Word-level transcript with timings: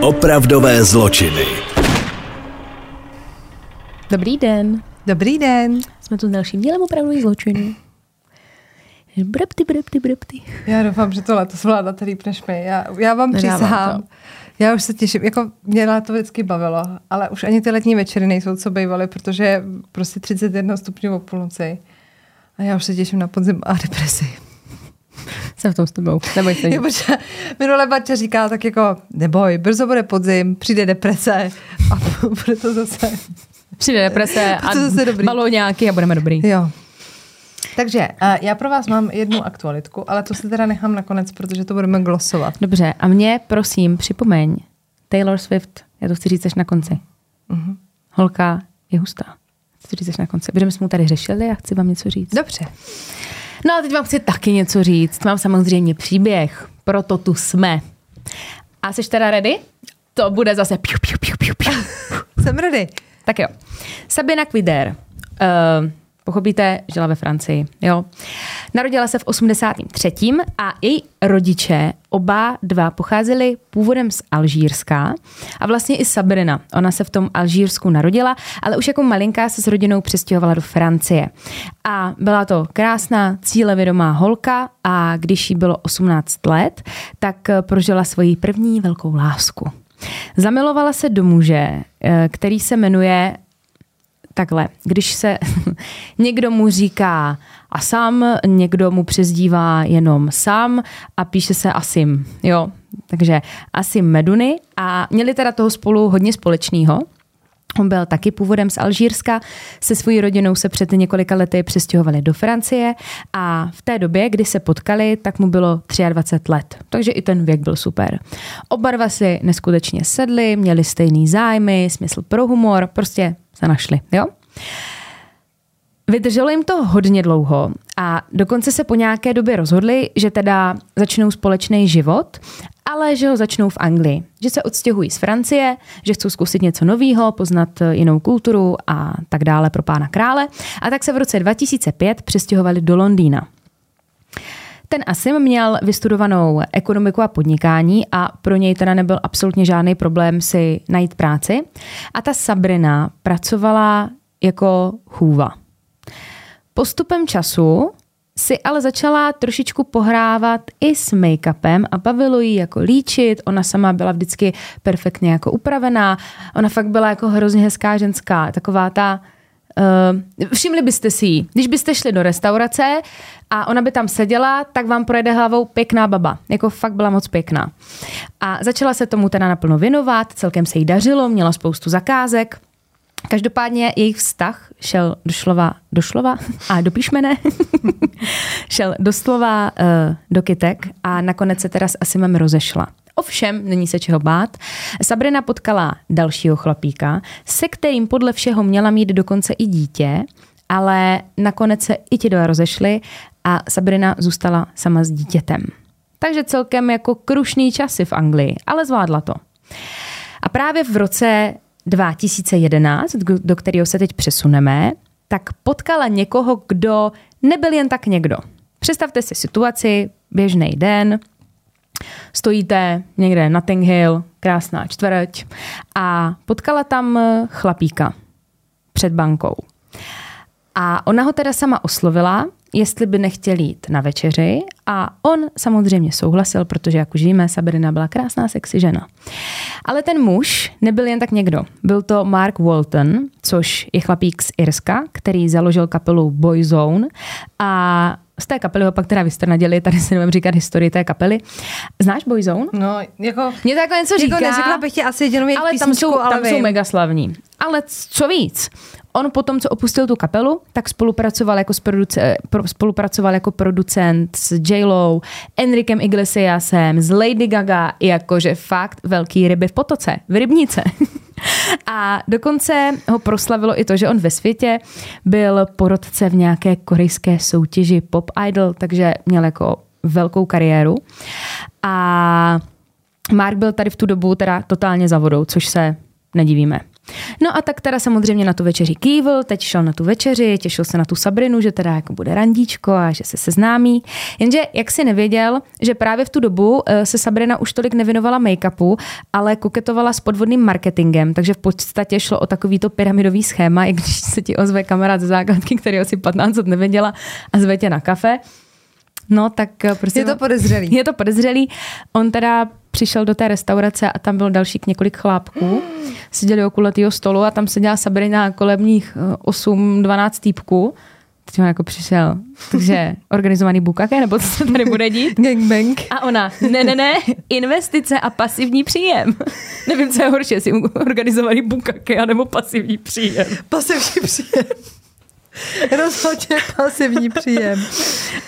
Opravdové 0.00 0.84
zločiny. 0.84 1.44
Dobrý 4.10 4.38
den. 4.38 4.82
Dobrý 5.06 5.38
den. 5.38 5.80
Jsme 6.00 6.18
tu 6.18 6.28
s 6.28 6.30
dalším 6.30 6.60
dílem 6.60 6.82
opravdových 6.82 7.22
zločinů. 7.22 7.74
Brepty, 9.24 9.64
brepty, 9.64 10.00
brepty. 10.00 10.40
Já 10.66 10.82
doufám, 10.82 11.12
že 11.12 11.22
to 11.22 11.34
letos 11.34 11.64
vládáte 11.64 12.04
líp 12.04 12.26
než 12.26 12.44
my. 12.46 12.64
Já, 12.64 12.84
já 12.98 13.14
vám 13.14 13.30
Nedávám 13.30 13.58
přísahám. 13.58 14.02
to. 14.02 14.08
Já 14.58 14.74
už 14.74 14.82
se 14.82 14.94
těším, 14.94 15.24
jako 15.24 15.50
mě 15.64 16.00
to 16.06 16.12
vždycky 16.12 16.42
bavilo, 16.42 16.82
ale 17.10 17.28
už 17.28 17.44
ani 17.44 17.60
ty 17.60 17.70
letní 17.70 17.94
večery 17.94 18.26
nejsou, 18.26 18.56
co 18.56 18.70
bývaly, 18.70 19.06
protože 19.06 19.44
je 19.44 19.62
prostě 19.92 20.20
31 20.20 20.76
stupňů 20.76 21.16
o 21.16 21.18
půlnoci. 21.18 21.78
A 22.58 22.62
já 22.62 22.76
už 22.76 22.84
se 22.84 22.94
těším 22.94 23.18
na 23.18 23.28
podzim 23.28 23.60
a 23.62 23.72
depresi. 23.72 24.47
Jsem 25.58 25.72
v 25.72 25.74
tom 25.74 25.86
s 25.86 25.92
tebou. 25.92 26.20
Neboj 26.36 26.54
se. 26.54 26.68
Minule 27.58 27.86
Barča 27.86 28.14
říká 28.14 28.48
tak 28.48 28.64
jako, 28.64 28.96
neboj, 29.10 29.58
brzo 29.58 29.86
bude 29.86 30.02
podzim, 30.02 30.56
přijde 30.56 30.86
deprese 30.86 31.50
a 31.92 32.26
bude 32.28 32.56
to 32.56 32.74
zase. 32.74 33.10
Přijde 33.76 34.08
deprese 34.08 34.56
a 34.62 34.70
baloňáky 35.24 35.88
a 35.88 35.92
budeme 35.92 36.14
dobrý. 36.14 36.48
Jo. 36.48 36.70
Takže 37.76 38.08
a 38.20 38.44
já 38.44 38.54
pro 38.54 38.70
vás 38.70 38.86
mám 38.86 39.10
jednu 39.10 39.46
aktualitku, 39.46 40.10
ale 40.10 40.22
to 40.22 40.34
si 40.34 40.48
teda 40.48 40.66
nechám 40.66 40.94
nakonec, 40.94 41.32
protože 41.32 41.64
to 41.64 41.74
budeme 41.74 42.02
glosovat. 42.02 42.54
Dobře, 42.60 42.94
a 43.00 43.08
mě 43.08 43.40
prosím 43.46 43.96
připomeň, 43.96 44.56
Taylor 45.08 45.38
Swift, 45.38 45.84
já 46.00 46.08
to 46.08 46.14
chci 46.14 46.28
říct 46.28 46.46
až 46.46 46.54
na 46.54 46.64
konci. 46.64 46.98
Mhm. 47.48 47.76
Holka 48.12 48.62
je 48.90 49.00
hustá. 49.00 49.24
Chci 49.78 49.88
to 49.88 49.96
říct 49.96 50.08
až 50.08 50.16
na 50.16 50.26
konci, 50.26 50.52
my 50.54 50.72
jsme 50.72 50.84
mu 50.84 50.88
tady 50.88 51.06
řešili 51.06 51.50
a 51.50 51.54
chci 51.54 51.74
vám 51.74 51.88
něco 51.88 52.10
říct. 52.10 52.34
Dobře. 52.34 52.64
No 53.66 53.74
a 53.74 53.82
teď 53.82 53.92
vám 53.92 54.04
chci 54.04 54.20
taky 54.20 54.52
něco 54.52 54.84
říct. 54.84 55.24
Mám 55.24 55.38
samozřejmě 55.38 55.94
příběh, 55.94 56.68
proto 56.84 57.18
tu 57.18 57.34
jsme. 57.34 57.80
A 58.82 58.92
jsi 58.92 59.08
teda 59.08 59.30
ready? 59.30 59.58
To 60.14 60.30
bude 60.30 60.54
zase 60.54 60.78
piu, 60.78 60.96
piu, 61.00 61.16
piu, 61.20 61.34
piu, 61.38 61.54
piu. 61.54 61.82
Jsem 62.44 62.58
ready. 62.58 62.88
Tak 63.24 63.38
jo. 63.38 63.46
Sabina 64.08 64.44
Quider. 64.44 64.96
Uh, 65.40 65.90
pochopíte, 66.28 66.80
žila 66.92 67.06
ve 67.06 67.14
Francii. 67.14 67.66
Jo. 67.80 68.04
Narodila 68.74 69.06
se 69.06 69.18
v 69.18 69.22
83. 69.24 70.12
a 70.58 70.74
její 70.82 71.02
rodiče, 71.22 71.92
oba 72.10 72.58
dva, 72.62 72.90
pocházeli 72.90 73.56
původem 73.70 74.10
z 74.10 74.22
Alžírska 74.30 75.14
a 75.60 75.66
vlastně 75.66 75.96
i 75.96 76.04
Sabrina. 76.04 76.60
Ona 76.74 76.90
se 76.90 77.04
v 77.04 77.10
tom 77.10 77.30
Alžírsku 77.34 77.90
narodila, 77.90 78.36
ale 78.62 78.76
už 78.76 78.88
jako 78.88 79.02
malinká 79.02 79.48
se 79.48 79.62
s 79.62 79.66
rodinou 79.66 80.00
přestěhovala 80.00 80.54
do 80.54 80.60
Francie. 80.60 81.28
A 81.84 82.14
byla 82.18 82.44
to 82.44 82.66
krásná, 82.72 83.38
cílevědomá 83.42 84.10
holka 84.10 84.70
a 84.84 85.16
když 85.16 85.50
jí 85.50 85.56
bylo 85.56 85.76
18 85.76 86.46
let, 86.46 86.82
tak 87.18 87.48
eh, 87.48 87.62
prožila 87.62 88.04
svoji 88.04 88.36
první 88.36 88.80
velkou 88.80 89.14
lásku. 89.14 89.70
Zamilovala 90.36 90.92
se 90.92 91.08
do 91.08 91.24
muže, 91.24 91.68
eh, 92.04 92.28
který 92.32 92.60
se 92.60 92.76
jmenuje 92.76 93.36
takhle, 94.38 94.68
když 94.84 95.12
se 95.12 95.38
někdo 96.18 96.50
mu 96.50 96.68
říká 96.68 97.38
Asam, 97.70 98.24
někdo 98.46 98.90
mu 98.90 99.04
přezdívá 99.04 99.82
jenom 99.82 100.28
Sam 100.30 100.82
a 101.16 101.24
píše 101.24 101.54
se 101.54 101.72
Asim, 101.72 102.26
jo. 102.42 102.68
Takže 103.06 103.42
Asim 103.72 104.10
Meduny 104.10 104.56
a 104.76 105.06
měli 105.10 105.34
teda 105.34 105.52
toho 105.52 105.70
spolu 105.70 106.08
hodně 106.08 106.32
společného. 106.32 106.98
On 107.78 107.88
byl 107.88 108.06
taky 108.06 108.30
původem 108.30 108.70
z 108.70 108.78
Alžírska, 108.78 109.40
se 109.80 109.94
svojí 109.94 110.20
rodinou 110.20 110.54
se 110.54 110.68
před 110.68 110.92
několika 110.92 111.34
lety 111.34 111.62
přestěhovali 111.62 112.22
do 112.22 112.32
Francie 112.32 112.94
a 113.32 113.70
v 113.72 113.82
té 113.82 113.98
době, 113.98 114.30
kdy 114.30 114.44
se 114.44 114.60
potkali, 114.60 115.16
tak 115.16 115.38
mu 115.38 115.48
bylo 115.48 115.82
23 116.08 116.52
let. 116.52 116.76
Takže 116.88 117.12
i 117.12 117.22
ten 117.22 117.44
věk 117.44 117.60
byl 117.60 117.76
super. 117.76 118.18
Oba 118.68 118.90
dva 118.90 119.08
si 119.08 119.40
neskutečně 119.42 120.04
sedli, 120.04 120.56
měli 120.56 120.84
stejný 120.84 121.28
zájmy, 121.28 121.88
smysl 121.90 122.22
pro 122.22 122.46
humor, 122.46 122.88
prostě 122.92 123.36
se 123.54 123.68
našli, 123.68 124.00
jo? 124.12 124.26
Vydrželo 126.10 126.48
jim 126.48 126.64
to 126.64 126.84
hodně 126.84 127.22
dlouho 127.22 127.70
a 127.96 128.22
dokonce 128.32 128.72
se 128.72 128.84
po 128.84 128.94
nějaké 128.94 129.34
době 129.34 129.56
rozhodli, 129.56 130.10
že 130.16 130.30
teda 130.30 130.74
začnou 130.96 131.30
společný 131.30 131.88
život, 131.88 132.36
ale 132.90 133.16
že 133.16 133.28
ho 133.28 133.36
začnou 133.36 133.68
v 133.68 133.76
Anglii. 133.80 134.22
Že 134.42 134.50
se 134.50 134.62
odstěhují 134.62 135.10
z 135.10 135.18
Francie, 135.18 135.76
že 136.02 136.14
chcou 136.14 136.30
zkusit 136.30 136.62
něco 136.62 136.84
nového, 136.84 137.32
poznat 137.32 137.68
jinou 137.90 138.20
kulturu 138.20 138.76
a 138.86 139.14
tak 139.28 139.44
dále 139.44 139.70
pro 139.70 139.82
pána 139.82 140.08
krále. 140.08 140.48
A 140.82 140.90
tak 140.90 141.04
se 141.04 141.12
v 141.12 141.16
roce 141.16 141.38
2005 141.38 142.22
přestěhovali 142.22 142.80
do 142.80 142.96
Londýna. 142.96 143.48
Ten 144.88 145.02
Asim 145.06 145.38
měl 145.38 145.78
vystudovanou 145.82 146.60
ekonomiku 146.72 147.22
a 147.22 147.28
podnikání 147.28 148.06
a 148.12 148.28
pro 148.42 148.56
něj 148.56 148.74
teda 148.74 148.94
nebyl 148.94 149.18
absolutně 149.22 149.64
žádný 149.64 149.94
problém 149.94 150.40
si 150.40 150.80
najít 150.88 151.14
práci. 151.14 151.60
A 152.14 152.22
ta 152.22 152.34
Sabrina 152.34 153.10
pracovala 153.22 154.10
jako 154.42 154.92
chůva. 155.06 155.67
Postupem 156.74 157.26
času 157.26 157.90
si 158.38 158.58
ale 158.58 158.80
začala 158.80 159.32
trošičku 159.32 159.84
pohrávat 159.84 160.60
i 160.80 160.94
s 160.94 161.12
make-upem 161.12 161.84
a 161.90 161.98
bavilo 161.98 162.40
jí 162.40 162.54
jako 162.54 162.80
líčit. 162.80 163.42
Ona 163.44 163.62
sama 163.62 163.92
byla 163.92 164.12
vždycky 164.12 164.52
perfektně 164.82 165.32
jako 165.32 165.52
upravená. 165.52 166.18
Ona 166.56 166.68
fakt 166.68 166.88
byla 166.88 167.08
jako 167.08 167.28
hrozně 167.28 167.62
hezká 167.62 167.96
ženská. 167.96 168.52
Taková 168.52 168.90
ta 168.90 169.20
Uh, 169.78 170.48
všimli 170.52 170.82
byste 170.82 171.10
si 171.10 171.26
ji, 171.26 171.46
když 171.52 171.66
byste 171.66 171.94
šli 171.94 172.12
do 172.12 172.22
restaurace 172.22 173.00
a 173.50 173.68
ona 173.68 173.82
by 173.82 173.92
tam 173.92 174.08
seděla, 174.08 174.64
tak 174.64 174.86
vám 174.86 175.04
projede 175.04 175.32
hlavou 175.32 175.64
pěkná 175.64 176.06
baba. 176.06 176.38
Jako 176.48 176.70
fakt 176.70 176.92
byla 176.92 177.10
moc 177.10 177.28
pěkná. 177.28 177.70
A 178.40 178.58
začala 178.62 178.94
se 178.94 179.06
tomu 179.06 179.28
teda 179.28 179.48
naplno 179.48 179.78
věnovat, 179.78 180.32
celkem 180.32 180.66
se 180.66 180.78
jí 180.78 180.84
dařilo, 180.84 181.28
měla 181.28 181.52
spoustu 181.52 181.90
zakázek. 181.90 182.60
Každopádně 183.28 183.92
jejich 183.96 184.16
vztah 184.16 184.70
šel 184.80 185.16
doslova, 185.24 185.72
doslova 185.92 186.36
a 186.68 186.80
do 186.80 186.90
píšmene, 186.90 187.36
šel 188.70 188.94
doslova 188.98 189.72
uh, 189.80 190.16
do 190.30 190.42
kytek 190.42 190.88
a 191.02 191.20
nakonec 191.20 191.60
se 191.60 191.68
teda 191.68 191.88
s 191.88 191.98
Asimem 192.00 192.34
rozešla. 192.34 192.86
Ovšem, 193.14 193.68
není 193.68 193.86
se 193.86 193.98
čeho 193.98 194.18
bát, 194.18 194.56
Sabrina 195.02 195.42
potkala 195.42 195.94
dalšího 196.10 196.56
chlapíka, 196.56 197.22
se 197.44 197.68
kterým 197.68 198.06
podle 198.06 198.32
všeho 198.32 198.62
měla 198.62 198.90
mít 198.90 199.08
dokonce 199.08 199.52
i 199.52 199.66
dítě, 199.66 200.24
ale 200.68 201.22
nakonec 201.36 201.82
se 201.82 201.96
i 202.10 202.18
ti 202.18 202.30
dva 202.30 202.46
rozešli 202.46 203.00
a 203.44 203.60
Sabrina 203.68 204.14
zůstala 204.18 204.66
sama 204.74 205.04
s 205.04 205.10
dítětem. 205.10 205.60
Takže 206.18 206.44
celkem 206.44 206.90
jako 206.90 207.14
krušný 207.14 207.72
časy 207.72 208.04
v 208.04 208.12
Anglii, 208.12 208.56
ale 208.66 208.86
zvládla 208.86 209.20
to. 209.20 209.34
A 210.42 210.48
právě 210.48 210.84
v 210.84 210.96
roce 210.96 211.54
2011, 211.88 213.16
do 213.44 213.56
kterého 213.56 213.86
se 213.86 213.98
teď 213.98 214.12
přesuneme, 214.12 214.92
tak 215.28 215.42
potkala 215.62 216.08
někoho, 216.08 216.62
kdo 216.68 217.12
nebyl 217.42 217.72
jen 217.72 217.88
tak 217.88 218.06
někdo. 218.06 218.36
Představte 218.78 219.22
si 219.22 219.34
situaci, 219.34 220.10
běžný 220.30 220.70
den, 220.70 221.20
stojíte 222.32 223.02
někde 223.16 223.50
na 223.50 223.60
Ting 223.60 223.84
Hill, 223.84 224.24
krásná 224.40 224.86
čtvrť 224.86 225.44
a 225.94 226.34
potkala 226.44 226.84
tam 226.84 227.18
chlapíka 227.50 228.14
před 228.92 229.12
bankou. 229.12 229.56
A 230.74 231.06
ona 231.06 231.22
ho 231.22 231.32
teda 231.32 231.52
sama 231.52 231.84
oslovila, 231.84 232.46
jestli 232.74 233.06
by 233.06 233.18
nechtěl 233.18 233.58
jít 233.58 233.86
na 233.88 234.00
večeři 234.00 234.60
a 234.86 235.10
on 235.22 235.40
samozřejmě 235.58 236.12
souhlasil, 236.12 236.64
protože 236.64 236.98
jak 236.98 237.14
už 237.14 237.24
víme, 237.24 237.48
Sabrina 237.48 237.92
byla 237.92 238.08
krásná 238.08 238.48
sexy 238.48 238.80
žena. 238.80 239.06
Ale 239.84 240.02
ten 240.02 240.22
muž 240.22 240.72
nebyl 240.80 241.06
jen 241.06 241.18
tak 241.18 241.30
někdo. 241.30 241.62
Byl 241.82 242.02
to 242.02 242.24
Mark 242.24 242.58
Walton, 242.58 243.18
což 243.42 243.86
je 243.92 244.00
chlapík 244.00 244.42
z 244.42 244.52
Irska, 244.58 245.04
který 245.12 245.48
založil 245.48 245.86
kapelu 245.86 246.30
Boyzone 246.30 247.08
a 247.58 248.16
z 248.40 248.46
té 248.46 248.58
kapely 248.58 248.84
ho 248.84 248.92
pak 248.92 249.06
teda 249.06 249.22
vystrnadili, 249.22 249.80
tady 249.80 250.00
si 250.00 250.14
nebudem 250.14 250.30
říkat 250.30 250.54
historii 250.54 250.90
té 250.90 251.04
kapely. 251.04 251.38
Znáš 252.02 252.24
Boyzone? 252.24 252.66
No, 252.72 252.98
jako... 253.18 253.52
Mě 253.64 253.74
to 253.74 253.80
jako 253.80 253.94
něco 253.94 254.18
říká. 254.18 254.34
Jako 254.34 254.44
neřekla 254.44 254.78
bych 254.78 254.92
ti 254.92 255.02
asi 255.02 255.24
jenom 255.24 255.48
ale 255.48 255.56
tam 255.56 255.70
písničku, 255.70 255.94
jsou, 255.94 256.18
ale 256.18 256.40
tam 256.40 256.44
jsou 256.44 256.60
mega 256.60 256.84
slavní. 256.84 257.32
Ale 257.58 257.82
co 257.86 258.28
víc, 258.28 258.70
on 259.12 259.30
potom, 259.30 259.60
co 259.60 259.68
opustil 259.68 260.06
tu 260.06 260.16
kapelu, 260.16 260.60
tak 260.72 260.88
spolupracoval 260.88 261.58
jako, 261.58 261.72
produce, 261.82 262.36
pro, 262.50 262.68
spolupracoval 262.68 263.34
jako 263.34 263.50
producent 263.50 264.36
s 264.36 264.60
J-Lo, 264.70 265.20
Enrikem 265.56 266.00
Iglesiasem, 266.00 267.00
s 267.00 267.10
Lady 267.10 267.46
Gaga, 267.46 267.92
jakože 268.00 268.54
fakt 268.54 269.00
velký 269.04 269.48
ryby 269.48 269.68
v 269.68 269.72
potoce, 269.72 270.16
v 270.28 270.36
rybnice. 270.36 270.82
A 271.86 272.22
dokonce 272.28 272.90
ho 273.10 273.18
proslavilo 273.18 273.80
i 273.80 273.84
to, 273.84 273.96
že 273.96 274.08
on 274.08 274.18
ve 274.18 274.30
světě 274.30 274.78
byl 275.24 275.66
porodce 275.76 276.28
v 276.28 276.34
nějaké 276.34 276.76
korejské 276.76 277.38
soutěži 277.38 278.00
Pop 278.00 278.30
Idol, 278.48 278.74
takže 278.78 279.14
měl 279.26 279.44
jako 279.44 279.76
velkou 280.02 280.46
kariéru. 280.46 280.94
A 281.82 282.58
Mark 283.32 283.58
byl 283.58 283.72
tady 283.72 283.90
v 283.90 283.96
tu 283.96 284.06
dobu 284.06 284.34
teda 284.34 284.62
totálně 284.62 285.08
za 285.08 285.18
vodou, 285.18 285.44
což 285.44 285.66
se 285.66 285.96
nedivíme. 286.34 286.80
No 287.42 287.56
a 287.56 287.62
tak 287.62 287.80
teda 287.80 287.98
samozřejmě 287.98 288.44
na 288.44 288.52
tu 288.52 288.64
večeři 288.64 288.94
kývl, 288.94 289.42
teď 289.42 289.60
šel 289.60 289.82
na 289.82 289.92
tu 289.92 290.04
večeři, 290.04 290.58
těšil 290.58 290.84
se 290.84 290.98
na 290.98 291.04
tu 291.04 291.14
Sabrinu, 291.14 291.60
že 291.60 291.72
teda 291.72 291.94
jako 291.94 292.12
bude 292.12 292.34
randíčko 292.34 292.92
a 292.92 293.12
že 293.12 293.24
se 293.24 293.36
seznámí. 293.36 294.02
Jenže 294.38 294.62
jak 294.72 294.90
si 294.90 295.04
nevěděl, 295.04 295.60
že 295.82 295.94
právě 295.94 296.24
v 296.24 296.30
tu 296.30 296.40
dobu 296.40 296.82
eh, 296.86 297.06
se 297.06 297.18
Sabrina 297.18 297.60
už 297.60 297.72
tolik 297.72 297.94
nevěnovala 297.94 298.40
make-upu, 298.40 298.96
ale 299.32 299.56
koketovala 299.56 300.12
s 300.12 300.20
podvodným 300.20 300.60
marketingem, 300.60 301.34
takže 301.34 301.54
v 301.54 301.58
podstatě 301.58 302.20
šlo 302.20 302.40
o 302.40 302.46
takovýto 302.46 302.90
pyramidový 302.90 303.42
schéma, 303.42 303.84
i 303.84 303.92
když 303.92 304.16
se 304.16 304.42
ti 304.42 304.56
ozve 304.56 304.84
kamarád 304.84 305.20
ze 305.20 305.26
základky, 305.26 305.76
který 305.76 305.98
asi 305.98 306.16
15 306.16 306.56
let 306.56 306.66
nevěděla 306.66 307.14
a 307.52 307.58
zve 307.58 307.76
tě 307.76 307.90
na 307.90 308.00
kafe. 308.00 308.38
No, 309.28 309.50
tak 309.50 309.84
eh, 309.84 309.94
prostě... 309.94 310.20
Je 310.20 310.24
to 310.24 310.36
podezřelý. 310.36 310.88
Je 310.96 311.04
to 311.04 311.12
podezřelý. 311.12 311.68
On 312.12 312.30
teda 312.30 312.68
přišel 312.90 313.24
do 313.24 313.34
té 313.34 313.48
restaurace 313.48 314.12
a 314.12 314.18
tam 314.18 314.36
byl 314.36 314.50
další 314.50 314.80
několik 314.86 315.16
chlápků. 315.16 315.82
Seděli 316.30 316.64
okolo 316.64 316.92
toho 316.92 317.10
stolu 317.10 317.42
a 317.42 317.50
tam 317.50 317.66
seděla 317.66 317.96
Sabrina 317.96 318.50
kolebních 318.50 319.16
8-12 319.44 320.30
týpků. 320.40 320.94
Teď 321.44 321.58
on 321.58 321.66
jako 321.66 321.82
přišel. 321.82 322.38
Takže 322.70 323.16
organizovaný 323.30 323.80
bukake, 323.80 324.20
nebo 324.20 324.38
co 324.38 324.46
se 324.46 324.64
tady 324.64 324.84
bude 324.84 325.10
dít? 325.10 325.40
Gangbang. 325.40 326.00
A 326.10 326.22
ona, 326.22 326.52
ne, 326.70 326.84
ne, 326.84 326.94
ne, 326.94 327.12
investice 327.50 328.20
a 328.20 328.30
pasivní 328.30 328.84
příjem. 328.84 329.34
Nevím, 329.88 330.08
co 330.08 330.22
je 330.22 330.28
horší, 330.28 330.54
jestli 330.54 330.72
organizovaný 330.82 331.62
bukake, 331.62 332.16
anebo 332.16 332.44
pasivní 332.44 332.98
příjem. 332.98 333.46
Pasivní 333.68 334.22
příjem. 334.22 334.64
Rozhodně 335.96 336.56
pasivní 336.76 337.28
příjem. 337.28 337.86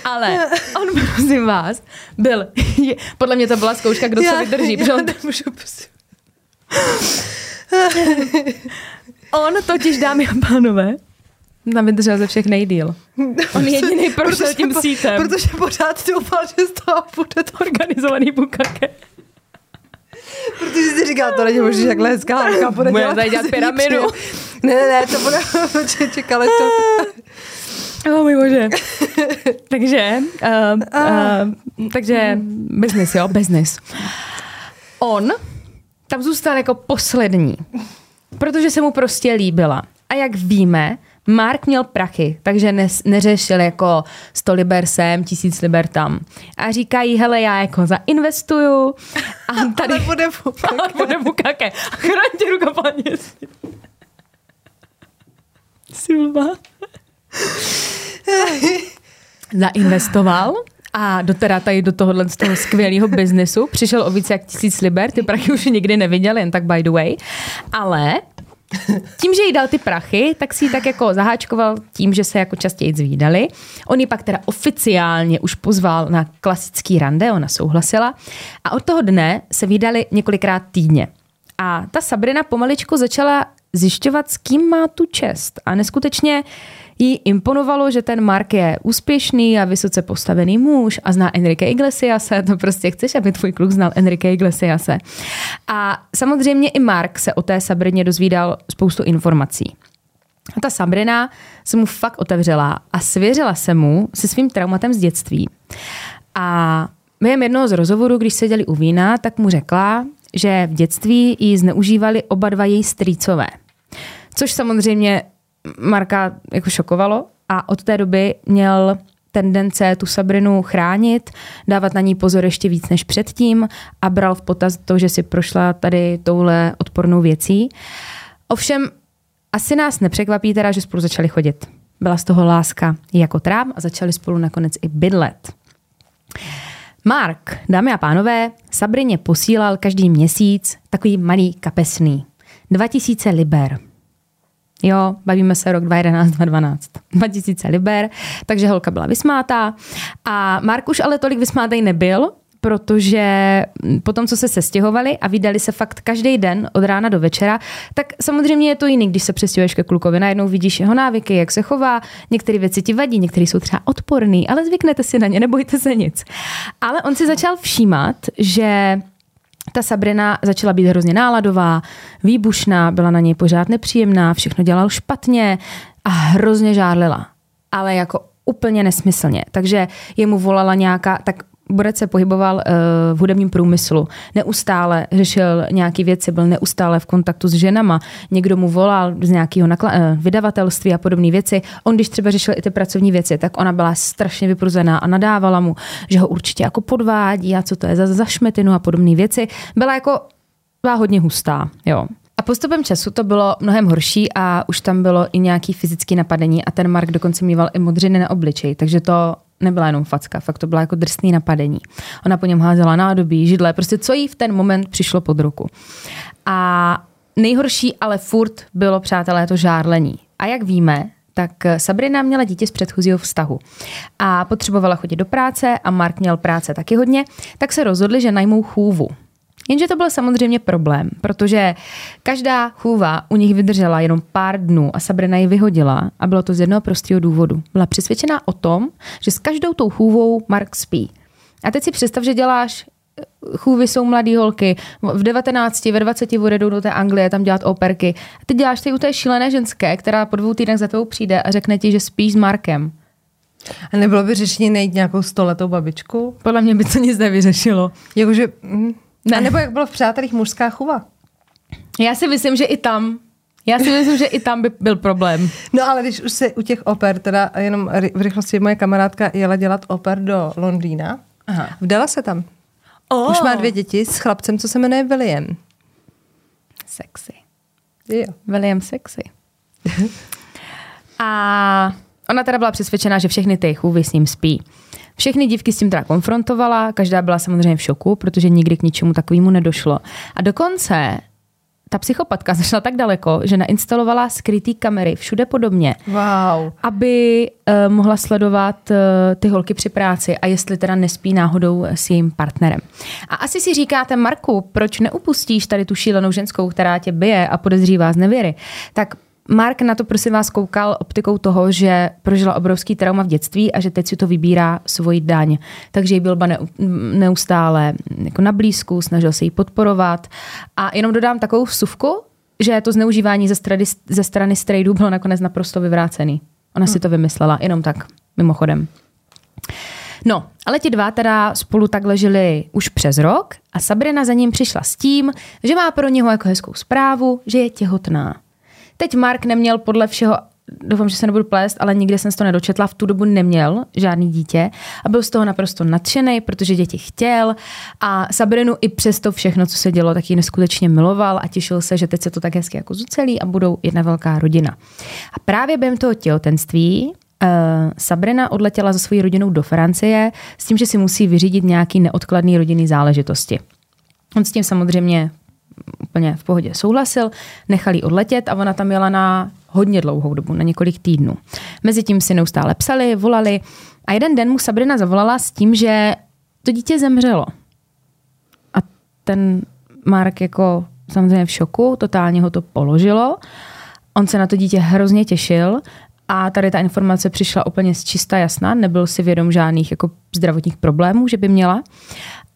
Ale 0.04 0.50
on, 0.80 0.88
prosím 1.14 1.46
vás, 1.46 1.82
byl, 2.18 2.46
je, 2.76 2.96
podle 3.18 3.36
mě 3.36 3.48
to 3.48 3.56
byla 3.56 3.74
zkouška, 3.74 4.08
kdo 4.08 4.22
co 4.22 4.36
vydrží. 4.38 4.76
Já, 4.88 4.94
on, 4.94 5.04
nemůžu, 5.04 5.44
prosím. 5.44 5.86
on 9.32 9.54
totiž, 9.66 9.98
dámy 9.98 10.28
a 10.28 10.46
pánové, 10.48 10.94
tam 11.74 11.86
vydržel 11.86 12.18
ze 12.18 12.26
všech 12.26 12.46
nejdíl. 12.46 12.94
On 13.54 13.68
jediný 13.68 14.10
prošel 14.10 14.54
tím 14.54 14.74
sítem. 14.74 15.22
Protože 15.22 15.48
pořád 15.58 16.08
doufal, 16.08 16.38
že 16.58 16.66
z 16.66 16.72
toho 16.72 17.02
bude 17.16 17.42
to 17.42 17.58
Organizovaný 17.60 18.30
bukake. 18.30 18.90
Protože 20.58 20.90
si 20.90 21.06
říká, 21.06 21.32
to 21.32 21.44
není 21.44 21.60
možná 21.60 21.86
takhle 21.86 22.08
hezká 22.08 22.42
holka, 22.42 22.70
bude 22.70 22.92
dělat, 22.92 23.14
tady 23.14 23.30
dělat 23.30 23.46
pyramidu. 23.50 24.06
Ne, 24.62 24.74
ne, 24.74 24.88
ne, 24.88 25.06
to 25.06 25.18
bude, 25.20 25.38
čekala 26.14 26.44
to. 26.44 26.70
Oh 28.06 28.22
můj 28.22 28.36
bože. 28.36 28.68
takže, 29.68 30.18
uh, 30.42 30.80
uh, 31.80 31.88
takže 31.92 32.38
business, 32.70 33.14
jo, 33.14 33.28
business. 33.28 33.78
On 34.98 35.32
tam 36.06 36.22
zůstal 36.22 36.56
jako 36.56 36.74
poslední, 36.74 37.56
protože 38.38 38.70
se 38.70 38.80
mu 38.80 38.90
prostě 38.90 39.32
líbila. 39.32 39.82
A 40.08 40.14
jak 40.14 40.34
víme, 40.34 40.98
Mark 41.30 41.66
měl 41.66 41.84
prachy, 41.84 42.38
takže 42.42 42.72
ne, 42.72 42.88
neřešil 43.04 43.60
jako 43.60 44.04
100 44.32 44.54
liber 44.54 44.86
sem, 44.86 45.24
1000 45.24 45.60
liber 45.60 45.86
tam. 45.86 46.20
A 46.56 46.70
říkají, 46.70 47.16
hele, 47.16 47.40
já 47.40 47.60
jako 47.60 47.86
zainvestuju 47.86 48.94
a 49.48 49.54
tady... 49.76 49.94
Ale 49.94 50.04
bude 50.04 50.28
Ale 50.70 50.88
bude 50.96 51.18
bukake. 51.18 51.70
Chraň 51.74 52.30
tě 52.38 52.50
ruka, 52.50 52.82
paní. 52.82 53.04
Silva. 55.92 56.46
Zainvestoval 59.54 60.54
a 60.92 61.22
do 61.22 61.34
teda 61.34 61.60
tady 61.60 61.82
do 61.82 61.92
tohohle 61.92 62.28
z 62.28 62.36
toho 62.36 62.56
skvělého 62.56 63.08
biznesu 63.08 63.68
přišel 63.72 64.02
o 64.02 64.10
více 64.10 64.32
jak 64.32 64.44
tisíc 64.44 64.80
liber, 64.80 65.10
ty 65.10 65.22
prachy 65.22 65.52
už 65.52 65.64
nikdy 65.64 65.96
neviděl, 65.96 66.38
jen 66.38 66.50
tak 66.50 66.64
by 66.64 66.82
the 66.82 66.90
way. 66.90 67.16
Ale 67.72 68.20
tím, 69.20 69.34
že 69.34 69.42
jí 69.42 69.52
dal 69.52 69.68
ty 69.68 69.78
prachy, 69.78 70.36
tak 70.38 70.54
si 70.54 70.64
ji 70.64 70.70
tak 70.70 70.86
jako 70.86 71.14
zaháčkoval 71.14 71.76
tím, 71.96 72.14
že 72.14 72.24
se 72.24 72.38
jako 72.38 72.56
častěji 72.56 72.94
zvídali. 72.96 73.48
On 73.88 74.00
ji 74.00 74.06
pak 74.06 74.22
teda 74.22 74.38
oficiálně 74.44 75.40
už 75.40 75.54
pozval 75.54 76.06
na 76.08 76.26
klasický 76.40 76.98
rande, 76.98 77.32
ona 77.32 77.48
souhlasila. 77.48 78.14
A 78.64 78.72
od 78.72 78.82
toho 78.82 79.02
dne 79.02 79.42
se 79.52 79.66
výdali 79.66 80.06
několikrát 80.10 80.62
týdně. 80.72 81.08
A 81.58 81.86
ta 81.90 82.00
Sabrina 82.00 82.42
pomaličku 82.42 82.96
začala 82.96 83.46
zjišťovat, 83.72 84.30
s 84.30 84.36
kým 84.36 84.68
má 84.68 84.88
tu 84.88 85.06
čest. 85.06 85.60
A 85.66 85.74
neskutečně 85.74 86.42
jí 87.00 87.16
imponovalo, 87.24 87.90
že 87.90 88.02
ten 88.02 88.20
Mark 88.20 88.54
je 88.54 88.78
úspěšný 88.82 89.58
a 89.58 89.64
vysoce 89.64 90.02
postavený 90.02 90.58
muž 90.58 91.00
a 91.04 91.12
zná 91.12 91.36
Enrique 91.36 91.70
Iglesiase. 91.70 92.42
To 92.42 92.56
prostě 92.56 92.90
chceš, 92.90 93.14
aby 93.14 93.32
tvůj 93.32 93.52
kluk 93.52 93.70
znal 93.70 93.90
Enrique 93.94 94.32
Iglesiase. 94.32 94.98
A 95.68 96.02
samozřejmě 96.16 96.68
i 96.68 96.80
Mark 96.80 97.18
se 97.18 97.34
o 97.34 97.42
té 97.42 97.60
Sabrině 97.60 98.04
dozvídal 98.04 98.58
spoustu 98.70 99.02
informací. 99.02 99.76
A 100.56 100.60
ta 100.60 100.70
Sabrina 100.70 101.30
se 101.64 101.76
mu 101.76 101.86
fakt 101.86 102.18
otevřela 102.18 102.78
a 102.92 103.00
svěřila 103.00 103.54
se 103.54 103.74
mu 103.74 104.08
se 104.14 104.28
svým 104.28 104.50
traumatem 104.50 104.92
z 104.92 104.98
dětství. 104.98 105.48
A 106.34 106.88
během 107.20 107.42
jednoho 107.42 107.68
z 107.68 107.72
rozhovorů, 107.72 108.18
když 108.18 108.34
seděli 108.34 108.66
u 108.66 108.74
vína, 108.74 109.18
tak 109.18 109.38
mu 109.38 109.50
řekla, 109.50 110.06
že 110.34 110.68
v 110.70 110.74
dětství 110.74 111.36
ji 111.40 111.58
zneužívali 111.58 112.22
oba 112.22 112.48
dva 112.48 112.64
její 112.64 112.84
strýcové. 112.84 113.46
Což 114.34 114.52
samozřejmě 114.52 115.22
Marka 115.80 116.32
jako 116.52 116.70
šokovalo 116.70 117.26
a 117.48 117.68
od 117.68 117.82
té 117.82 117.98
doby 117.98 118.34
měl 118.46 118.98
tendence 119.32 119.96
tu 119.96 120.06
Sabrinu 120.06 120.62
chránit, 120.62 121.30
dávat 121.68 121.94
na 121.94 122.00
ní 122.00 122.14
pozor 122.14 122.44
ještě 122.44 122.68
víc 122.68 122.88
než 122.88 123.04
předtím 123.04 123.68
a 124.02 124.10
bral 124.10 124.34
v 124.34 124.42
potaz 124.42 124.76
to, 124.76 124.98
že 124.98 125.08
si 125.08 125.22
prošla 125.22 125.72
tady 125.72 126.18
touhle 126.22 126.74
odpornou 126.78 127.20
věcí. 127.20 127.68
Ovšem, 128.48 128.90
asi 129.52 129.76
nás 129.76 130.00
nepřekvapí 130.00 130.54
teda, 130.54 130.72
že 130.72 130.80
spolu 130.80 131.00
začali 131.00 131.28
chodit. 131.28 131.66
Byla 132.00 132.16
z 132.16 132.24
toho 132.24 132.44
láska 132.44 132.96
jako 133.12 133.40
trám 133.40 133.72
a 133.76 133.80
začali 133.80 134.12
spolu 134.12 134.38
nakonec 134.38 134.72
i 134.82 134.88
bydlet. 134.88 135.52
Mark, 137.04 137.58
dámy 137.68 137.92
a 137.92 137.98
pánové, 137.98 138.50
Sabrině 138.70 139.18
posílal 139.18 139.76
každý 139.76 140.10
měsíc 140.10 140.78
takový 140.90 141.16
malý 141.16 141.54
kapesný. 141.54 142.24
2000 142.70 143.30
liber. 143.30 143.89
Jo, 144.82 145.16
bavíme 145.26 145.54
se 145.54 145.72
rok 145.72 145.84
2011, 145.84 146.30
2012. 146.30 146.90
2000 147.12 147.68
liber, 147.68 148.10
takže 148.46 148.68
holka 148.68 148.90
byla 148.90 149.06
vysmátá. 149.06 149.74
A 150.24 150.60
Mark 150.60 150.88
už 150.88 151.00
ale 151.00 151.18
tolik 151.18 151.38
vysmátej 151.38 151.82
nebyl, 151.82 152.32
protože 152.60 153.64
po 154.02 154.12
tom, 154.12 154.26
co 154.26 154.36
se 154.36 154.48
sestěhovali 154.48 155.18
a 155.18 155.28
vydali 155.28 155.60
se 155.60 155.72
fakt 155.72 156.00
každý 156.00 156.38
den 156.38 156.70
od 156.72 156.84
rána 156.84 157.08
do 157.08 157.20
večera, 157.20 157.58
tak 157.94 158.12
samozřejmě 158.22 158.68
je 158.68 158.76
to 158.76 158.86
jiný, 158.86 159.08
když 159.08 159.22
se 159.22 159.32
přestěhuješ 159.32 159.74
ke 159.74 159.82
klukovi. 159.82 160.20
Najednou 160.20 160.48
vidíš 160.48 160.80
jeho 160.80 160.94
návyky, 160.94 161.34
jak 161.34 161.50
se 161.50 161.62
chová, 161.62 162.00
některé 162.30 162.58
věci 162.58 162.82
ti 162.82 162.94
vadí, 162.94 163.18
některé 163.18 163.46
jsou 163.46 163.58
třeba 163.58 163.82
odporné, 163.84 164.42
ale 164.48 164.66
zvyknete 164.66 165.02
si 165.02 165.18
na 165.18 165.26
ně, 165.26 165.40
nebojte 165.40 165.78
se 165.78 165.94
nic. 165.94 166.24
Ale 166.80 167.02
on 167.02 167.14
si 167.14 167.26
začal 167.26 167.56
všímat, 167.56 168.16
že 168.38 168.98
ta 169.72 169.82
Sabrina 169.82 170.38
začala 170.42 170.72
být 170.72 170.86
hrozně 170.86 171.14
náladová, 171.14 171.82
výbušná, 172.24 172.90
byla 172.90 173.10
na 173.10 173.20
něj 173.20 173.34
pořád 173.34 173.68
nepříjemná, 173.68 174.34
všechno 174.34 174.64
dělal 174.64 174.88
špatně 174.88 175.58
a 176.04 176.08
hrozně 176.08 176.74
žárlila. 176.74 177.26
Ale 177.72 177.94
jako 177.94 178.24
úplně 178.44 178.82
nesmyslně. 178.82 179.44
Takže 179.50 179.88
jemu 180.16 180.38
volala 180.38 180.74
nějaká, 180.74 181.18
tak 181.24 181.42
Borec 181.70 181.96
se 181.96 182.06
pohyboval 182.06 182.54
uh, 182.54 182.62
v 183.18 183.20
hudebním 183.20 183.50
průmyslu. 183.50 184.08
Neustále 184.34 185.06
řešil 185.12 185.66
nějaké 185.70 186.04
věci, 186.04 186.32
byl 186.32 186.46
neustále 186.46 187.00
v 187.00 187.06
kontaktu 187.06 187.48
s 187.48 187.52
ženama. 187.52 188.00
Někdo 188.30 188.56
mu 188.56 188.68
volal 188.68 189.14
z 189.22 189.30
nějakého 189.30 189.68
nakla- 189.68 190.12
uh, 190.12 190.18
vydavatelství 190.18 190.94
a 190.94 190.98
podobné 190.98 191.30
věci. 191.30 191.62
On, 191.84 191.94
když 191.94 192.08
třeba 192.08 192.30
řešil 192.30 192.54
i 192.56 192.62
ty 192.62 192.70
pracovní 192.70 193.12
věci, 193.12 193.38
tak 193.38 193.60
ona 193.60 193.72
byla 193.72 193.94
strašně 193.94 194.48
vypruzená 194.48 194.98
a 194.98 195.06
nadávala 195.06 195.60
mu, 195.60 195.76
že 196.08 196.18
ho 196.18 196.28
určitě 196.28 196.62
jako 196.62 196.80
podvádí 196.80 197.56
a 197.56 197.62
co 197.62 197.76
to 197.76 197.86
je 197.86 197.96
za 197.96 198.06
zašmetinu 198.06 198.72
a 198.72 198.78
podobné 198.78 199.14
věci. 199.14 199.48
Byla 199.76 199.94
jako 199.94 200.20
byla 200.82 200.94
hodně 200.94 201.20
hustá, 201.20 201.70
jo. 201.86 202.06
A 202.36 202.42
postupem 202.42 202.84
času 202.84 203.10
to 203.10 203.24
bylo 203.24 203.56
mnohem 203.60 203.86
horší 203.86 204.28
a 204.34 204.64
už 204.68 204.80
tam 204.80 205.02
bylo 205.02 205.26
i 205.32 205.38
nějaký 205.38 205.72
fyzický 205.72 206.16
napadení 206.16 206.64
a 206.64 206.70
ten 206.70 206.88
Mark 206.88 207.10
dokonce 207.10 207.44
mýval 207.44 207.68
i 207.74 207.78
modřiny 207.78 208.18
na 208.18 208.30
obličeji, 208.30 208.74
takže 208.74 209.00
to 209.00 209.12
nebyla 209.60 209.86
jenom 209.86 210.04
facka, 210.04 210.40
fakt 210.40 210.58
to 210.58 210.66
byla 210.66 210.80
jako 210.80 210.96
drsný 210.96 211.32
napadení. 211.32 211.78
Ona 212.26 212.36
po 212.36 212.46
něm 212.46 212.60
házela 212.60 212.96
nádobí, 212.96 213.46
židle, 213.46 213.72
prostě 213.72 213.98
co 213.98 214.12
jí 214.12 214.28
v 214.28 214.34
ten 214.34 214.52
moment 214.52 214.88
přišlo 214.88 215.20
pod 215.20 215.40
ruku. 215.40 215.66
A 216.46 217.02
nejhorší 217.36 217.96
ale 217.96 218.18
furt 218.18 218.62
bylo, 218.74 219.00
přátelé, 219.00 219.46
to 219.46 219.56
žárlení. 219.56 220.18
A 220.38 220.46
jak 220.46 220.62
víme, 220.62 221.10
tak 221.34 221.50
Sabrina 221.76 222.22
měla 222.22 222.44
dítě 222.44 222.66
z 222.66 222.70
předchozího 222.70 223.18
vztahu 223.18 223.58
a 224.18 224.44
potřebovala 224.44 224.96
chodit 224.96 225.16
do 225.16 225.24
práce 225.24 225.78
a 225.84 225.90
Mark 225.90 226.20
měl 226.20 226.36
práce 226.36 226.74
taky 226.74 226.96
hodně, 226.96 227.24
tak 227.58 227.72
se 227.72 227.84
rozhodli, 227.84 228.20
že 228.20 228.32
najmou 228.32 228.62
chůvu. 228.62 229.08
Jenže 229.68 229.88
to 229.88 229.96
byl 229.96 230.10
samozřejmě 230.10 230.58
problém, 230.58 231.10
protože 231.20 231.74
každá 232.22 232.68
chůva 232.68 233.22
u 233.28 233.36
nich 233.36 233.54
vydržela 233.54 234.00
jenom 234.00 234.22
pár 234.32 234.66
dnů 234.66 234.90
a 234.96 235.00
Sabrina 235.00 235.36
ji 235.36 235.46
vyhodila 235.46 236.10
a 236.20 236.26
bylo 236.26 236.42
to 236.42 236.54
z 236.54 236.60
jednoho 236.60 236.80
prostého 236.80 237.20
důvodu. 237.20 237.62
Byla 237.72 237.86
přesvědčená 237.86 238.48
o 238.48 238.52
tom, 238.52 238.88
že 239.20 239.30
s 239.30 239.38
každou 239.38 239.74
tou 239.74 239.90
chůvou 239.90 240.42
Mark 240.48 240.76
spí. 240.76 241.10
A 241.64 241.70
teď 241.70 241.84
si 241.84 241.90
představ, 241.90 242.24
že 242.24 242.34
děláš 242.34 242.86
chůvy 243.56 243.88
jsou 243.88 244.04
mladý 244.04 244.36
holky, 244.36 244.76
v 245.02 245.22
19, 245.22 245.84
ve 245.84 246.00
20 246.00 246.32
odjedou 246.32 246.70
do 246.70 246.80
té 246.80 246.92
Anglie 246.92 247.30
tam 247.30 247.42
dělat 247.42 247.60
operky. 247.64 248.14
A 248.36 248.40
ty 248.46 248.54
děláš 248.54 248.80
ty 248.80 248.92
u 248.92 248.98
té 248.98 249.12
šílené 249.12 249.50
ženské, 249.50 249.96
která 249.96 250.26
po 250.26 250.36
dvou 250.36 250.54
týdnech 250.54 250.78
za 250.78 250.88
tebou 250.88 251.04
přijde 251.04 251.42
a 251.42 251.50
řekne 251.50 251.78
ti, 251.78 251.92
že 251.92 252.00
spíš 252.00 252.32
s 252.32 252.36
Markem. 252.36 252.92
A 253.92 253.96
nebylo 253.96 254.22
by 254.22 254.34
řešení 254.34 254.70
najít 254.70 254.94
nějakou 254.94 255.22
stoletou 255.22 255.68
babičku? 255.68 256.36
Podle 256.42 256.62
mě 256.62 256.74
by 256.74 256.84
to 256.84 256.98
nic 256.98 257.18
nevyřešilo. 257.18 257.92
Jakože, 258.16 258.48
mm. 258.62 258.94
Ne. 259.24 259.36
A 259.36 259.40
nebo 259.40 259.58
jak 259.58 259.72
bylo 259.72 259.86
v 259.86 259.90
Přátelích 259.90 260.32
mužská 260.32 260.70
chuva? 260.70 261.04
Já 262.00 262.14
si 262.14 262.28
myslím, 262.28 262.56
že 262.56 262.64
i 262.64 262.76
tam 262.76 263.18
já 263.66 263.78
si 263.78 263.90
myslím, 263.90 264.18
že 264.18 264.24
i 264.24 264.40
tam 264.40 264.62
by 264.62 264.70
byl 264.80 264.96
problém. 264.96 265.50
No 265.72 265.82
ale 265.88 266.02
když 266.02 266.20
už 266.20 266.32
se 266.32 266.52
u 266.52 266.62
těch 266.62 266.82
oper, 266.82 267.18
teda 267.18 267.50
jenom 267.58 267.90
v 268.14 268.20
rychlosti 268.20 268.60
moje 268.60 268.76
kamarádka 268.76 269.30
jela 269.34 269.56
dělat 269.56 269.84
oper 269.88 270.18
do 270.18 270.52
Londýna, 270.56 271.20
Aha. 271.46 271.68
vdala 271.80 272.06
se 272.06 272.22
tam. 272.22 272.44
Oh. 273.08 273.30
Už 273.30 273.40
má 273.40 273.54
dvě 273.54 273.72
děti 273.72 274.04
s 274.04 274.18
chlapcem, 274.18 274.58
co 274.58 274.68
se 274.68 274.78
jmenuje 274.78 275.04
William. 275.04 275.46
Sexy. 276.86 277.32
Jo. 278.08 278.24
William 278.46 278.80
sexy. 278.80 279.22
A 281.18 281.92
ona 282.30 282.44
teda 282.44 282.58
byla 282.58 282.70
přesvědčená, 282.70 283.18
že 283.18 283.28
všechny 283.28 283.56
ty 283.56 283.74
chůvy 283.74 284.04
s 284.04 284.12
ním 284.12 284.26
spí. 284.26 284.62
Všechny 285.20 285.46
dívky 285.46 285.72
s 285.72 285.78
tím 285.78 285.90
teda 285.90 286.04
konfrontovala, 286.04 286.92
každá 286.92 287.22
byla 287.22 287.38
samozřejmě 287.38 287.76
v 287.76 287.82
šoku, 287.82 288.16
protože 288.16 288.48
nikdy 288.48 288.76
k 288.76 288.82
ničemu 288.82 289.12
takovému 289.12 289.50
nedošlo. 289.50 289.98
A 290.36 290.42
dokonce 290.42 291.18
ta 291.88 291.98
psychopatka 291.98 292.54
zašla 292.60 292.80
tak 292.80 292.96
daleko, 292.96 293.40
že 293.44 293.56
nainstalovala 293.56 294.28
skrytý 294.28 294.74
kamery 294.74 295.16
všude 295.16 295.46
podobně, 295.46 295.94
Wow. 296.06 296.72
aby 296.82 297.50
uh, 297.86 297.92
mohla 297.92 298.16
sledovat 298.16 298.90
uh, 298.90 298.96
ty 299.38 299.48
holky 299.48 299.74
při 299.74 299.88
práci 299.88 300.38
a 300.38 300.46
jestli 300.46 300.76
teda 300.76 300.94
nespí 300.94 301.32
náhodou 301.32 301.84
s 301.94 302.10
jejím 302.10 302.30
partnerem. 302.30 302.80
A 303.28 303.34
asi 303.34 303.60
si 303.60 303.74
říkáte, 303.74 304.16
Marku, 304.16 304.60
proč 304.60 305.00
neupustíš 305.00 305.66
tady 305.66 305.84
tu 305.84 305.94
šílenou 305.94 306.32
ženskou, 306.32 306.68
která 306.68 306.98
tě 306.98 307.12
bije 307.12 307.48
a 307.48 307.58
podezřívá 307.58 308.12
z 308.12 308.16
nevěry? 308.16 308.54
Tak 308.92 309.14
Mark 309.52 309.82
na 309.82 309.94
to 309.94 310.04
prosím 310.04 310.32
vás 310.32 310.50
koukal 310.50 310.96
optikou 311.00 311.38
toho, 311.38 311.72
že 311.72 312.10
prožila 312.22 312.54
obrovský 312.54 312.96
trauma 312.96 313.22
v 313.22 313.26
dětství 313.26 313.72
a 313.72 313.80
že 313.80 313.90
teď 313.90 314.06
si 314.06 314.16
to 314.16 314.26
vybírá 314.26 314.80
svoji 314.86 315.20
daň. 315.20 315.58
Takže 315.90 316.14
jí 316.14 316.20
byl 316.20 316.36
ba 316.36 316.46
neustále 317.12 317.92
jako 318.18 318.42
na 318.42 318.52
blízku, 318.52 319.02
snažil 319.02 319.32
se 319.32 319.44
jí 319.44 319.50
podporovat. 319.50 320.26
A 320.76 320.96
jenom 320.96 321.12
dodám 321.12 321.38
takovou 321.38 321.64
vsuvku, 321.64 322.22
že 322.60 322.80
to 322.80 322.92
zneužívání 322.92 323.48
ze 323.48 323.54
strany, 323.54 323.84
ze 324.08 324.24
strany 324.24 324.56
strejdů 324.56 324.94
bylo 324.94 325.10
nakonec 325.10 325.40
naprosto 325.40 325.80
vyvrácený. 325.80 326.40
Ona 326.76 326.86
si 326.86 327.00
to 327.00 327.08
vymyslela, 327.08 327.58
jenom 327.60 327.82
tak, 327.82 328.06
mimochodem. 328.36 328.88
No, 330.24 330.46
ale 330.66 330.78
ti 330.78 330.90
dva 330.90 331.10
teda 331.10 331.54
spolu 331.54 331.88
takhle 331.88 332.16
žili 332.16 332.64
už 332.72 332.88
přes 332.88 333.18
rok 333.18 333.54
a 333.72 333.80
Sabrina 333.80 334.24
za 334.24 334.32
ním 334.32 334.50
přišla 334.50 334.82
s 334.82 334.96
tím, 334.96 335.32
že 335.64 335.74
má 335.74 335.90
pro 335.90 336.08
něho 336.08 336.30
jako 336.30 336.48
hezkou 336.48 336.74
zprávu, 336.74 337.40
že 337.46 337.58
je 337.58 337.70
těhotná. 337.70 338.36
Teď 339.00 339.14
Mark 339.14 339.44
neměl 339.44 339.78
podle 339.78 340.06
všeho, 340.06 340.36
doufám, 340.84 341.08
že 341.08 341.16
se 341.16 341.26
nebudu 341.26 341.44
plést, 341.44 341.76
ale 341.80 341.94
nikdy 341.94 342.18
jsem 342.18 342.32
toho 342.32 342.46
nedočetla, 342.46 342.86
v 342.86 342.94
tu 342.94 343.06
dobu 343.06 343.24
neměl 343.24 343.84
žádný 343.96 344.30
dítě 344.30 344.70
a 345.04 345.08
byl 345.08 345.22
z 345.22 345.30
toho 345.30 345.44
naprosto 345.44 345.84
nadšený, 345.84 346.40
protože 346.40 346.74
děti 346.74 346.98
chtěl 346.98 347.56
a 348.00 348.28
Sabrinu 348.32 348.76
i 348.80 348.88
přes 348.88 349.20
to 349.20 349.32
všechno, 349.32 349.66
co 349.66 349.76
se 349.76 349.92
dělo, 349.92 350.14
tak 350.14 350.30
ji 350.30 350.36
neskutečně 350.36 350.88
miloval 350.88 351.40
a 351.42 351.48
těšil 351.48 351.80
se, 351.80 351.96
že 351.96 352.06
teď 352.06 352.22
se 352.22 352.30
to 352.30 352.40
tak 352.40 352.54
hezky 352.54 352.76
jako 352.76 352.94
zucelí 352.94 353.40
a 353.42 353.46
budou 353.46 353.78
jedna 353.82 354.02
velká 354.02 354.38
rodina. 354.38 354.76
A 355.32 355.38
právě 355.44 355.76
během 355.76 355.96
toho 355.96 356.14
těhotenství 356.14 357.12
Uh, 357.42 357.92
Sabrina 357.98 358.52
odletěla 358.52 358.92
za 358.92 358.98
svojí 358.98 359.22
rodinou 359.22 359.50
do 359.50 359.62
Francie 359.62 360.32
s 360.58 360.66
tím, 360.66 360.76
že 360.76 360.86
si 360.86 360.98
musí 360.98 361.26
vyřídit 361.26 361.64
nějaký 361.64 362.00
neodkladný 362.00 362.58
rodinný 362.58 362.86
záležitosti. 362.86 363.58
On 364.36 364.44
s 364.44 364.52
tím 364.52 364.64
samozřejmě 364.64 365.30
úplně 366.02 366.36
v 366.36 366.44
pohodě 366.44 366.74
souhlasil, 366.74 367.30
nechal 367.68 367.94
jí 367.94 368.02
odletět 368.02 368.48
a 368.48 368.54
ona 368.54 368.72
tam 368.72 368.92
jela 368.92 369.08
na 369.08 369.50
hodně 369.68 370.00
dlouhou 370.00 370.34
dobu, 370.34 370.52
na 370.52 370.62
několik 370.62 370.98
týdnů. 370.98 371.36
Mezitím 371.82 372.20
si 372.20 372.34
neustále 372.34 372.74
psali, 372.74 373.16
volali 373.16 373.60
a 374.04 374.12
jeden 374.12 374.34
den 374.34 374.50
mu 374.50 374.58
Sabrina 374.58 374.98
zavolala 374.98 375.38
s 375.38 375.50
tím, 375.50 375.74
že 375.74 376.14
to 376.62 376.72
dítě 376.72 376.98
zemřelo. 376.98 377.46
A 378.74 378.78
ten 379.24 379.62
Mark 380.06 380.40
jako 380.40 380.84
samozřejmě 381.12 381.46
v 381.46 381.50
šoku, 381.50 381.96
totálně 381.98 382.42
ho 382.42 382.50
to 382.50 382.62
položilo. 382.62 383.36
On 384.14 384.26
se 384.26 384.38
na 384.38 384.46
to 384.46 384.56
dítě 384.56 384.78
hrozně 384.78 385.24
těšil 385.24 385.80
a 386.28 386.50
tady 386.50 386.70
ta 386.70 386.78
informace 386.78 387.30
přišla 387.30 387.66
úplně 387.66 387.94
z 387.94 388.04
čista 388.04 388.38
jasná, 388.38 388.74
nebyl 388.74 389.06
si 389.06 389.22
vědom 389.22 389.52
žádných 389.52 389.90
jako 389.90 390.10
zdravotních 390.36 390.76
problémů, 390.76 391.28
že 391.28 391.36
by 391.36 391.48
měla. 391.48 391.82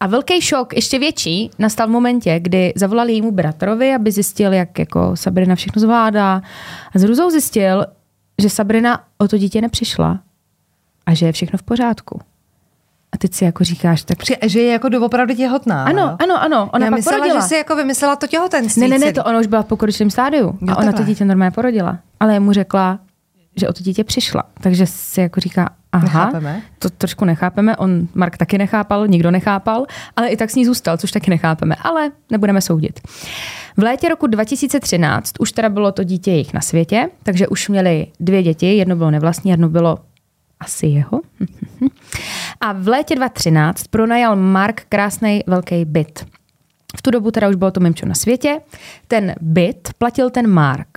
A 0.05 0.07
velký 0.07 0.41
šok, 0.41 0.73
ještě 0.75 0.99
větší, 0.99 1.51
nastal 1.59 1.87
v 1.87 1.89
momentě, 1.89 2.39
kdy 2.39 2.73
zavolali 2.75 3.11
jejímu 3.11 3.31
bratrovi, 3.31 3.93
aby 3.95 4.11
zjistil, 4.11 4.53
jak 4.53 4.79
jako 4.79 5.15
Sabrina 5.15 5.55
všechno 5.55 5.79
zvládá. 5.79 6.41
A 6.95 6.99
s 6.99 7.03
hrůzou 7.03 7.29
zjistil, 7.29 7.85
že 8.41 8.49
Sabrina 8.49 9.03
o 9.17 9.27
to 9.27 9.37
dítě 9.37 9.61
nepřišla 9.61 10.19
a 11.05 11.13
že 11.13 11.25
je 11.25 11.31
všechno 11.31 11.57
v 11.57 11.63
pořádku. 11.63 12.19
A 13.11 13.17
teď 13.17 13.33
si 13.33 13.45
jako 13.45 13.63
říkáš, 13.63 14.03
tak... 14.03 14.17
Že 14.45 14.61
je 14.61 14.71
jako 14.71 14.89
doopravdy 14.89 15.35
těhotná. 15.35 15.83
Ano, 15.83 16.01
jo? 16.01 16.15
ano, 16.19 16.41
ano. 16.41 16.69
Ona 16.73 16.85
Já 16.85 16.91
pak 16.91 16.99
myslela, 16.99 17.17
porodila. 17.17 17.41
že 17.41 17.47
si 17.47 17.55
jako 17.55 17.75
vymyslela 17.75 18.15
to 18.15 18.27
těhotenství. 18.27 18.81
Ne, 18.81 18.87
ne, 18.87 18.97
ne, 18.97 19.13
to 19.13 19.23
ona 19.23 19.39
už 19.39 19.47
byla 19.47 19.61
v 19.61 19.65
pokročilém 19.65 20.09
stádiu. 20.09 20.45
Jo, 20.45 20.53
a 20.61 20.61
ona 20.61 20.75
to 20.75 20.81
takhle. 20.85 21.05
dítě 21.05 21.25
normálně 21.25 21.51
porodila. 21.51 21.99
Ale 22.19 22.39
mu 22.39 22.53
řekla, 22.53 22.99
že 23.55 23.67
o 23.67 23.73
to 23.73 23.83
dítě 23.83 24.03
přišla. 24.03 24.43
Takže 24.61 24.85
si 24.87 25.21
jako 25.21 25.39
říká, 25.39 25.69
aha, 25.95 26.25
Nechápeme. 26.25 26.61
to 26.79 26.89
trošku 26.89 27.25
nechápeme. 27.25 27.77
On, 27.77 28.07
Mark 28.15 28.37
taky 28.37 28.57
nechápal, 28.57 29.07
nikdo 29.07 29.31
nechápal, 29.31 29.85
ale 30.15 30.27
i 30.27 30.37
tak 30.37 30.49
s 30.49 30.55
ní 30.55 30.65
zůstal, 30.65 30.97
což 30.97 31.11
taky 31.11 31.29
nechápeme. 31.31 31.75
Ale 31.81 32.11
nebudeme 32.31 32.61
soudit. 32.61 32.99
V 33.77 33.83
létě 33.83 34.09
roku 34.09 34.27
2013 34.27 35.31
už 35.39 35.51
teda 35.51 35.69
bylo 35.69 35.91
to 35.91 36.03
dítě 36.03 36.31
jejich 36.31 36.53
na 36.53 36.61
světě, 36.61 37.09
takže 37.23 37.47
už 37.47 37.69
měli 37.69 38.07
dvě 38.19 38.43
děti, 38.43 38.77
jedno 38.77 38.95
bylo 38.95 39.11
nevlastní, 39.11 39.51
jedno 39.51 39.69
bylo 39.69 39.97
asi 40.59 40.87
jeho. 40.87 41.21
A 42.61 42.73
v 42.73 42.87
létě 42.87 43.15
2013 43.15 43.87
pronajal 43.87 44.35
Mark 44.35 44.81
krásný 44.89 45.43
velký 45.47 45.85
byt. 45.85 46.25
V 46.97 47.01
tu 47.01 47.11
dobu 47.11 47.31
teda 47.31 47.49
už 47.49 47.55
bylo 47.55 47.71
to 47.71 47.79
mimčo 47.79 48.05
na 48.05 48.15
světě. 48.15 48.61
Ten 49.07 49.35
byt 49.41 49.89
platil 49.97 50.29
ten 50.29 50.47
Mark. 50.49 50.87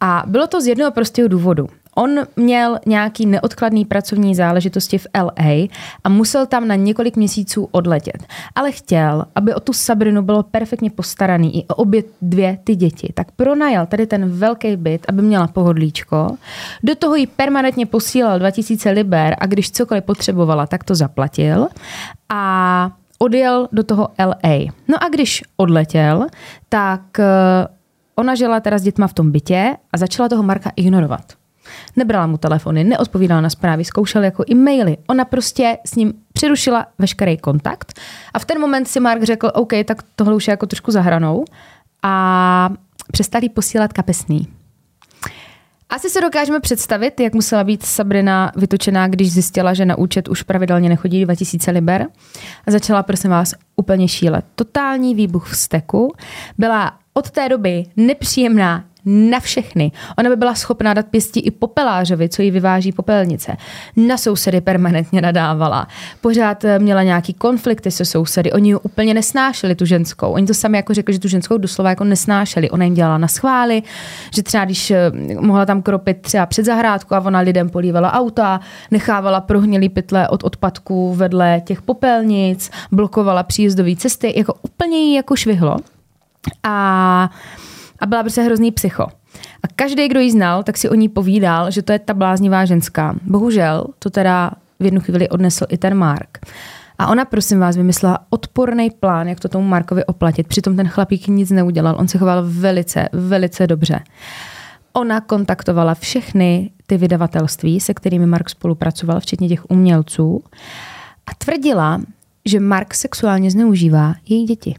A 0.00 0.22
bylo 0.26 0.46
to 0.46 0.60
z 0.60 0.66
jednoho 0.66 0.90
prostého 0.92 1.28
důvodu. 1.28 1.68
On 2.00 2.18
měl 2.36 2.78
nějaký 2.86 3.26
neodkladný 3.26 3.84
pracovní 3.84 4.34
záležitosti 4.34 4.98
v 4.98 5.06
LA 5.22 5.68
a 6.04 6.08
musel 6.08 6.46
tam 6.46 6.68
na 6.68 6.74
několik 6.74 7.16
měsíců 7.16 7.68
odletět. 7.70 8.26
Ale 8.54 8.72
chtěl, 8.72 9.24
aby 9.34 9.54
o 9.54 9.60
tu 9.60 9.72
Sabrinu 9.72 10.22
bylo 10.22 10.42
perfektně 10.42 10.90
postaraný 10.90 11.58
i 11.58 11.66
o 11.66 11.74
obě 11.74 12.02
dvě 12.22 12.58
ty 12.64 12.76
děti. 12.76 13.12
Tak 13.14 13.30
pronajal 13.30 13.86
tady 13.86 14.06
ten 14.06 14.30
velký 14.30 14.76
byt, 14.76 15.06
aby 15.08 15.22
měla 15.22 15.46
pohodlíčko. 15.46 16.36
Do 16.82 16.94
toho 16.94 17.14
jí 17.14 17.26
permanentně 17.26 17.86
posílal 17.86 18.38
2000 18.38 18.90
liber 18.90 19.36
a 19.38 19.46
když 19.46 19.70
cokoliv 19.70 20.04
potřebovala, 20.04 20.66
tak 20.66 20.84
to 20.84 20.94
zaplatil. 20.94 21.68
A 22.28 22.90
odjel 23.18 23.68
do 23.72 23.82
toho 23.82 24.08
LA. 24.18 24.58
No 24.88 25.04
a 25.04 25.08
když 25.08 25.42
odletěl, 25.56 26.26
tak 26.68 27.18
eh, 27.18 27.24
ona 28.16 28.34
žila 28.34 28.60
teda 28.60 28.78
s 28.78 28.82
dětma 28.82 29.06
v 29.06 29.14
tom 29.14 29.30
bytě 29.30 29.76
a 29.92 29.98
začala 29.98 30.28
toho 30.28 30.42
Marka 30.42 30.72
ignorovat. 30.76 31.39
Nebrala 31.96 32.26
mu 32.26 32.36
telefony, 32.36 32.84
neodpovídala 32.84 33.40
na 33.40 33.50
zprávy, 33.50 33.84
zkoušela 33.84 34.24
jako 34.24 34.44
e-maily. 34.50 34.96
Ona 35.06 35.24
prostě 35.24 35.78
s 35.86 35.94
ním 35.94 36.12
přerušila 36.32 36.86
veškerý 36.98 37.38
kontakt 37.38 38.00
a 38.34 38.38
v 38.38 38.44
ten 38.44 38.60
moment 38.60 38.88
si 38.88 39.00
Mark 39.00 39.22
řekl, 39.22 39.50
OK, 39.54 39.72
tak 39.84 40.02
tohle 40.16 40.34
už 40.34 40.48
je 40.48 40.52
jako 40.52 40.66
trošku 40.66 40.90
zahranou 40.90 41.44
a 42.02 42.70
přestal 43.12 43.42
jí 43.42 43.48
posílat 43.48 43.92
kapesný. 43.92 44.48
Asi 45.90 46.10
se 46.10 46.20
dokážeme 46.20 46.60
představit, 46.60 47.20
jak 47.20 47.34
musela 47.34 47.64
být 47.64 47.86
Sabrina 47.86 48.52
vytočená, 48.56 49.08
když 49.08 49.32
zjistila, 49.32 49.74
že 49.74 49.84
na 49.84 49.98
účet 49.98 50.28
už 50.28 50.42
pravidelně 50.42 50.88
nechodí 50.88 51.24
2000 51.24 51.70
liber. 51.70 52.06
A 52.66 52.70
začala, 52.70 53.02
prosím 53.02 53.30
vás, 53.30 53.54
úplně 53.76 54.08
šílet. 54.08 54.44
Totální 54.54 55.14
výbuch 55.14 55.52
v 55.52 55.56
steku. 55.56 56.14
Byla 56.58 56.92
od 57.14 57.30
té 57.30 57.48
doby 57.48 57.84
nepříjemná 57.96 58.84
na 59.04 59.40
všechny. 59.40 59.92
Ona 60.18 60.30
by 60.30 60.36
byla 60.36 60.54
schopná 60.54 60.94
dát 60.94 61.06
pěstí 61.06 61.40
i 61.40 61.50
popelářovi, 61.50 62.28
co 62.28 62.42
jí 62.42 62.50
vyváží 62.50 62.92
popelnice. 62.92 63.56
Na 63.96 64.16
sousedy 64.16 64.60
permanentně 64.60 65.20
nadávala. 65.20 65.88
Pořád 66.20 66.64
eh, 66.64 66.78
měla 66.78 67.02
nějaký 67.02 67.34
konflikty 67.34 67.90
se 67.90 68.04
sousedy. 68.04 68.52
Oni 68.52 68.68
ji 68.68 68.76
úplně 68.76 69.14
nesnášeli, 69.14 69.74
tu 69.74 69.84
ženskou. 69.84 70.32
Oni 70.32 70.46
to 70.46 70.54
sami 70.54 70.78
jako 70.78 70.94
řekli, 70.94 71.14
že 71.14 71.20
tu 71.20 71.28
ženskou 71.28 71.58
doslova 71.58 71.90
jako 71.90 72.04
nesnášeli. 72.04 72.70
Ona 72.70 72.84
jim 72.84 72.94
dělala 72.94 73.18
na 73.18 73.28
schvály, 73.28 73.82
že 74.34 74.42
třeba 74.42 74.64
když 74.64 74.90
eh, 74.90 75.10
mohla 75.40 75.66
tam 75.66 75.82
kropit 75.82 76.22
třeba 76.22 76.46
před 76.46 76.64
zahrádku 76.64 77.14
a 77.14 77.20
ona 77.20 77.38
lidem 77.38 77.70
polívala 77.70 78.12
auta, 78.12 78.60
nechávala 78.90 79.40
prohnilý 79.40 79.88
pytle 79.88 80.28
od 80.28 80.44
odpadků 80.44 81.14
vedle 81.14 81.62
těch 81.64 81.82
popelnic, 81.82 82.70
blokovala 82.92 83.42
příjezdové 83.42 83.96
cesty, 83.96 84.34
jako 84.36 84.54
úplně 84.62 84.98
jí 84.98 85.14
jako 85.14 85.36
švihlo. 85.36 85.76
A 86.62 87.30
a 88.00 88.06
byla 88.06 88.22
prostě 88.22 88.42
hrozný 88.42 88.70
psycho. 88.70 89.02
A 89.62 89.68
každý, 89.76 90.08
kdo 90.08 90.20
ji 90.20 90.30
znal, 90.30 90.62
tak 90.62 90.76
si 90.76 90.88
o 90.88 90.94
ní 90.94 91.08
povídal, 91.08 91.70
že 91.70 91.82
to 91.82 91.92
je 91.92 91.98
ta 91.98 92.14
bláznivá 92.14 92.64
ženská. 92.64 93.14
Bohužel 93.22 93.86
to 93.98 94.10
teda 94.10 94.50
v 94.80 94.84
jednu 94.84 95.00
chvíli 95.00 95.28
odnesl 95.28 95.66
i 95.68 95.78
ten 95.78 95.94
Mark. 95.94 96.38
A 96.98 97.06
ona, 97.06 97.24
prosím 97.24 97.58
vás, 97.60 97.76
vymyslela 97.76 98.18
odporný 98.30 98.90
plán, 98.90 99.28
jak 99.28 99.40
to 99.40 99.48
tomu 99.48 99.68
Markovi 99.68 100.04
oplatit. 100.04 100.46
Přitom 100.46 100.76
ten 100.76 100.88
chlapík 100.88 101.28
nic 101.28 101.50
neudělal. 101.50 101.96
On 101.98 102.08
se 102.08 102.18
choval 102.18 102.42
velice, 102.46 103.08
velice 103.12 103.66
dobře. 103.66 104.00
Ona 104.92 105.20
kontaktovala 105.20 105.94
všechny 105.94 106.70
ty 106.86 106.96
vydavatelství, 106.96 107.80
se 107.80 107.94
kterými 107.94 108.26
Mark 108.26 108.50
spolupracoval, 108.50 109.20
včetně 109.20 109.48
těch 109.48 109.70
umělců, 109.70 110.44
a 111.26 111.34
tvrdila, 111.38 112.00
že 112.44 112.60
Mark 112.60 112.94
sexuálně 112.94 113.50
zneužívá 113.50 114.14
její 114.28 114.44
děti. 114.44 114.74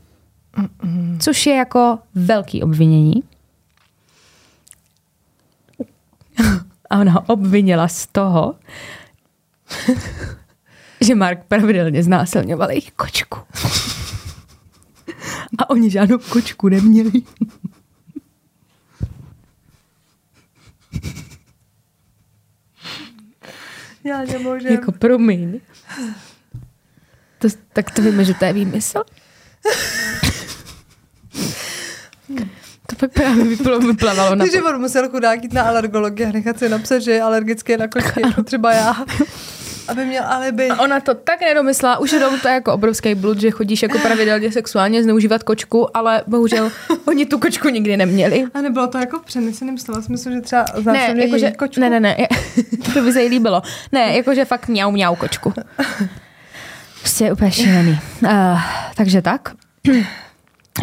Což 1.19 1.45
je 1.45 1.55
jako 1.55 1.99
velký 2.15 2.63
obvinění. 2.63 3.23
A 6.89 6.97
ona 6.99 7.11
ho 7.11 7.21
obvinila 7.27 7.87
z 7.87 8.07
toho, 8.07 8.55
že 11.01 11.15
Mark 11.15 11.43
pravidelně 11.47 12.03
znásilňoval 12.03 12.69
jejich 12.69 12.91
kočku. 12.91 13.39
A 15.57 15.69
oni 15.69 15.89
žádnou 15.89 16.17
kočku 16.17 16.69
neměli. 16.69 17.11
Já 24.03 24.21
nemůžem. 24.23 24.71
Jako 24.71 24.91
promiň. 24.91 25.59
To, 27.39 27.47
tak 27.73 27.91
to 27.91 28.01
víme, 28.01 28.25
že 28.25 28.33
to 28.33 28.45
je 28.45 28.53
výmysl. 28.53 29.03
To 33.01 33.07
pak 33.07 33.13
právě 33.13 33.43
vyplo, 33.43 33.79
vyplavalo 33.79 34.35
na 34.35 34.45
Takže 34.45 34.61
on 34.61 34.81
musel 34.81 35.09
chudák 35.09 35.43
jít 35.43 35.53
na 35.53 35.63
alergologii 35.63 36.25
a 36.25 36.31
nechat 36.31 36.59
si 36.59 36.69
napsat, 36.69 36.99
že 36.99 37.11
je 37.11 37.21
alergický 37.21 37.77
na 37.77 37.87
kočky, 37.87 38.21
jako 38.21 38.43
třeba 38.43 38.73
já. 38.73 38.95
Aby 39.87 40.05
měl 40.05 40.23
alibi. 40.27 40.67
A 40.69 40.81
ona 40.81 40.99
to 40.99 41.13
tak 41.13 41.41
nedomyslela, 41.41 41.97
už 41.97 42.11
jenom 42.11 42.39
to 42.39 42.47
je 42.47 42.53
jako 42.53 42.73
obrovský 42.73 43.15
blud, 43.15 43.39
že 43.41 43.51
chodíš 43.51 43.81
jako 43.81 43.99
pravidelně 43.99 44.51
sexuálně 44.51 45.03
zneužívat 45.03 45.43
kočku, 45.43 45.97
ale 45.97 46.23
bohužel 46.27 46.71
oni 47.05 47.25
tu 47.25 47.39
kočku 47.39 47.69
nikdy 47.69 47.97
neměli. 47.97 48.45
A 48.53 48.61
nebylo 48.61 48.87
to 48.87 48.97
jako 48.97 49.19
v 49.19 49.25
přeneseném 49.25 49.77
slova 49.77 50.01
smyslu, 50.01 50.31
že 50.31 50.41
třeba 50.41 50.65
Ne, 50.91 51.13
jakože, 51.17 51.45
její 51.45 51.55
kočku? 51.55 51.81
ne, 51.81 51.89
ne, 51.89 51.99
ne, 51.99 52.15
to 52.93 53.01
by 53.01 53.13
se 53.13 53.23
jí 53.23 53.29
líbilo. 53.29 53.61
Ne, 53.91 54.15
jakože 54.17 54.45
fakt 54.45 54.67
mňau, 54.67 54.91
mňau 54.91 55.15
kočku. 55.15 55.53
Prostě 56.99 57.31
úplně 57.31 57.51
šílený. 57.51 57.99
Uh, 58.23 58.59
takže 58.95 59.21
tak. 59.21 59.49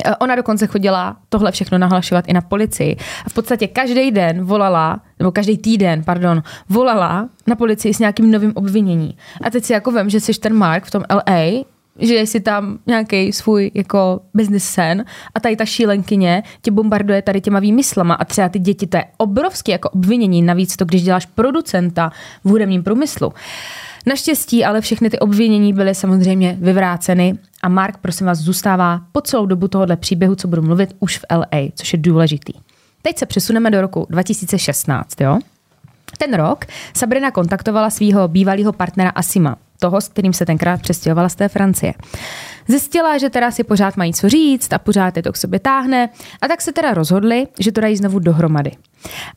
Eh, 0.04 0.16
Ona 0.16 0.36
dokonce 0.36 0.66
chodila 0.66 1.16
tohle 1.28 1.52
všechno 1.52 1.78
nahlašovat 1.78 2.24
i 2.28 2.32
na 2.32 2.40
policii. 2.40 2.96
A 3.26 3.28
v 3.28 3.32
podstatě 3.32 3.66
každý 3.66 4.10
den 4.10 4.44
volala, 4.44 5.00
nebo 5.18 5.32
každý 5.32 5.58
týden, 5.58 6.04
pardon, 6.04 6.42
volala 6.68 7.28
na 7.46 7.56
policii 7.56 7.94
s 7.94 7.98
nějakým 7.98 8.30
novým 8.30 8.52
obvinění. 8.54 9.16
A 9.42 9.50
teď 9.50 9.64
si 9.64 9.72
jako 9.72 9.90
vím, 9.90 10.10
že 10.10 10.20
jsi 10.20 10.32
ten 10.32 10.54
Mark 10.54 10.84
v 10.84 10.90
tom 10.90 11.02
LA, 11.10 11.64
že 11.98 12.20
jsi 12.20 12.40
tam 12.40 12.78
nějaký 12.86 13.32
svůj 13.32 13.70
jako 13.74 14.20
business 14.34 14.64
sen 14.64 15.04
a 15.34 15.40
tady 15.40 15.56
ta 15.56 15.64
šílenkyně 15.64 16.42
tě 16.62 16.70
bombarduje 16.70 17.22
tady 17.22 17.40
těma 17.40 17.58
výmyslama 17.58 18.14
a 18.14 18.24
třeba 18.24 18.48
ty 18.48 18.58
děti, 18.58 18.86
to 18.86 18.96
je 18.96 19.04
obrovský 19.16 19.72
jako 19.72 19.88
obvinění, 19.90 20.42
navíc 20.42 20.76
to, 20.76 20.84
když 20.84 21.02
děláš 21.02 21.26
producenta 21.26 22.12
v 22.44 22.48
hudebním 22.48 22.82
průmyslu. 22.82 23.32
Naštěstí 24.08 24.64
ale 24.64 24.80
všechny 24.80 25.10
ty 25.10 25.18
obvinění 25.18 25.72
byly 25.72 25.94
samozřejmě 25.94 26.56
vyvráceny 26.60 27.38
a 27.62 27.68
Mark, 27.68 27.96
prosím 27.96 28.26
vás, 28.26 28.38
zůstává 28.38 29.00
po 29.12 29.20
celou 29.20 29.46
dobu 29.46 29.68
tohohle 29.68 29.96
příběhu, 29.96 30.34
co 30.34 30.48
budu 30.48 30.62
mluvit, 30.62 30.96
už 31.00 31.18
v 31.18 31.24
LA, 31.32 31.68
což 31.74 31.92
je 31.92 31.98
důležitý. 31.98 32.52
Teď 33.02 33.18
se 33.18 33.26
přesuneme 33.26 33.70
do 33.70 33.80
roku 33.80 34.06
2016, 34.10 35.20
jo? 35.20 35.38
Ten 36.18 36.34
rok 36.34 36.64
Sabrina 36.96 37.30
kontaktovala 37.30 37.90
svého 37.90 38.28
bývalého 38.28 38.72
partnera 38.72 39.10
Asima, 39.10 39.56
toho, 39.78 40.00
s 40.00 40.08
kterým 40.08 40.32
se 40.32 40.46
tenkrát 40.46 40.82
přestěhovala 40.82 41.28
z 41.28 41.34
té 41.34 41.48
Francie. 41.48 41.94
Zjistila, 42.68 43.18
že 43.18 43.30
teda 43.30 43.50
si 43.50 43.64
pořád 43.64 43.96
mají 43.96 44.14
co 44.14 44.28
říct 44.28 44.72
a 44.72 44.78
pořád 44.78 45.16
je 45.16 45.22
to 45.22 45.32
k 45.32 45.36
sobě 45.36 45.60
táhne 45.60 46.08
a 46.40 46.48
tak 46.48 46.60
se 46.60 46.72
teda 46.72 46.94
rozhodli, 46.94 47.46
že 47.58 47.72
to 47.72 47.80
dají 47.80 47.96
znovu 47.96 48.18
dohromady. 48.18 48.70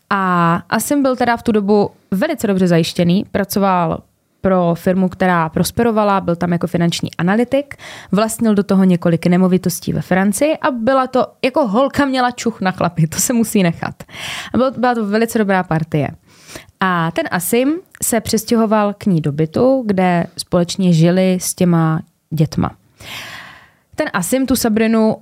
A 0.10 0.54
Asim 0.70 1.02
byl 1.02 1.16
teda 1.16 1.38
v 1.38 1.44
tu 1.44 1.52
dobu 1.52 1.92
velice 2.12 2.48
dobře 2.48 2.68
zajištěný, 2.68 3.26
pracoval 3.32 4.00
pro 4.42 4.76
firmu, 4.76 5.10
která 5.10 5.50
prosperovala, 5.50 6.22
byl 6.22 6.36
tam 6.36 6.52
jako 6.52 6.68
finanční 6.68 7.16
analytik, 7.16 7.76
vlastnil 8.12 8.56
do 8.56 8.64
toho 8.64 8.84
několik 8.84 9.26
nemovitostí 9.26 9.94
ve 9.94 10.02
Francii 10.02 10.58
a 10.58 10.72
byla 10.72 11.08
to, 11.08 11.28
jako 11.42 11.68
holka 11.68 12.06
měla 12.06 12.32
čuch 12.32 12.62
na 12.62 12.72
chlapy, 12.72 13.08
to 13.08 13.18
se 13.18 13.34
musí 13.34 13.64
nechat. 13.64 14.04
A 14.54 14.58
byl, 14.58 14.72
byla 14.72 14.96
to 14.96 15.06
velice 15.06 15.38
dobrá 15.38 15.64
partie. 15.64 16.08
A 16.80 17.12
ten 17.12 17.26
Asim 17.32 17.74
se 18.04 18.20
přestěhoval 18.20 18.94
k 18.94 19.06
ní 19.06 19.22
do 19.22 19.32
bytu, 19.32 19.84
kde 19.86 20.26
společně 20.38 20.94
žili 20.94 21.38
s 21.42 21.56
těma 21.56 22.02
dětma. 22.30 22.72
Ten 23.96 24.08
Asim 24.14 24.46
tu 24.46 24.56
Sabrinu 24.56 25.16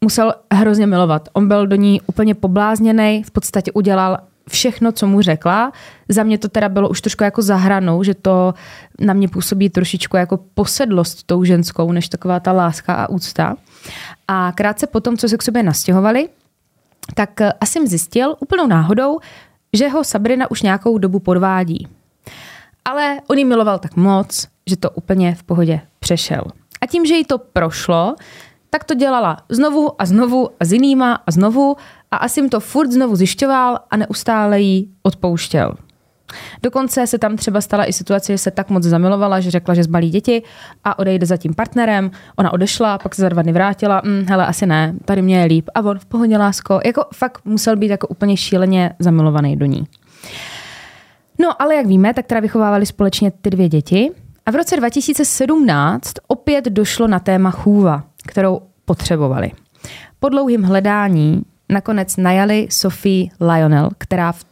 musel 0.00 0.34
hrozně 0.52 0.86
milovat. 0.86 1.28
On 1.32 1.48
byl 1.48 1.66
do 1.66 1.76
ní 1.76 2.00
úplně 2.06 2.34
poblázněný, 2.34 3.22
v 3.22 3.30
podstatě 3.30 3.72
udělal 3.72 4.18
všechno, 4.48 4.92
co 4.92 5.06
mu 5.06 5.22
řekla. 5.22 5.72
Za 6.08 6.22
mě 6.22 6.38
to 6.38 6.48
teda 6.48 6.68
bylo 6.68 6.88
už 6.88 7.00
trošku 7.00 7.24
jako 7.24 7.42
zahranou, 7.42 8.02
že 8.02 8.14
to 8.14 8.54
na 9.00 9.14
mě 9.14 9.28
působí 9.28 9.70
trošičku 9.70 10.16
jako 10.16 10.38
posedlost 10.54 11.22
tou 11.26 11.44
ženskou, 11.44 11.92
než 11.92 12.08
taková 12.08 12.40
ta 12.40 12.52
láska 12.52 12.94
a 12.94 13.08
úcta. 13.08 13.56
A 14.28 14.52
krátce 14.52 14.86
potom, 14.86 15.16
co 15.16 15.28
se 15.28 15.36
k 15.36 15.42
sobě 15.42 15.62
nastěhovali, 15.62 16.28
tak 17.14 17.40
eh, 17.40 17.52
Asim 17.60 17.86
zjistil 17.86 18.36
úplnou 18.40 18.66
náhodou, 18.66 19.18
že 19.72 19.88
ho 19.88 20.04
Sabrina 20.04 20.50
už 20.50 20.62
nějakou 20.62 20.98
dobu 20.98 21.18
podvádí. 21.18 21.88
Ale 22.84 23.20
on 23.28 23.38
ji 23.38 23.44
miloval 23.44 23.78
tak 23.78 23.96
moc, 23.96 24.48
že 24.66 24.76
to 24.76 24.90
úplně 24.90 25.34
v 25.34 25.42
pohodě 25.42 25.80
přešel. 25.98 26.42
A 26.80 26.86
tím, 26.86 27.06
že 27.06 27.14
jí 27.14 27.24
to 27.24 27.38
prošlo, 27.38 28.16
tak 28.70 28.84
to 28.84 28.94
dělala 28.94 29.36
znovu 29.48 30.02
a 30.02 30.06
znovu 30.06 30.48
a 30.60 30.64
s 30.64 30.72
jinýma 30.72 31.22
a 31.26 31.30
znovu 31.30 31.76
a 32.14 32.16
Asim 32.16 32.48
to 32.48 32.60
furt 32.60 32.92
znovu 32.92 33.16
zjišťoval 33.16 33.78
a 33.90 33.96
neustále 33.96 34.60
jí 34.60 34.90
odpouštěl. 35.02 35.74
Dokonce 36.62 37.06
se 37.06 37.18
tam 37.18 37.36
třeba 37.36 37.60
stala 37.60 37.84
i 37.84 37.92
situace, 37.92 38.32
že 38.32 38.38
se 38.38 38.50
tak 38.50 38.70
moc 38.70 38.82
zamilovala, 38.82 39.40
že 39.40 39.50
řekla, 39.50 39.74
že 39.74 39.84
zbalí 39.84 40.10
děti 40.10 40.42
a 40.84 40.98
odejde 40.98 41.26
za 41.26 41.36
tím 41.36 41.54
partnerem. 41.54 42.10
Ona 42.36 42.52
odešla, 42.52 42.98
pak 42.98 43.14
se 43.14 43.22
za 43.22 43.28
dva 43.28 43.42
dny 43.42 43.52
vrátila. 43.52 44.02
Hm, 44.04 44.24
hele, 44.28 44.46
asi 44.46 44.66
ne, 44.66 44.94
tady 45.04 45.22
mě 45.22 45.38
je 45.38 45.44
líp. 45.44 45.70
A 45.74 45.80
on 45.80 45.98
v 45.98 46.06
pohodě, 46.06 46.38
lásko. 46.38 46.80
Jako 46.84 47.04
fakt 47.14 47.44
musel 47.44 47.76
být 47.76 47.90
jako 47.90 48.08
úplně 48.08 48.36
šíleně 48.36 48.90
zamilovaný 48.98 49.56
do 49.56 49.66
ní. 49.66 49.86
No, 51.38 51.62
ale 51.62 51.74
jak 51.74 51.86
víme, 51.86 52.14
tak 52.14 52.26
teda 52.26 52.40
vychovávali 52.40 52.86
společně 52.86 53.30
ty 53.30 53.50
dvě 53.50 53.68
děti. 53.68 54.10
A 54.46 54.50
v 54.50 54.54
roce 54.54 54.76
2017 54.76 56.12
opět 56.26 56.64
došlo 56.64 57.06
na 57.06 57.18
téma 57.18 57.50
chůva, 57.50 58.04
kterou 58.26 58.60
potřebovali. 58.84 59.52
Po 60.20 60.28
dlouhým 60.28 60.62
hledání 60.62 61.42
nakonec 61.68 62.16
najali 62.16 62.66
Sophie 62.70 63.26
Lionel, 63.40 63.90
která 63.98 64.32
v 64.32 64.44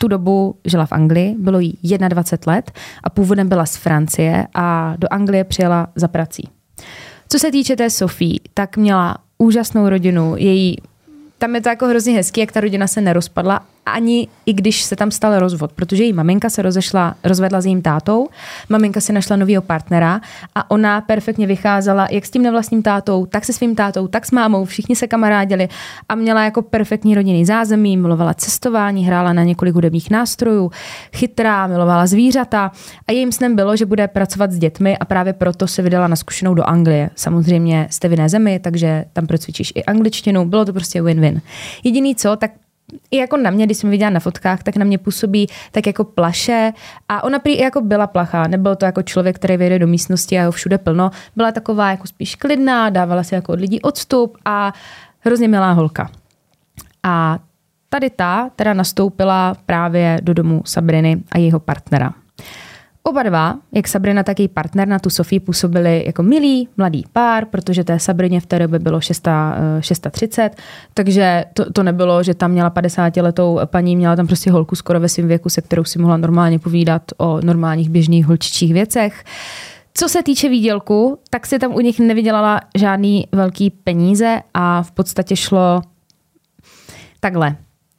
tu 0.00 0.08
dobu 0.08 0.56
žila 0.64 0.86
v 0.86 0.92
Anglii, 0.92 1.34
bylo 1.38 1.60
jí 1.60 1.78
21 2.08 2.52
let 2.52 2.70
a 3.04 3.10
původem 3.10 3.48
byla 3.48 3.66
z 3.66 3.76
Francie 3.76 4.46
a 4.54 4.94
do 4.98 5.08
Anglie 5.10 5.44
přijela 5.44 5.88
za 5.94 6.08
prací. 6.08 6.48
Co 7.28 7.38
se 7.38 7.50
týče 7.50 7.76
té 7.76 7.90
Sofie, 7.90 8.38
tak 8.54 8.76
měla 8.76 9.18
úžasnou 9.38 9.88
rodinu, 9.88 10.34
její 10.36 10.76
tam 11.38 11.54
je 11.54 11.60
to 11.60 11.68
jako 11.68 11.86
hrozně 11.86 12.12
hezký, 12.12 12.40
jak 12.40 12.52
ta 12.52 12.60
rodina 12.60 12.86
se 12.86 13.00
nerozpadla, 13.00 13.66
ani 13.90 14.28
i 14.46 14.52
když 14.52 14.82
se 14.82 14.96
tam 14.96 15.10
stal 15.10 15.38
rozvod, 15.38 15.72
protože 15.72 16.04
její 16.04 16.12
maminka 16.12 16.50
se 16.50 16.62
rozešla, 16.62 17.14
rozvedla 17.24 17.60
s 17.60 17.64
jejím 17.64 17.82
tátou, 17.82 18.28
maminka 18.68 19.00
si 19.00 19.12
našla 19.12 19.36
nového 19.36 19.62
partnera 19.62 20.20
a 20.54 20.70
ona 20.70 21.00
perfektně 21.00 21.46
vycházela 21.46 22.08
jak 22.10 22.26
s 22.26 22.30
tím 22.30 22.42
nevlastním 22.42 22.82
tátou, 22.82 23.26
tak 23.26 23.44
se 23.44 23.52
svým 23.52 23.74
tátou, 23.74 24.08
tak 24.08 24.26
s 24.26 24.30
mámou, 24.30 24.64
všichni 24.64 24.96
se 24.96 25.06
kamarádili 25.06 25.68
a 26.08 26.14
měla 26.14 26.44
jako 26.44 26.62
perfektní 26.62 27.14
rodinný 27.14 27.44
zázemí, 27.44 27.96
milovala 27.96 28.34
cestování, 28.34 29.04
hrála 29.04 29.32
na 29.32 29.44
několik 29.44 29.74
hudebních 29.74 30.10
nástrojů, 30.10 30.70
chytrá, 31.16 31.66
milovala 31.66 32.06
zvířata 32.06 32.72
a 33.08 33.12
jejím 33.12 33.32
snem 33.32 33.56
bylo, 33.56 33.76
že 33.76 33.86
bude 33.86 34.08
pracovat 34.08 34.52
s 34.52 34.58
dětmi 34.58 34.98
a 34.98 35.04
právě 35.04 35.32
proto 35.32 35.66
se 35.66 35.82
vydala 35.82 36.08
na 36.08 36.16
zkušenou 36.16 36.54
do 36.54 36.68
Anglie. 36.68 37.10
Samozřejmě 37.14 37.86
jste 37.90 38.08
v 38.08 38.10
jiné 38.10 38.28
zemi, 38.28 38.60
takže 38.62 39.04
tam 39.12 39.26
procvičíš 39.26 39.72
i 39.74 39.84
angličtinu, 39.84 40.44
bylo 40.44 40.64
to 40.64 40.72
prostě 40.72 41.02
win-win. 41.02 41.40
Jediný 41.84 42.14
co, 42.14 42.36
tak 42.36 42.50
i 43.10 43.16
jako 43.16 43.36
na 43.36 43.50
mě, 43.50 43.66
když 43.66 43.78
jsem 43.78 43.90
viděla 43.90 44.10
na 44.10 44.20
fotkách, 44.20 44.62
tak 44.62 44.76
na 44.76 44.84
mě 44.84 44.98
působí 44.98 45.46
tak 45.72 45.86
jako 45.86 46.04
plaše 46.04 46.72
a 47.08 47.24
ona 47.24 47.38
prý 47.38 47.58
jako 47.58 47.80
byla 47.80 48.06
plachá, 48.06 48.46
nebyl 48.46 48.76
to 48.76 48.84
jako 48.84 49.02
člověk, 49.02 49.36
který 49.36 49.56
vyjde 49.56 49.78
do 49.78 49.86
místnosti 49.86 50.38
a 50.38 50.44
ho 50.44 50.52
všude 50.52 50.78
plno, 50.78 51.10
byla 51.36 51.52
taková 51.52 51.90
jako 51.90 52.06
spíš 52.06 52.34
klidná, 52.34 52.90
dávala 52.90 53.22
si 53.22 53.34
jako 53.34 53.52
od 53.52 53.60
lidí 53.60 53.82
odstup 53.82 54.36
a 54.44 54.72
hrozně 55.20 55.48
milá 55.48 55.72
holka. 55.72 56.10
A 57.02 57.38
tady 57.88 58.10
ta 58.10 58.50
teda 58.56 58.74
nastoupila 58.74 59.56
právě 59.66 60.18
do 60.22 60.34
domu 60.34 60.62
Sabriny 60.64 61.22
a 61.32 61.38
jeho 61.38 61.60
partnera. 61.60 62.14
Oba 63.08 63.22
dva, 63.22 63.56
jak 63.72 63.88
Sabrina, 63.88 64.22
tak 64.22 64.40
její 64.40 64.48
partner 64.48 64.88
na 64.88 64.98
tu 64.98 65.10
Sofii 65.10 65.40
působili 65.40 66.02
jako 66.06 66.22
milý 66.22 66.68
mladý 66.76 67.04
pár, 67.12 67.44
protože 67.44 67.84
té 67.84 67.98
Sabrině 67.98 68.40
v 68.40 68.46
té 68.46 68.58
době 68.58 68.78
bylo 68.78 69.00
6, 69.00 69.28
630, 69.80 70.50
takže 70.94 71.44
to, 71.52 71.72
to 71.72 71.82
nebylo, 71.82 72.22
že 72.22 72.34
tam 72.34 72.50
měla 72.50 72.70
50 72.70 73.16
letou 73.16 73.60
paní, 73.64 73.96
měla 73.96 74.16
tam 74.16 74.26
prostě 74.26 74.50
holku 74.50 74.76
skoro 74.76 75.00
ve 75.00 75.08
svém 75.08 75.28
věku, 75.28 75.48
se 75.48 75.62
kterou 75.62 75.84
si 75.84 75.98
mohla 75.98 76.16
normálně 76.16 76.58
povídat 76.58 77.02
o 77.18 77.40
normálních 77.44 77.90
běžných 77.90 78.26
holčičích 78.26 78.72
věcech. 78.72 79.24
Co 79.94 80.08
se 80.08 80.22
týče 80.22 80.48
výdělku, 80.48 81.18
tak 81.30 81.46
si 81.46 81.58
tam 81.58 81.74
u 81.74 81.80
nich 81.80 82.00
nevydělala 82.00 82.60
žádný 82.76 83.26
velký 83.32 83.70
peníze 83.70 84.40
a 84.54 84.82
v 84.82 84.92
podstatě 84.92 85.36
šlo 85.36 85.82
takhle. 87.20 87.56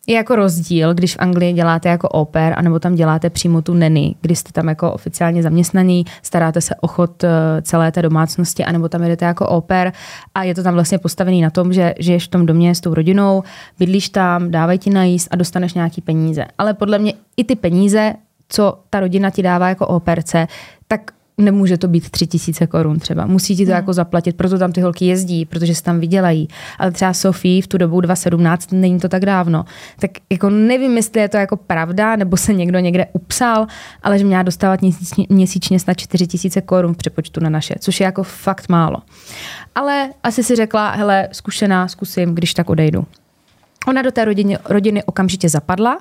Je 0.10 0.16
jako 0.16 0.36
rozdíl, 0.36 0.94
když 0.94 1.16
v 1.16 1.20
Anglii 1.20 1.54
děláte 1.54 1.90
jako 1.90 2.10
oper, 2.10 2.54
anebo 2.58 2.80
tam 2.80 2.96
děláte 2.96 3.30
přímo 3.30 3.62
tu 3.62 3.74
neny, 3.74 4.16
kdy 4.22 4.36
jste 4.36 4.52
tam 4.52 4.68
jako 4.68 4.92
oficiálně 4.92 5.44
zaměstnaný, 5.44 6.06
staráte 6.24 6.62
se 6.62 6.76
o 6.76 6.88
chod 6.88 7.24
eh, 7.24 7.30
celé 7.62 7.92
té 7.92 8.02
domácnosti, 8.02 8.66
anebo 8.66 8.90
tam 8.90 9.04
jdete 9.04 9.26
jako 9.26 9.48
oper 9.48 9.94
a 10.36 10.44
je 10.44 10.56
to 10.56 10.64
tam 10.64 10.74
vlastně 10.74 10.98
postavený 10.98 11.42
na 11.42 11.50
tom, 11.50 11.74
že 11.74 11.94
žiješ 12.00 12.26
v 12.26 12.28
tom 12.28 12.46
domě 12.46 12.76
s 12.76 12.82
tou 12.82 12.94
rodinou, 12.94 13.44
bydlíš 13.80 14.10
tam, 14.10 14.52
dávají 14.52 14.80
ti 14.80 14.90
najíst 14.90 15.28
a 15.32 15.36
dostaneš 15.36 15.74
nějaký 15.74 16.02
peníze. 16.02 16.46
Ale 16.58 16.74
podle 16.74 17.00
mě 17.00 17.14
i 17.38 17.44
ty 17.44 17.56
peníze, 17.56 18.14
co 18.50 18.80
ta 18.90 19.00
rodina 19.00 19.30
ti 19.30 19.42
dává 19.42 19.70
jako 19.70 19.88
operce, 19.88 20.48
tak 20.88 21.12
nemůže 21.40 21.78
to 21.78 21.88
být 21.88 22.10
tři 22.10 22.28
tisíce 22.28 22.68
korun 22.68 23.00
třeba. 23.00 23.26
Musí 23.26 23.56
ti 23.56 23.66
to 23.66 23.72
hmm. 23.72 23.76
jako 23.76 23.94
zaplatit, 23.94 24.36
proto 24.36 24.58
tam 24.58 24.72
ty 24.72 24.82
holky 24.82 25.06
jezdí, 25.06 25.46
protože 25.46 25.76
se 25.76 25.84
tam 25.84 26.00
vydělají. 26.00 26.48
Ale 26.80 26.92
třeba 26.92 27.14
Sofie 27.14 27.62
v 27.62 27.68
tu 27.68 27.78
dobu 27.78 28.02
2017, 28.02 28.72
není 28.72 29.00
to 29.00 29.10
tak 29.10 29.26
dávno. 29.26 29.66
Tak 30.00 30.12
jako 30.30 30.50
nevím, 30.50 30.98
jestli 30.98 31.22
je 31.22 31.30
to 31.30 31.38
jako 31.38 31.58
pravda, 31.58 32.16
nebo 32.16 32.38
se 32.38 32.54
někdo 32.54 32.80
někde 32.80 33.06
upsal, 33.14 33.68
ale 34.04 34.20
že 34.20 34.26
měla 34.26 34.44
dostávat 34.44 34.82
měsíčně, 34.82 35.26
měsíčně 35.30 35.80
snad 35.80 35.98
4 35.98 36.28
tisíce 36.28 36.62
korun 36.62 36.94
v 36.94 36.98
přepočtu 36.98 37.40
na 37.44 37.50
naše, 37.50 37.76
což 37.80 38.00
je 38.00 38.06
jako 38.06 38.24
fakt 38.24 38.70
málo. 38.70 38.98
Ale 39.76 40.10
asi 40.24 40.44
si 40.44 40.56
řekla, 40.56 40.92
hele, 40.92 41.30
zkušená, 41.32 41.88
zkusím, 41.88 42.36
když 42.36 42.54
tak 42.54 42.70
odejdu. 42.70 43.06
Ona 43.88 44.02
do 44.02 44.12
té 44.12 44.26
rodiny, 44.26 44.58
rodiny 44.66 45.04
okamžitě 45.04 45.50
zapadla, 45.50 45.98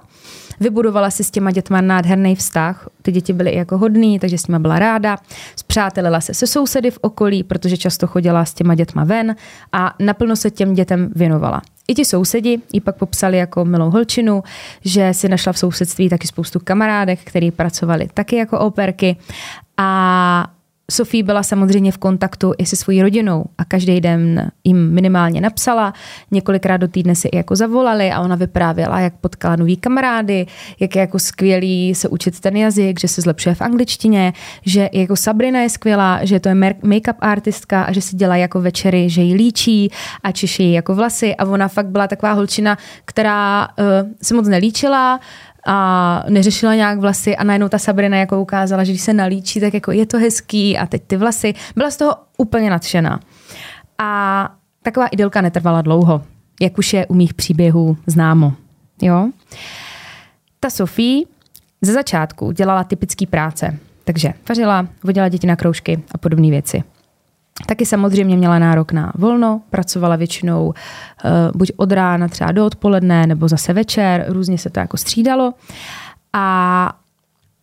vybudovala 0.61 1.11
si 1.11 1.25
s 1.25 1.31
těma 1.31 1.51
dětma 1.51 1.81
nádherný 1.81 2.37
vztah. 2.37 2.89
Ty 3.03 3.13
děti 3.13 3.33
byly 3.33 3.51
i 3.51 3.59
jako 3.59 3.79
hodný, 3.79 4.19
takže 4.19 4.39
s 4.39 4.47
nima 4.47 4.59
byla 4.59 4.79
ráda. 4.79 5.17
Zpřátelila 5.57 6.21
se 6.21 6.35
se 6.35 6.47
sousedy 6.47 6.91
v 6.91 6.99
okolí, 7.01 7.43
protože 7.43 7.77
často 7.77 8.07
chodila 8.07 8.45
s 8.45 8.55
těma 8.55 8.75
dětma 8.75 9.05
ven 9.05 9.37
a 9.73 9.95
naplno 9.99 10.37
se 10.37 10.51
těm 10.51 10.75
dětem 10.75 11.11
věnovala. 11.17 11.63
I 11.89 11.95
ti 11.95 12.05
sousedi 12.05 12.59
ji 12.73 12.81
pak 12.81 12.97
popsali 12.97 13.39
jako 13.39 13.65
milou 13.65 13.91
holčinu, 13.91 14.43
že 14.85 15.15
si 15.15 15.29
našla 15.29 15.53
v 15.53 15.59
sousedství 15.59 16.09
taky 16.09 16.27
spoustu 16.27 16.61
kamarádek, 16.65 17.21
který 17.25 17.51
pracovali 17.51 18.09
taky 18.15 18.37
jako 18.37 18.59
operky 18.59 19.17
a 19.77 20.51
Sofie 20.91 21.23
byla 21.23 21.43
samozřejmě 21.43 21.93
v 21.93 21.99
kontaktu 21.99 22.53
i 22.59 22.67
se 22.67 22.77
svojí 22.77 23.03
rodinou 23.03 23.45
a 23.59 23.65
každý 23.65 24.01
den 24.01 24.51
jim 24.65 24.91
minimálně 24.91 25.41
napsala, 25.41 25.93
několikrát 26.31 26.77
do 26.77 26.89
týdne 26.89 27.15
si 27.15 27.29
i 27.29 27.37
jako 27.37 27.57
zavolali 27.57 28.11
a 28.11 28.21
ona 28.21 28.37
vyprávěla, 28.37 29.01
jak 29.01 29.15
potkala 29.15 29.57
nový 29.57 29.77
kamarády, 29.77 30.47
jak 30.81 30.97
je 30.97 31.01
jako 31.01 31.19
skvělý 31.19 31.95
se 31.95 32.09
učit 32.09 32.41
ten 32.41 32.57
jazyk, 32.57 33.01
že 33.01 33.09
se 33.09 33.21
zlepšuje 33.21 33.55
v 33.55 33.61
angličtině, 33.61 34.33
že 34.67 34.89
jako 34.93 35.17
Sabrina 35.17 35.61
je 35.61 35.71
skvělá, 35.71 36.25
že 36.25 36.41
to 36.41 36.49
je 36.49 36.55
make-up 36.55 37.17
artistka 37.21 37.83
a 37.83 37.93
že 37.93 38.01
si 38.01 38.17
dělá 38.17 38.37
jako 38.37 38.61
večery, 38.61 39.11
že 39.11 39.23
ji 39.23 39.35
líčí 39.35 39.91
a 40.23 40.33
čiší 40.33 40.73
jako 40.73 40.95
vlasy. 40.95 41.37
A 41.37 41.45
ona 41.45 41.69
fakt 41.69 41.87
byla 41.87 42.07
taková 42.07 42.33
holčina, 42.33 42.79
která 43.05 43.69
uh, 43.69 43.85
se 44.23 44.35
moc 44.35 44.49
nelíčila, 44.49 45.21
a 45.67 46.25
neřešila 46.29 46.75
nějak 46.75 46.99
vlasy 46.99 47.37
a 47.37 47.45
najednou 47.45 47.69
ta 47.69 47.79
Sabrina 47.79 48.17
jako 48.17 48.41
ukázala, 48.41 48.85
že 48.85 48.93
když 48.93 49.03
se 49.03 49.13
nalíčí, 49.13 49.61
tak 49.61 49.75
jako 49.75 49.93
je 49.93 50.07
to 50.07 50.19
hezký 50.19 50.79
a 50.79 50.87
teď 50.87 51.03
ty 51.07 51.17
vlasy. 51.17 51.55
Byla 51.77 51.91
z 51.91 51.97
toho 51.97 52.17
úplně 52.39 52.71
nadšená. 52.71 53.21
A 53.99 54.55
taková 54.83 55.07
idylka 55.07 55.41
netrvala 55.41 55.83
dlouho, 55.83 56.23
jak 56.61 56.79
už 56.79 56.93
je 56.93 57.07
u 57.07 57.15
mých 57.15 57.35
příběhů 57.35 57.97
známo. 58.07 58.53
Jo? 59.03 59.31
Ta 60.61 60.71
Sofie 60.71 61.25
ze 61.83 61.93
začátku 61.93 62.53
dělala 62.53 62.85
typické 62.85 63.27
práce. 63.27 63.79
Takže 64.05 64.33
vařila, 64.49 64.89
vodila 65.05 65.29
děti 65.29 65.47
na 65.47 65.57
kroužky 65.57 66.03
a 66.13 66.19
podobné 66.19 66.51
věci. 66.51 66.83
Taky 67.67 67.87
samozřejmě 67.87 68.37
měla 68.37 68.59
nárok 68.59 68.93
na 68.93 69.13
volno, 69.15 69.61
pracovala 69.71 70.17
většinou 70.17 70.67
uh, 70.67 70.73
buď 71.55 71.73
od 71.77 71.93
rána 71.93 72.29
třeba 72.29 72.53
do 72.53 72.67
odpoledne, 72.67 73.27
nebo 73.27 73.49
zase 73.49 73.73
večer, 73.73 74.25
různě 74.29 74.59
se 74.59 74.71
to 74.71 74.81
jako 74.81 74.97
střídalo. 74.97 75.55
A 76.33 76.93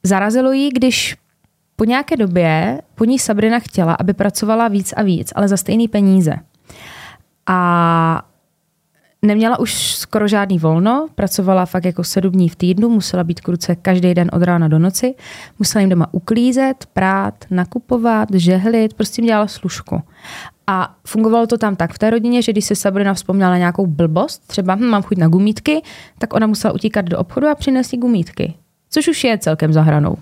zarazilo 0.03 0.51
jí, 0.51 0.69
když 0.69 1.17
po 1.75 1.85
nějaké 1.85 2.17
době 2.17 2.81
po 2.95 3.05
ní 3.05 3.19
Sabrina 3.19 3.59
chtěla, 3.59 3.93
aby 3.99 4.13
pracovala 4.13 4.67
víc 4.67 4.93
a 4.97 5.01
víc, 5.01 5.33
ale 5.35 5.47
za 5.47 5.57
stejné 5.57 5.87
peníze. 5.87 6.33
A 7.47 8.21
Neměla 9.25 9.59
už 9.59 9.95
skoro 9.95 10.27
žádný 10.27 10.59
volno, 10.59 11.07
pracovala 11.15 11.65
fakt 11.65 11.85
jako 11.85 12.03
sedm 12.03 12.31
dní 12.31 12.49
v 12.49 12.55
týdnu, 12.55 12.89
musela 12.89 13.23
být 13.23 13.41
kruce 13.41 13.75
každý 13.75 14.13
den 14.13 14.29
od 14.33 14.43
rána 14.43 14.67
do 14.67 14.79
noci, 14.79 15.15
musela 15.59 15.79
jim 15.79 15.89
doma 15.89 16.07
uklízet, 16.11 16.85
prát, 16.93 17.33
nakupovat, 17.51 18.29
žehlit, 18.33 18.93
prostě 18.93 19.21
jim 19.21 19.27
dělala 19.27 19.47
služku. 19.47 20.01
A 20.67 20.95
fungovalo 21.07 21.47
to 21.47 21.57
tam 21.57 21.75
tak 21.75 21.93
v 21.93 21.99
té 21.99 22.09
rodině, 22.09 22.41
že 22.41 22.51
když 22.51 22.65
se 22.65 22.75
Sabrina 22.75 23.13
vzpomněla 23.13 23.49
na 23.49 23.57
nějakou 23.57 23.87
blbost, 23.87 24.47
třeba 24.47 24.75
hm, 24.75 24.85
mám 24.85 25.03
chuť 25.03 25.17
na 25.17 25.27
gumítky, 25.27 25.81
tak 26.17 26.33
ona 26.33 26.47
musela 26.47 26.73
utíkat 26.73 27.05
do 27.05 27.19
obchodu 27.19 27.47
a 27.47 27.55
přinést 27.55 27.87
si 27.87 27.97
gumítky. 27.97 28.53
Což 28.89 29.07
už 29.07 29.23
je 29.23 29.37
celkem 29.37 29.73
zahranou. 29.73 30.17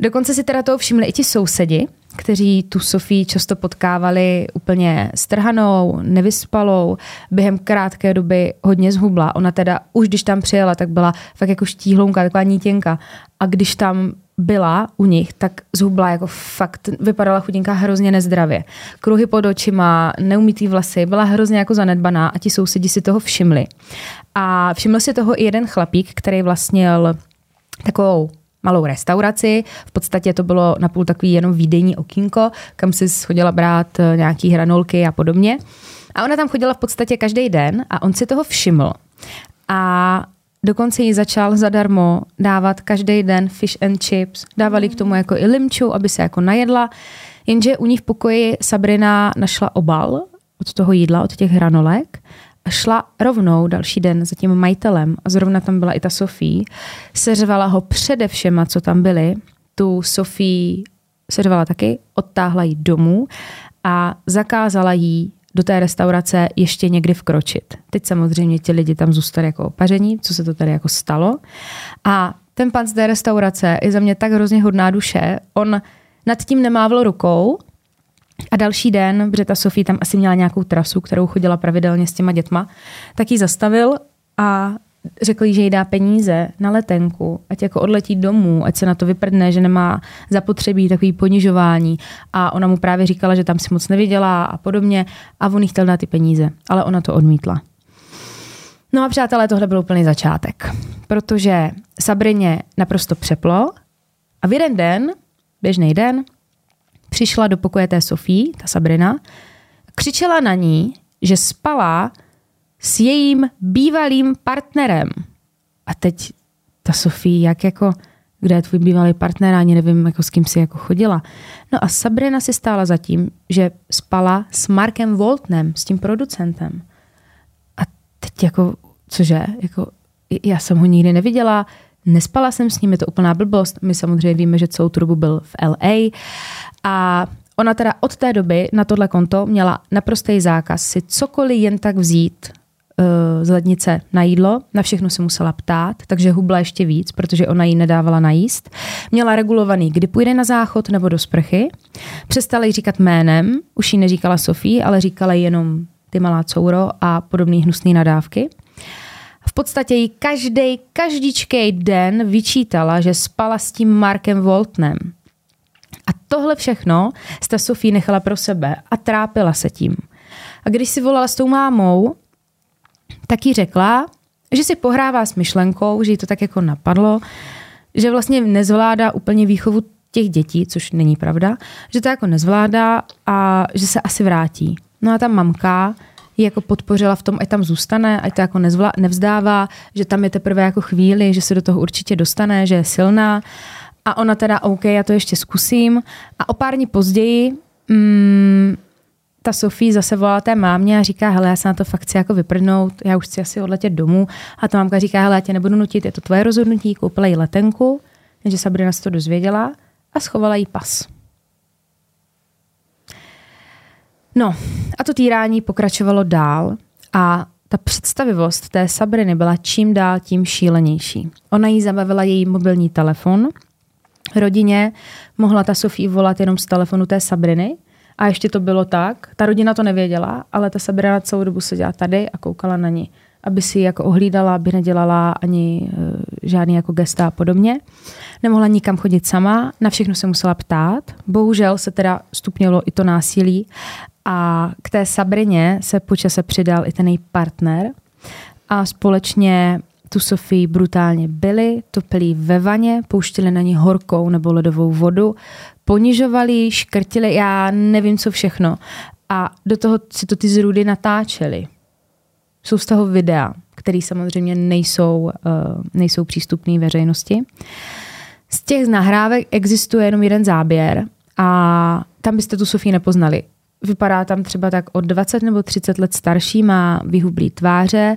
Dokonce 0.00 0.34
si 0.34 0.44
teda 0.44 0.62
toho 0.62 0.78
všimli 0.78 1.06
i 1.06 1.12
ti 1.12 1.24
sousedi, 1.24 1.86
kteří 2.16 2.62
tu 2.62 2.78
Sofii 2.78 3.24
často 3.24 3.56
potkávali 3.56 4.46
úplně 4.54 5.12
strhanou, 5.14 5.98
nevyspalou, 6.02 6.96
během 7.30 7.58
krátké 7.58 8.14
doby 8.14 8.54
hodně 8.64 8.92
zhubla. 8.92 9.36
Ona 9.36 9.52
teda 9.52 9.80
už 9.92 10.08
když 10.08 10.22
tam 10.22 10.40
přijela, 10.40 10.74
tak 10.74 10.88
byla 10.88 11.12
fakt 11.34 11.48
jako 11.48 11.64
štíhlounka, 11.64 12.22
taková 12.22 12.42
nítěnka. 12.42 12.98
A 13.40 13.46
když 13.46 13.76
tam 13.76 14.12
byla 14.38 14.88
u 14.96 15.04
nich, 15.04 15.32
tak 15.32 15.60
zhubla 15.76 16.10
jako 16.10 16.26
fakt, 16.26 16.88
vypadala 17.00 17.40
chudinka 17.40 17.72
hrozně 17.72 18.10
nezdravě. 18.10 18.64
Kruhy 19.00 19.26
pod 19.26 19.46
očima, 19.46 20.12
neumítý 20.20 20.68
vlasy, 20.68 21.06
byla 21.06 21.24
hrozně 21.24 21.58
jako 21.58 21.74
zanedbaná 21.74 22.28
a 22.28 22.38
ti 22.38 22.50
sousedi 22.50 22.88
si 22.88 23.00
toho 23.00 23.18
všimli. 23.18 23.66
A 24.34 24.74
všiml 24.74 25.00
si 25.00 25.14
toho 25.14 25.40
i 25.40 25.44
jeden 25.44 25.66
chlapík, 25.66 26.10
který 26.14 26.42
vlastnil 26.42 27.14
takovou 27.84 28.30
malou 28.66 28.86
restauraci. 28.86 29.64
V 29.86 29.92
podstatě 29.92 30.34
to 30.34 30.42
bylo 30.42 30.76
napůl 30.78 31.04
takový 31.04 31.32
jenom 31.32 31.52
výdejní 31.52 31.96
okýnko, 31.96 32.50
kam 32.76 32.92
si 32.92 33.08
chodila 33.08 33.52
brát 33.52 34.00
eh, 34.00 34.16
nějaký 34.16 34.50
hranolky 34.50 35.06
a 35.06 35.12
podobně. 35.12 35.58
A 36.14 36.24
ona 36.24 36.36
tam 36.36 36.48
chodila 36.48 36.74
v 36.74 36.78
podstatě 36.78 37.16
každý 37.16 37.48
den 37.48 37.84
a 37.90 38.02
on 38.02 38.12
si 38.12 38.26
toho 38.26 38.44
všiml. 38.44 38.92
A 39.68 40.26
Dokonce 40.66 41.02
jí 41.02 41.12
začal 41.12 41.56
zadarmo 41.56 42.22
dávat 42.38 42.80
každý 42.80 43.22
den 43.22 43.48
fish 43.48 43.78
and 43.80 44.02
chips. 44.02 44.44
Dávali 44.56 44.88
k 44.88 44.94
tomu 44.94 45.14
jako 45.14 45.36
i 45.36 45.46
limču, 45.46 45.94
aby 45.94 46.08
se 46.08 46.22
jako 46.22 46.40
najedla. 46.40 46.90
Jenže 47.46 47.76
u 47.76 47.86
ní 47.86 47.96
v 47.96 48.02
pokoji 48.02 48.56
Sabrina 48.62 49.32
našla 49.36 49.76
obal 49.76 50.14
od 50.60 50.72
toho 50.74 50.92
jídla, 50.92 51.22
od 51.22 51.36
těch 51.36 51.50
hranolek 51.50 52.18
šla 52.68 53.04
rovnou 53.20 53.66
další 53.66 54.00
den 54.00 54.24
za 54.24 54.36
tím 54.38 54.54
majitelem 54.54 55.16
a 55.24 55.30
zrovna 55.30 55.60
tam 55.60 55.80
byla 55.80 55.92
i 55.92 56.00
ta 56.00 56.10
Sofie, 56.10 56.62
seřvala 57.14 57.66
ho 57.66 57.80
přede 57.80 58.28
všema, 58.28 58.66
co 58.66 58.80
tam 58.80 59.02
byli. 59.02 59.34
Tu 59.74 60.02
Sofii 60.02 60.84
seřvala 61.30 61.64
taky, 61.64 61.98
odtáhla 62.14 62.62
jí 62.62 62.74
domů 62.74 63.26
a 63.84 64.14
zakázala 64.26 64.92
jí 64.92 65.32
do 65.54 65.62
té 65.62 65.80
restaurace 65.80 66.48
ještě 66.56 66.88
někdy 66.88 67.14
vkročit. 67.14 67.74
Teď 67.90 68.06
samozřejmě 68.06 68.58
ti 68.58 68.72
lidi 68.72 68.94
tam 68.94 69.12
zůstali 69.12 69.46
jako 69.46 69.64
opaření, 69.64 70.18
co 70.18 70.34
se 70.34 70.44
to 70.44 70.54
tady 70.54 70.70
jako 70.70 70.88
stalo. 70.88 71.38
A 72.04 72.34
ten 72.54 72.70
pan 72.70 72.86
z 72.86 72.92
té 72.92 73.06
restaurace 73.06 73.78
je 73.82 73.92
za 73.92 74.00
mě 74.00 74.14
tak 74.14 74.32
hrozně 74.32 74.62
hodná 74.62 74.90
duše. 74.90 75.40
On 75.54 75.82
nad 76.26 76.44
tím 76.44 76.62
nemávl 76.62 77.02
rukou, 77.02 77.58
a 78.50 78.56
další 78.56 78.90
den, 78.90 79.30
protože 79.30 79.44
ta 79.44 79.54
Sofie 79.54 79.84
tam 79.84 79.98
asi 80.00 80.16
měla 80.16 80.34
nějakou 80.34 80.64
trasu, 80.64 81.00
kterou 81.00 81.26
chodila 81.26 81.56
pravidelně 81.56 82.06
s 82.06 82.12
těma 82.12 82.32
dětma, 82.32 82.68
tak 83.14 83.30
ji 83.30 83.38
zastavil 83.38 83.94
a 84.36 84.74
řekl 85.22 85.44
jí, 85.44 85.54
že 85.54 85.62
jí 85.62 85.70
dá 85.70 85.84
peníze 85.84 86.48
na 86.60 86.70
letenku, 86.70 87.40
ať 87.50 87.62
jako 87.62 87.80
odletí 87.80 88.16
domů, 88.16 88.64
ať 88.64 88.76
se 88.76 88.86
na 88.86 88.94
to 88.94 89.06
vyprdne, 89.06 89.52
že 89.52 89.60
nemá 89.60 90.00
zapotřebí 90.30 90.88
takový 90.88 91.12
ponižování. 91.12 91.98
A 92.32 92.52
ona 92.52 92.66
mu 92.66 92.76
právě 92.76 93.06
říkala, 93.06 93.34
že 93.34 93.44
tam 93.44 93.58
si 93.58 93.68
moc 93.74 93.88
neviděla 93.88 94.44
a 94.44 94.56
podobně 94.56 95.06
a 95.40 95.48
on 95.48 95.62
jí 95.62 95.68
chtěl 95.68 95.86
dát 95.86 96.00
ty 96.00 96.06
peníze, 96.06 96.50
ale 96.68 96.84
ona 96.84 97.00
to 97.00 97.14
odmítla. 97.14 97.62
No 98.92 99.04
a 99.04 99.08
přátelé, 99.08 99.48
tohle 99.48 99.66
byl 99.66 99.78
úplný 99.78 100.04
začátek, 100.04 100.74
protože 101.06 101.70
Sabrině 102.00 102.62
naprosto 102.76 103.14
přeplo 103.14 103.70
a 104.42 104.46
v 104.46 104.52
jeden 104.52 104.76
den, 104.76 105.10
běžný 105.62 105.94
den, 105.94 106.24
přišla 107.08 107.46
do 107.46 107.56
pokoje 107.56 107.88
té 107.88 108.00
Sofii, 108.00 108.52
ta 108.60 108.66
Sabrina, 108.66 109.16
křičela 109.94 110.40
na 110.40 110.54
ní, 110.54 110.94
že 111.22 111.36
spala 111.36 112.12
s 112.78 113.00
jejím 113.00 113.50
bývalým 113.60 114.34
partnerem. 114.44 115.08
A 115.86 115.94
teď 115.94 116.32
ta 116.82 116.92
Sofie, 116.92 117.40
jak 117.40 117.64
jako, 117.64 117.92
kde 118.40 118.54
je 118.54 118.62
tvůj 118.62 118.78
bývalý 118.78 119.14
partner, 119.14 119.54
ani 119.54 119.74
nevím, 119.74 120.06
jako 120.06 120.22
s 120.22 120.30
kým 120.30 120.44
si 120.44 120.58
jako 120.58 120.78
chodila. 120.78 121.22
No 121.72 121.84
a 121.84 121.88
Sabrina 121.88 122.40
si 122.40 122.52
stála 122.52 122.86
za 122.86 122.96
tím, 122.96 123.30
že 123.50 123.70
spala 123.90 124.46
s 124.50 124.68
Markem 124.68 125.16
Voltnem, 125.16 125.72
s 125.76 125.84
tím 125.84 125.98
producentem. 125.98 126.82
A 127.76 127.82
teď 128.20 128.42
jako, 128.42 128.74
cože, 129.08 129.46
jako, 129.62 129.90
já 130.44 130.58
jsem 130.58 130.78
ho 130.78 130.86
nikdy 130.86 131.12
neviděla, 131.12 131.66
Nespala 132.06 132.50
jsem 132.52 132.70
s 132.70 132.80
ním, 132.80 132.92
je 132.92 132.98
to 132.98 133.06
úplná 133.06 133.34
blbost. 133.34 133.78
My 133.82 133.94
samozřejmě 133.94 134.34
víme, 134.34 134.58
že 134.58 134.68
celou 134.68 134.88
tu 134.88 135.00
dobu 135.00 135.16
byl 135.16 135.40
v 135.40 135.54
LA. 135.62 136.10
A 136.84 137.26
ona 137.56 137.74
teda 137.74 137.94
od 138.00 138.16
té 138.16 138.32
doby 138.32 138.68
na 138.72 138.84
tohle 138.84 139.08
konto 139.08 139.46
měla 139.46 139.82
naprostý 139.90 140.40
zákaz 140.40 140.82
si 140.82 141.02
cokoliv 141.02 141.58
jen 141.58 141.78
tak 141.78 141.96
vzít 141.96 142.50
uh, 142.98 143.04
z 143.44 143.50
lednice 143.50 144.00
na 144.12 144.22
jídlo, 144.22 144.60
na 144.74 144.82
všechno 144.82 145.10
se 145.10 145.22
musela 145.22 145.52
ptát, 145.52 145.96
takže 146.06 146.32
hubla 146.32 146.58
ještě 146.58 146.84
víc, 146.84 147.12
protože 147.12 147.46
ona 147.46 147.64
jí 147.64 147.74
nedávala 147.74 148.20
najíst. 148.20 148.70
Měla 149.12 149.36
regulovaný, 149.36 149.90
kdy 149.90 150.06
půjde 150.06 150.34
na 150.34 150.44
záchod 150.44 150.88
nebo 150.88 151.08
do 151.08 151.18
sprchy. 151.18 151.68
Přestala 152.28 152.64
jí 152.64 152.72
říkat 152.72 152.98
jménem, 152.98 153.58
už 153.74 153.92
jí 153.92 153.98
neříkala 153.98 154.38
Sofie, 154.38 154.84
ale 154.84 155.00
říkala 155.00 155.32
jenom 155.32 155.86
ty 156.10 156.20
malá 156.20 156.44
couro 156.44 156.90
a 157.00 157.20
podobné 157.20 157.56
hnusné 157.56 157.94
nadávky. 157.94 158.48
V 159.48 159.52
podstatě 159.52 159.94
jí 159.94 160.08
každý, 160.08 160.80
každičkej 160.92 161.72
den 161.72 162.28
vyčítala, 162.28 163.00
že 163.00 163.14
spala 163.14 163.58
s 163.58 163.72
tím 163.72 163.92
Markem 163.92 164.40
Voltnem. 164.40 164.96
A 166.06 166.10
tohle 166.28 166.56
všechno 166.56 167.10
sta 167.42 167.58
Sofie 167.58 167.92
nechala 167.92 168.20
pro 168.20 168.36
sebe 168.36 168.76
a 168.90 168.96
trápila 168.96 169.52
se 169.52 169.70
tím. 169.70 169.96
A 170.64 170.70
když 170.70 170.88
si 170.88 171.00
volala 171.00 171.28
s 171.28 171.34
tou 171.34 171.48
mámou, 171.48 172.14
tak 173.26 173.46
jí 173.46 173.52
řekla, 173.52 174.06
že 174.52 174.64
si 174.64 174.76
pohrává 174.76 175.26
s 175.26 175.34
myšlenkou, 175.34 176.02
že 176.02 176.10
jí 176.10 176.16
to 176.16 176.26
tak 176.26 176.42
jako 176.42 176.60
napadlo, 176.60 177.20
že 177.94 178.10
vlastně 178.10 178.40
nezvládá 178.40 179.12
úplně 179.12 179.46
výchovu 179.46 179.82
těch 180.10 180.30
dětí, 180.30 180.66
což 180.66 180.92
není 180.92 181.16
pravda, 181.16 181.56
že 181.90 182.00
to 182.00 182.08
jako 182.08 182.26
nezvládá 182.26 183.02
a 183.26 183.66
že 183.74 183.86
se 183.86 184.00
asi 184.00 184.24
vrátí. 184.24 184.76
No 185.02 185.12
a 185.12 185.18
ta 185.18 185.28
mamka 185.28 185.94
ji 186.36 186.44
jako 186.44 186.60
podpořila 186.60 187.14
v 187.14 187.22
tom, 187.22 187.38
ať 187.40 187.48
tam 187.48 187.64
zůstane, 187.64 188.20
ať 188.20 188.34
to 188.34 188.40
jako 188.40 188.58
nezvla, 188.58 188.92
nevzdává, 188.98 189.68
že 189.94 190.04
tam 190.04 190.24
je 190.24 190.30
teprve 190.30 190.62
jako 190.62 190.80
chvíli, 190.80 191.34
že 191.34 191.40
se 191.40 191.54
do 191.54 191.62
toho 191.62 191.80
určitě 191.80 192.16
dostane, 192.16 192.66
že 192.66 192.74
je 192.74 192.84
silná. 192.84 193.42
A 194.04 194.16
ona 194.16 194.34
teda, 194.34 194.62
OK, 194.62 194.84
já 194.84 195.02
to 195.02 195.12
ještě 195.12 195.36
zkusím. 195.36 196.02
A 196.38 196.48
o 196.48 196.54
pár 196.54 196.74
dní 196.74 196.86
později 196.86 197.52
mm, 197.88 198.76
ta 199.42 199.52
Sofie 199.52 199.92
zase 199.92 200.16
volala 200.16 200.40
té 200.40 200.54
mámě 200.54 200.98
a 200.98 201.02
říká, 201.02 201.30
hele, 201.30 201.48
já 201.48 201.56
se 201.56 201.68
na 201.68 201.74
to 201.74 201.84
fakt 201.84 202.02
chci 202.02 202.16
jako 202.16 202.34
vyprdnout, 202.34 202.92
já 203.04 203.16
už 203.16 203.24
chci 203.24 203.40
asi 203.40 203.60
odletět 203.60 203.92
domů. 203.92 204.26
A 204.58 204.68
ta 204.68 204.78
mámka 204.78 204.98
říká, 204.98 205.22
hele, 205.22 205.34
já 205.34 205.40
tě 205.40 205.52
nebudu 205.52 205.76
nutit, 205.76 206.04
je 206.04 206.12
to 206.12 206.20
tvoje 206.20 206.42
rozhodnutí, 206.42 206.94
koupila 206.94 207.26
jí 207.26 207.36
letenku, 207.36 208.00
jenže 208.44 208.58
Sabrina 208.58 208.92
se 208.92 209.02
to 209.02 209.10
dozvěděla 209.10 209.72
a 210.12 210.20
schovala 210.20 210.56
jí 210.56 210.66
pas. 210.66 211.15
No 214.36 214.54
a 214.98 215.04
to 215.04 215.14
týrání 215.14 215.60
pokračovalo 215.60 216.22
dál 216.22 216.76
a 217.12 217.46
ta 217.68 217.78
představivost 217.78 218.68
té 218.68 218.88
Sabriny 218.88 219.34
byla 219.34 219.56
čím 219.56 219.94
dál 219.94 220.20
tím 220.20 220.44
šílenější. 220.44 221.30
Ona 221.50 221.68
jí 221.68 221.82
zabavila 221.82 222.22
její 222.22 222.46
mobilní 222.46 222.88
telefon. 222.88 223.48
Rodině 224.36 224.92
mohla 225.38 225.64
ta 225.64 225.74
Sofie 225.74 226.08
volat 226.08 226.40
jenom 226.40 226.58
z 226.58 226.66
telefonu 226.66 227.06
té 227.06 227.20
Sabriny, 227.20 227.76
a 228.18 228.26
ještě 228.26 228.48
to 228.48 228.60
bylo 228.60 228.84
tak, 228.84 229.28
ta 229.36 229.46
rodina 229.46 229.74
to 229.74 229.82
nevěděla, 229.82 230.44
ale 230.52 230.70
ta 230.70 230.78
Sabrina 230.78 231.20
celou 231.20 231.44
dobu 231.44 231.60
seděla 231.60 231.92
tady 231.92 232.30
a 232.30 232.38
koukala 232.38 232.76
na 232.76 232.88
ní, 232.88 233.10
aby 233.44 233.62
si 233.62 233.80
jako 233.80 234.04
ohlídala, 234.04 234.54
aby 234.54 234.72
nedělala 234.72 235.32
ani 235.32 235.90
uh, 235.92 236.20
žádný 236.42 236.74
jako 236.74 236.92
gesta 236.92 237.26
a 237.26 237.30
podobně. 237.30 237.80
Nemohla 238.42 238.66
nikam 238.66 238.96
chodit 238.96 239.26
sama, 239.26 239.72
na 239.80 239.90
všechno 239.90 240.14
se 240.14 240.26
musela 240.26 240.54
ptát. 240.54 241.14
Bohužel 241.26 241.78
se 241.78 241.90
teda 241.90 242.20
stupnělo 242.32 242.82
i 242.86 242.90
to 242.90 243.04
násilí 243.04 243.66
a 244.28 244.70
k 244.82 244.90
té 244.90 245.06
Sabrině 245.06 245.78
se 245.82 246.00
počase 246.00 246.42
přidal 246.42 246.86
i 246.86 246.92
ten 246.92 247.08
její 247.08 247.18
partner 247.32 247.90
a 248.68 248.86
společně 248.86 249.80
tu 250.08 250.20
Sofii 250.20 250.66
brutálně 250.66 251.28
byli, 251.28 251.82
topili 251.90 252.34
ve 252.34 252.58
vaně, 252.58 253.02
pouštili 253.08 253.50
na 253.50 253.60
ní 253.60 253.74
horkou 253.74 254.28
nebo 254.28 254.52
ledovou 254.52 254.90
vodu, 254.92 255.34
ponižovali, 255.84 256.70
škrtili, 256.70 257.34
já 257.34 257.70
nevím 257.70 258.18
co 258.18 258.30
všechno. 258.30 258.76
A 259.28 259.50
do 259.66 259.76
toho 259.76 259.98
si 260.12 260.26
to 260.26 260.36
ty 260.36 260.48
zrůdy 260.48 260.84
natáčely. 260.84 261.66
Jsou 262.62 262.78
z 262.78 262.86
toho 262.86 263.06
videa, 263.06 263.54
které 263.74 263.98
samozřejmě 264.02 264.54
nejsou, 264.54 265.22
uh, 265.22 265.30
nejsou 265.94 266.24
přístupné 266.24 266.78
veřejnosti. 266.78 267.42
Z 268.50 268.62
těch 268.62 268.86
nahrávek 268.86 269.48
existuje 269.50 270.06
jenom 270.06 270.22
jeden 270.22 270.44
záběr 270.44 271.04
a 271.36 272.04
tam 272.20 272.36
byste 272.36 272.56
tu 272.56 272.66
Sofii 272.66 272.92
nepoznali. 272.92 273.42
Vypadá 273.82 274.24
tam 274.24 274.42
třeba 274.42 274.70
tak 274.70 274.84
od 274.92 275.04
20 275.04 275.42
nebo 275.42 275.62
30 275.62 275.98
let 275.98 276.14
starší, 276.14 276.62
má 276.62 277.00
vyhublý 277.04 277.50
tváře, 277.50 278.16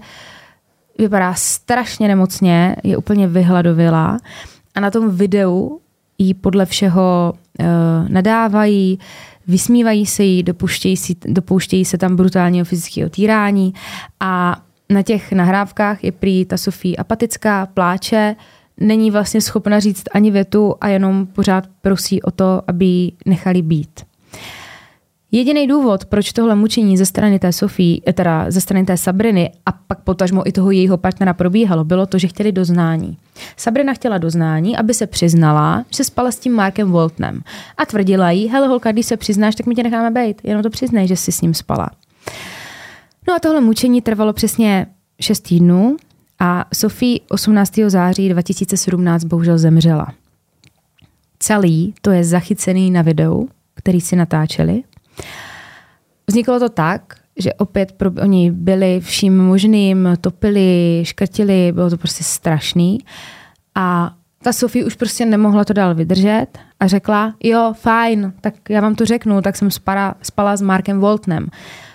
vypadá 0.99 1.33
strašně 1.33 2.07
nemocně, 2.07 2.75
je 2.83 2.97
úplně 2.97 3.27
vyhladovělá 3.27 4.17
a 4.75 4.79
na 4.79 4.91
tom 4.91 5.09
videu 5.09 5.79
jí 6.17 6.33
podle 6.33 6.65
všeho 6.65 7.33
uh, 7.59 7.65
nadávají, 8.09 8.99
vysmívají 9.47 10.05
se 10.05 10.23
jí, 10.23 10.43
dopouštějí, 10.43 10.97
si, 10.97 11.15
dopouštějí 11.27 11.85
se 11.85 11.97
tam 11.97 12.15
brutálního 12.15 12.65
fyzického 12.65 13.09
týrání 13.09 13.73
a 14.19 14.61
na 14.89 15.01
těch 15.01 15.31
nahrávkách 15.31 16.03
je 16.03 16.11
prý 16.11 16.45
ta 16.45 16.57
Sofie 16.57 16.95
apatická, 16.95 17.65
pláče, 17.65 18.35
není 18.79 19.11
vlastně 19.11 19.41
schopna 19.41 19.79
říct 19.79 20.03
ani 20.13 20.31
větu 20.31 20.75
a 20.81 20.87
jenom 20.87 21.25
pořád 21.27 21.67
prosí 21.81 22.21
o 22.21 22.31
to, 22.31 22.61
aby 22.67 22.85
ji 22.85 23.11
nechali 23.25 23.61
být. 23.61 24.08
Jediný 25.31 25.67
důvod, 25.67 26.05
proč 26.05 26.33
tohle 26.33 26.55
mučení 26.55 26.97
ze 26.97 27.05
strany 27.05 27.39
té 27.39 27.53
Sofie, 27.53 27.99
eh, 28.07 28.13
teda 28.13 28.51
ze 28.51 28.61
strany 28.61 28.85
té 28.85 28.97
Sabriny 28.97 29.51
a 29.65 29.71
pak 29.71 29.99
potažmo 29.99 30.47
i 30.47 30.51
toho 30.51 30.71
jejího 30.71 30.97
partnera 30.97 31.33
probíhalo, 31.33 31.83
bylo 31.83 32.05
to, 32.05 32.17
že 32.17 32.27
chtěli 32.27 32.51
doznání. 32.51 33.17
Sabrina 33.57 33.93
chtěla 33.93 34.17
doznání, 34.17 34.77
aby 34.77 34.93
se 34.93 35.07
přiznala, 35.07 35.85
že 35.95 36.03
spala 36.03 36.31
s 36.31 36.39
tím 36.39 36.53
Markem 36.53 36.91
Voltnem. 36.91 37.41
A 37.77 37.85
tvrdila 37.85 38.31
jí, 38.31 38.47
hele 38.47 38.67
holka, 38.67 38.91
když 38.91 39.05
se 39.05 39.17
přiznáš, 39.17 39.55
tak 39.55 39.65
my 39.65 39.75
tě 39.75 39.83
necháme 39.83 40.11
být, 40.21 40.41
jenom 40.43 40.63
to 40.63 40.69
přiznej, 40.69 41.07
že 41.07 41.15
jsi 41.15 41.31
s 41.31 41.41
ním 41.41 41.53
spala. 41.53 41.89
No 43.27 43.35
a 43.35 43.39
tohle 43.39 43.61
mučení 43.61 44.01
trvalo 44.01 44.33
přesně 44.33 44.87
6 45.19 45.39
týdnů 45.39 45.97
a 46.39 46.65
Sofie 46.73 47.19
18. 47.29 47.73
září 47.87 48.29
2017 48.29 49.23
bohužel 49.23 49.57
zemřela. 49.57 50.13
Celý 51.39 51.93
to 52.01 52.11
je 52.11 52.23
zachycený 52.23 52.91
na 52.91 53.01
videu, 53.01 53.49
který 53.75 54.01
si 54.01 54.15
natáčeli 54.15 54.83
Vzniklo 56.27 56.59
to 56.59 56.69
tak, 56.69 57.15
že 57.37 57.53
opět 57.53 57.91
pro, 57.91 58.11
oni 58.21 58.51
byli 58.51 58.99
vším 58.99 59.37
možným, 59.37 60.09
topili, 60.21 61.01
škrtili, 61.05 61.71
bylo 61.71 61.89
to 61.89 61.97
prostě 61.97 62.23
strašný. 62.23 62.99
A 63.75 64.13
ta 64.43 64.53
Sofie 64.53 64.85
už 64.85 64.95
prostě 64.95 65.25
nemohla 65.25 65.65
to 65.65 65.73
dál 65.73 65.95
vydržet 65.95 66.47
a 66.79 66.87
řekla, 66.87 67.33
jo, 67.43 67.73
fajn, 67.77 68.33
tak 68.41 68.53
já 68.69 68.81
vám 68.81 68.95
to 68.95 69.05
řeknu, 69.05 69.41
tak 69.41 69.55
jsem 69.55 69.71
spala, 69.71 70.15
spala 70.21 70.57
s 70.57 70.61
Markem 70.61 70.99
Voltnem. 70.99 71.47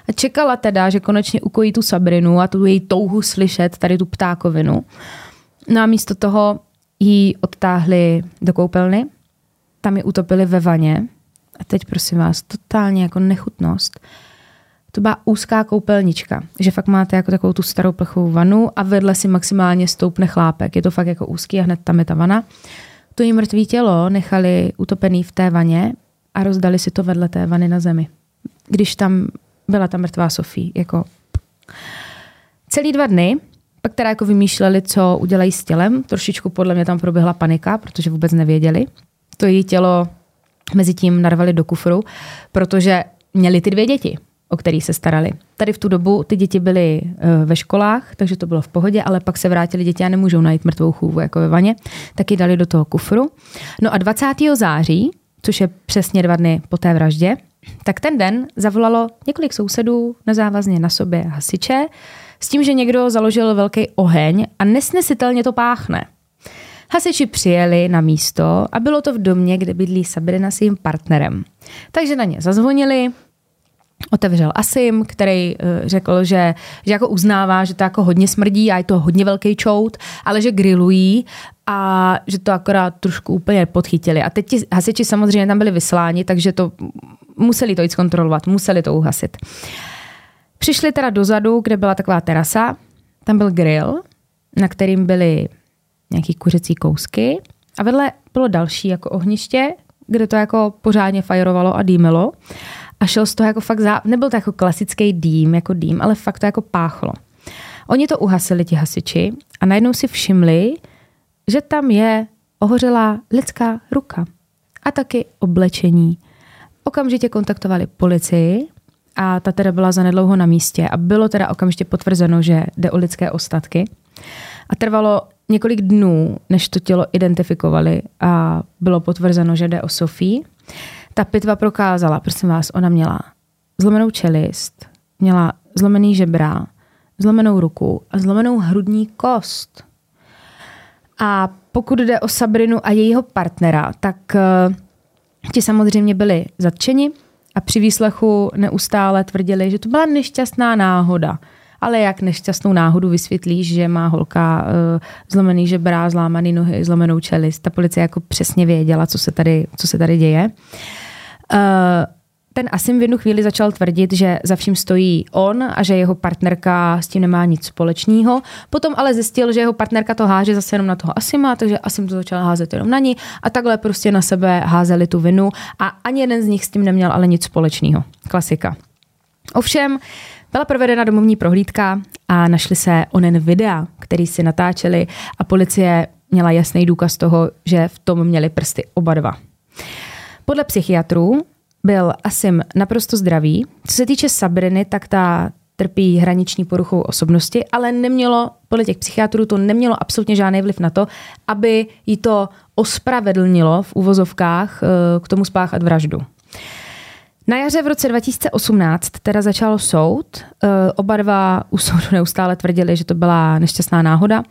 A 0.08 0.12
čekala 0.12 0.56
teda, 0.56 0.90
že 0.90 1.00
konečně 1.00 1.40
ukojí 1.40 1.72
tu 1.72 1.82
Sabrinu 1.82 2.40
a 2.40 2.48
tu 2.48 2.64
její 2.64 2.80
touhu 2.80 3.22
slyšet, 3.22 3.78
tady 3.78 3.98
tu 3.98 4.06
ptákovinu. 4.06 4.84
No 5.68 5.80
a 5.80 5.86
místo 5.86 6.14
toho 6.14 6.60
ji 7.00 7.34
odtáhli 7.40 8.22
do 8.42 8.52
koupelny, 8.52 9.06
tam 9.80 9.96
ji 9.96 10.02
utopili 10.02 10.46
ve 10.46 10.60
vaně 10.60 11.08
a 11.60 11.64
teď 11.64 11.84
prosím 11.84 12.18
vás, 12.18 12.42
totálně 12.42 13.02
jako 13.02 13.18
nechutnost. 13.18 14.00
To 14.92 15.00
byla 15.00 15.18
úzká 15.24 15.64
koupelnička, 15.64 16.42
že 16.60 16.70
fakt 16.70 16.86
máte 16.86 17.16
jako 17.16 17.30
takovou 17.30 17.52
tu 17.52 17.62
starou 17.62 17.92
plechovou 17.92 18.30
vanu 18.30 18.70
a 18.76 18.82
vedle 18.82 19.14
si 19.14 19.28
maximálně 19.28 19.88
stoupne 19.88 20.26
chlápek. 20.26 20.76
Je 20.76 20.82
to 20.82 20.90
fakt 20.90 21.06
jako 21.06 21.26
úzký 21.26 21.60
a 21.60 21.62
hned 21.62 21.80
tam 21.84 21.98
je 21.98 22.04
ta 22.04 22.14
vana. 22.14 22.44
To 23.14 23.22
jí 23.22 23.32
mrtvý 23.32 23.66
tělo 23.66 24.08
nechali 24.10 24.72
utopený 24.76 25.22
v 25.22 25.32
té 25.32 25.50
vaně 25.50 25.92
a 26.34 26.42
rozdali 26.42 26.78
si 26.78 26.90
to 26.90 27.02
vedle 27.02 27.28
té 27.28 27.46
vany 27.46 27.68
na 27.68 27.80
zemi. 27.80 28.08
Když 28.68 28.96
tam 28.96 29.28
byla 29.68 29.88
ta 29.88 29.98
mrtvá 29.98 30.30
Sofie. 30.30 30.70
Jako... 30.74 31.04
Celý 32.68 32.92
dva 32.92 33.06
dny 33.06 33.36
pak 33.82 33.94
teda 33.94 34.08
jako 34.08 34.24
vymýšleli, 34.24 34.82
co 34.82 35.18
udělají 35.20 35.52
s 35.52 35.64
tělem. 35.64 36.02
Trošičku 36.02 36.48
podle 36.48 36.74
mě 36.74 36.84
tam 36.84 36.98
proběhla 36.98 37.32
panika, 37.32 37.78
protože 37.78 38.10
vůbec 38.10 38.32
nevěděli. 38.32 38.86
To 39.36 39.46
její 39.46 39.64
tělo 39.64 40.08
mezi 40.74 40.94
tím 40.94 41.22
narvali 41.22 41.52
do 41.52 41.64
kufru, 41.64 42.02
protože 42.52 43.04
měli 43.34 43.60
ty 43.60 43.70
dvě 43.70 43.86
děti, 43.86 44.18
o 44.48 44.56
který 44.56 44.80
se 44.80 44.92
starali. 44.92 45.30
Tady 45.56 45.72
v 45.72 45.78
tu 45.78 45.88
dobu 45.88 46.22
ty 46.22 46.36
děti 46.36 46.60
byly 46.60 47.00
uh, 47.04 47.10
ve 47.44 47.56
školách, 47.56 48.16
takže 48.16 48.36
to 48.36 48.46
bylo 48.46 48.60
v 48.60 48.68
pohodě, 48.68 49.02
ale 49.02 49.20
pak 49.20 49.38
se 49.38 49.48
vrátili 49.48 49.84
děti 49.84 50.04
a 50.04 50.08
nemůžou 50.08 50.40
najít 50.40 50.64
mrtvou 50.64 50.92
chůvu 50.92 51.20
jako 51.20 51.40
ve 51.40 51.48
vaně, 51.48 51.76
tak 52.14 52.30
ji 52.30 52.36
dali 52.36 52.56
do 52.56 52.66
toho 52.66 52.84
kufru. 52.84 53.30
No 53.82 53.94
a 53.94 53.98
20. 53.98 54.26
září, 54.54 55.10
což 55.42 55.60
je 55.60 55.68
přesně 55.86 56.22
dva 56.22 56.36
dny 56.36 56.62
po 56.68 56.76
té 56.76 56.94
vraždě, 56.94 57.36
tak 57.84 58.00
ten 58.00 58.18
den 58.18 58.46
zavolalo 58.56 59.08
několik 59.26 59.52
sousedů 59.52 60.16
nezávazně 60.26 60.78
na 60.78 60.88
sobě 60.88 61.22
hasiče 61.22 61.86
s 62.40 62.48
tím, 62.48 62.64
že 62.64 62.74
někdo 62.74 63.10
založil 63.10 63.54
velký 63.54 63.88
oheň 63.94 64.46
a 64.58 64.64
nesnesitelně 64.64 65.44
to 65.44 65.52
páchne. 65.52 66.04
Hasiči 66.94 67.26
přijeli 67.26 67.88
na 67.88 68.00
místo 68.00 68.66
a 68.72 68.80
bylo 68.80 69.02
to 69.02 69.14
v 69.14 69.18
domě, 69.18 69.58
kde 69.58 69.74
bydlí 69.74 70.04
Sabrina 70.04 70.50
s 70.50 70.60
jejím 70.60 70.76
partnerem. 70.76 71.44
Takže 71.92 72.16
na 72.16 72.24
ně 72.24 72.36
zazvonili, 72.40 73.08
otevřel 74.10 74.52
Asim, 74.54 75.04
který 75.04 75.54
uh, 75.56 75.88
řekl, 75.88 76.24
že, 76.24 76.54
že 76.86 76.92
jako 76.92 77.08
uznává, 77.08 77.64
že 77.64 77.74
to 77.74 77.84
jako 77.84 78.04
hodně 78.04 78.28
smrdí 78.28 78.72
a 78.72 78.78
je 78.78 78.84
to 78.84 79.00
hodně 79.00 79.24
velký 79.24 79.56
čout, 79.56 79.96
ale 80.24 80.42
že 80.42 80.52
grillují 80.52 81.26
a 81.66 82.18
že 82.26 82.38
to 82.38 82.52
akorát 82.52 82.94
trošku 83.00 83.34
úplně 83.34 83.66
podchytili. 83.66 84.22
A 84.22 84.30
teď 84.30 84.46
ti 84.46 84.60
hasiči 84.72 85.04
samozřejmě 85.04 85.46
tam 85.46 85.58
byli 85.58 85.70
vysláni, 85.70 86.24
takže 86.24 86.52
to 86.52 86.72
museli 87.36 87.74
to 87.74 87.82
jít 87.82 87.92
zkontrolovat, 87.92 88.46
museli 88.46 88.82
to 88.82 88.94
uhasit. 88.94 89.36
Přišli 90.58 90.92
teda 90.92 91.10
dozadu, 91.10 91.60
kde 91.64 91.76
byla 91.76 91.94
taková 91.94 92.20
terasa, 92.20 92.76
tam 93.24 93.38
byl 93.38 93.50
grill, 93.50 94.02
na 94.56 94.68
kterým 94.68 95.06
byly 95.06 95.48
nějaký 96.10 96.34
kuřecí 96.34 96.74
kousky 96.74 97.42
a 97.78 97.82
vedle 97.82 98.12
bylo 98.32 98.48
další 98.48 98.88
jako 98.88 99.10
ohniště, 99.10 99.74
kde 100.06 100.26
to 100.26 100.36
jako 100.36 100.74
pořádně 100.80 101.22
fajrovalo 101.22 101.76
a 101.76 101.82
dýmilo. 101.82 102.32
A 103.00 103.06
šel 103.06 103.26
z 103.26 103.34
toho 103.34 103.46
jako 103.46 103.60
fakt, 103.60 103.80
zá... 103.80 104.00
nebyl 104.04 104.30
to 104.30 104.36
jako 104.36 104.52
klasický 104.52 105.12
dým, 105.12 105.54
jako 105.54 105.72
dým, 105.72 106.02
ale 106.02 106.14
fakt 106.14 106.38
to 106.38 106.46
jako 106.46 106.60
páchlo. 106.60 107.12
Oni 107.88 108.06
to 108.06 108.18
uhasili, 108.18 108.64
ti 108.64 108.74
hasiči, 108.74 109.32
a 109.60 109.66
najednou 109.66 109.92
si 109.92 110.06
všimli, 110.06 110.74
že 111.48 111.60
tam 111.60 111.90
je 111.90 112.26
ohořelá 112.58 113.20
lidská 113.32 113.80
ruka 113.90 114.24
a 114.82 114.90
taky 114.90 115.24
oblečení. 115.38 116.18
Okamžitě 116.84 117.28
kontaktovali 117.28 117.86
policii 117.86 118.68
a 119.16 119.40
ta 119.40 119.52
teda 119.52 119.72
byla 119.72 119.92
zanedlouho 119.92 120.36
na 120.36 120.46
místě 120.46 120.88
a 120.88 120.96
bylo 120.96 121.28
teda 121.28 121.48
okamžitě 121.48 121.84
potvrzeno, 121.84 122.42
že 122.42 122.64
jde 122.76 122.90
o 122.90 122.96
lidské 122.96 123.30
ostatky. 123.30 123.84
A 124.68 124.76
trvalo 124.76 125.22
několik 125.48 125.82
dnů, 125.82 126.36
než 126.50 126.68
to 126.68 126.80
tělo 126.80 127.06
identifikovali 127.12 128.02
a 128.20 128.62
bylo 128.80 129.00
potvrzeno, 129.00 129.56
že 129.56 129.68
jde 129.68 129.82
o 129.82 129.88
Sofii. 129.88 130.42
Ta 131.14 131.24
pitva 131.24 131.56
prokázala, 131.56 132.20
prosím 132.20 132.48
vás, 132.48 132.70
ona 132.74 132.88
měla 132.88 133.20
zlomenou 133.78 134.10
čelist, 134.10 134.86
měla 135.18 135.52
zlomený 135.74 136.14
žebra, 136.14 136.66
zlomenou 137.18 137.60
ruku 137.60 138.02
a 138.10 138.18
zlomenou 138.18 138.58
hrudní 138.58 139.06
kost. 139.06 139.84
A 141.20 141.48
pokud 141.72 141.98
jde 141.98 142.20
o 142.20 142.28
Sabrinu 142.28 142.86
a 142.86 142.90
jejího 142.90 143.22
partnera, 143.22 143.92
tak 144.00 144.16
uh, 144.34 144.74
ti 145.52 145.62
samozřejmě 145.62 146.14
byli 146.14 146.44
zatčeni 146.58 147.10
a 147.54 147.60
při 147.60 147.80
výslechu 147.80 148.50
neustále 148.56 149.24
tvrdili, 149.24 149.70
že 149.70 149.78
to 149.78 149.88
byla 149.88 150.06
nešťastná 150.06 150.76
náhoda– 150.76 151.38
ale 151.84 151.98
jak 152.00 152.22
nešťastnou 152.22 152.72
náhodu 152.72 153.08
vysvětlíš, 153.08 153.74
že 153.74 153.88
má 153.88 154.06
holka 154.06 154.62
uh, 154.62 155.00
zlomený 155.32 155.66
žebra, 155.66 156.10
zlámaný 156.10 156.52
nohy, 156.52 156.84
zlomenou 156.84 157.20
čelist. 157.20 157.62
Ta 157.62 157.70
policie 157.70 158.02
jako 158.02 158.20
přesně 158.20 158.66
věděla, 158.66 159.06
co 159.06 159.18
se 159.18 159.30
tady, 159.30 159.66
co 159.76 159.86
se 159.86 159.98
tady 159.98 160.16
děje. 160.16 160.50
Uh, 161.52 161.58
ten 162.52 162.68
Asim 162.72 162.98
v 162.98 163.02
jednu 163.02 163.18
chvíli 163.18 163.42
začal 163.42 163.72
tvrdit, 163.72 164.12
že 164.12 164.38
za 164.44 164.56
vším 164.56 164.76
stojí 164.76 165.24
on 165.32 165.64
a 165.74 165.82
že 165.82 165.96
jeho 165.96 166.14
partnerka 166.14 166.98
s 167.00 167.08
tím 167.08 167.22
nemá 167.22 167.44
nic 167.44 167.66
společného. 167.66 168.42
Potom 168.70 168.94
ale 168.96 169.14
zjistil, 169.14 169.52
že 169.52 169.60
jeho 169.60 169.72
partnerka 169.72 170.14
to 170.14 170.26
háže 170.26 170.54
zase 170.54 170.74
jenom 170.74 170.86
na 170.86 170.96
toho 170.96 171.18
Asima, 171.18 171.56
takže 171.56 171.78
Asim 171.78 172.08
to 172.08 172.14
začal 172.14 172.44
házet 172.44 172.72
jenom 172.72 172.90
na 172.90 172.98
ní 172.98 173.16
a 173.42 173.50
takhle 173.50 173.76
prostě 173.78 174.12
na 174.12 174.22
sebe 174.22 174.60
házeli 174.60 175.06
tu 175.06 175.20
vinu 175.20 175.50
a 175.78 175.86
ani 176.04 176.20
jeden 176.20 176.42
z 176.42 176.46
nich 176.46 176.64
s 176.64 176.70
tím 176.70 176.84
neměl 176.84 177.12
ale 177.12 177.26
nic 177.26 177.44
společného. 177.44 178.04
Klasika. 178.28 178.76
Ovšem, 179.54 179.98
byla 180.54 180.64
provedena 180.64 181.04
domovní 181.04 181.36
prohlídka 181.36 182.00
a 182.28 182.48
našli 182.48 182.76
se 182.76 183.04
onen 183.12 183.38
videa, 183.38 183.86
který 183.98 184.26
si 184.26 184.42
natáčeli 184.42 185.06
a 185.38 185.44
policie 185.44 186.06
měla 186.30 186.50
jasný 186.50 186.86
důkaz 186.86 187.16
toho, 187.16 187.50
že 187.64 187.88
v 187.88 187.98
tom 187.98 188.24
měli 188.24 188.48
prsty 188.48 188.86
oba 188.94 189.14
dva. 189.14 189.32
Podle 190.44 190.64
psychiatrů 190.64 191.42
byl 191.84 192.12
Asim 192.24 192.62
naprosto 192.74 193.16
zdravý. 193.16 193.66
Co 193.86 193.96
se 193.96 194.06
týče 194.06 194.28
Sabriny, 194.28 194.84
tak 194.84 195.08
ta 195.08 195.50
trpí 195.76 196.16
hraniční 196.16 196.64
poruchou 196.64 197.00
osobnosti, 197.00 197.64
ale 197.72 197.92
nemělo, 197.92 198.50
podle 198.68 198.84
těch 198.84 198.98
psychiatrů 198.98 199.46
to 199.46 199.58
nemělo 199.58 199.96
absolutně 200.00 200.36
žádný 200.36 200.62
vliv 200.62 200.80
na 200.80 200.90
to, 200.90 201.06
aby 201.48 201.86
jí 202.06 202.16
to 202.16 202.48
ospravedlnilo 202.74 203.82
v 203.82 203.92
uvozovkách 203.94 204.82
eh, 204.82 204.86
k 205.20 205.28
tomu 205.28 205.44
spáchat 205.44 205.82
vraždu. 205.82 206.18
Na 207.46 207.56
jaře 207.56 207.82
v 207.82 207.86
roce 207.86 208.08
2018 208.08 209.10
teda 209.22 209.42
začal 209.42 209.78
soud. 209.78 210.26
Eh, 210.64 210.68
oba 210.96 211.16
dva 211.16 211.62
u 211.70 211.78
soudu 211.78 212.04
neustále 212.12 212.56
tvrdili, 212.56 212.96
že 212.96 213.04
to 213.04 213.14
byla 213.14 213.58
nešťastná 213.58 214.02
náhoda. 214.02 214.42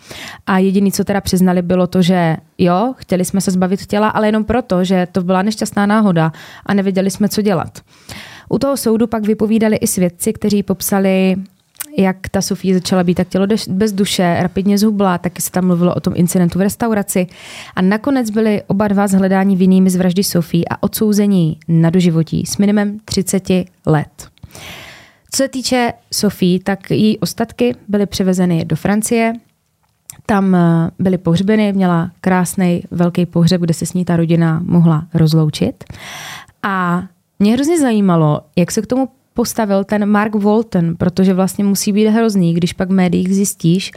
A 0.45 0.57
jediný, 0.57 0.91
co 0.91 1.03
teda 1.03 1.21
přiznali, 1.21 1.61
bylo 1.61 1.87
to, 1.87 2.01
že 2.01 2.37
jo, 2.57 2.93
chtěli 2.97 3.25
jsme 3.25 3.41
se 3.41 3.51
zbavit 3.51 3.85
těla, 3.85 4.09
ale 4.09 4.27
jenom 4.27 4.43
proto, 4.43 4.83
že 4.83 5.07
to 5.11 5.23
byla 5.23 5.41
nešťastná 5.41 5.85
náhoda 5.85 6.31
a 6.65 6.73
nevěděli 6.73 7.11
jsme, 7.11 7.29
co 7.29 7.41
dělat. 7.41 7.79
U 8.49 8.59
toho 8.59 8.77
soudu 8.77 9.07
pak 9.07 9.25
vypovídali 9.25 9.75
i 9.75 9.87
svědci, 9.87 10.33
kteří 10.33 10.63
popsali 10.63 11.35
jak 11.97 12.17
ta 12.31 12.41
Sofie 12.41 12.73
začala 12.73 13.03
být 13.03 13.15
tak 13.15 13.27
tělo 13.27 13.47
bez 13.69 13.91
duše, 13.91 14.37
rapidně 14.39 14.77
zhubla, 14.77 15.17
taky 15.17 15.41
se 15.41 15.51
tam 15.51 15.67
mluvilo 15.67 15.95
o 15.95 15.99
tom 15.99 16.13
incidentu 16.15 16.59
v 16.59 16.61
restauraci. 16.61 17.27
A 17.75 17.81
nakonec 17.81 18.29
byli 18.29 18.63
oba 18.67 18.87
dva 18.87 19.07
zhledáni 19.07 19.55
vinnými 19.55 19.89
z 19.89 19.95
vraždy 19.95 20.23
Sofie 20.23 20.65
a 20.69 20.83
odsouzení 20.83 21.57
na 21.67 21.89
doživotí 21.89 22.45
s 22.45 22.57
minimem 22.57 22.99
30 23.05 23.49
let. 23.85 24.27
Co 25.31 25.37
se 25.37 25.47
týče 25.47 25.93
Sofie, 26.13 26.59
tak 26.59 26.91
její 26.91 27.19
ostatky 27.19 27.75
byly 27.87 28.05
převezeny 28.05 28.65
do 28.65 28.75
Francie, 28.75 29.33
tam 30.25 30.55
eh, 30.55 30.91
byly 30.99 31.17
pohřbeny, 31.17 31.73
měla 31.73 32.11
krásný 32.21 32.83
velký 32.91 33.25
pohřeb, 33.25 33.61
kde 33.61 33.73
se 33.73 33.85
s 33.85 33.93
ní 33.93 34.05
ta 34.05 34.17
rodina 34.17 34.61
mohla 34.65 35.07
rozloučit. 35.13 35.83
A 36.63 37.03
mě 37.39 37.53
hrozně 37.53 37.79
zajímalo, 37.79 38.41
jak 38.55 38.71
se 38.71 38.81
k 38.81 38.87
tomu 38.87 39.09
postavil 39.33 39.83
ten 39.83 40.05
Mark 40.05 40.35
Walton, 40.35 40.95
protože 40.95 41.33
vlastně 41.33 41.63
musí 41.63 41.93
být 41.93 42.07
hrozný, 42.07 42.53
když 42.53 42.73
pak 42.73 42.89
v 42.89 42.93
médiích 42.93 43.35
zjistíš, 43.35 43.91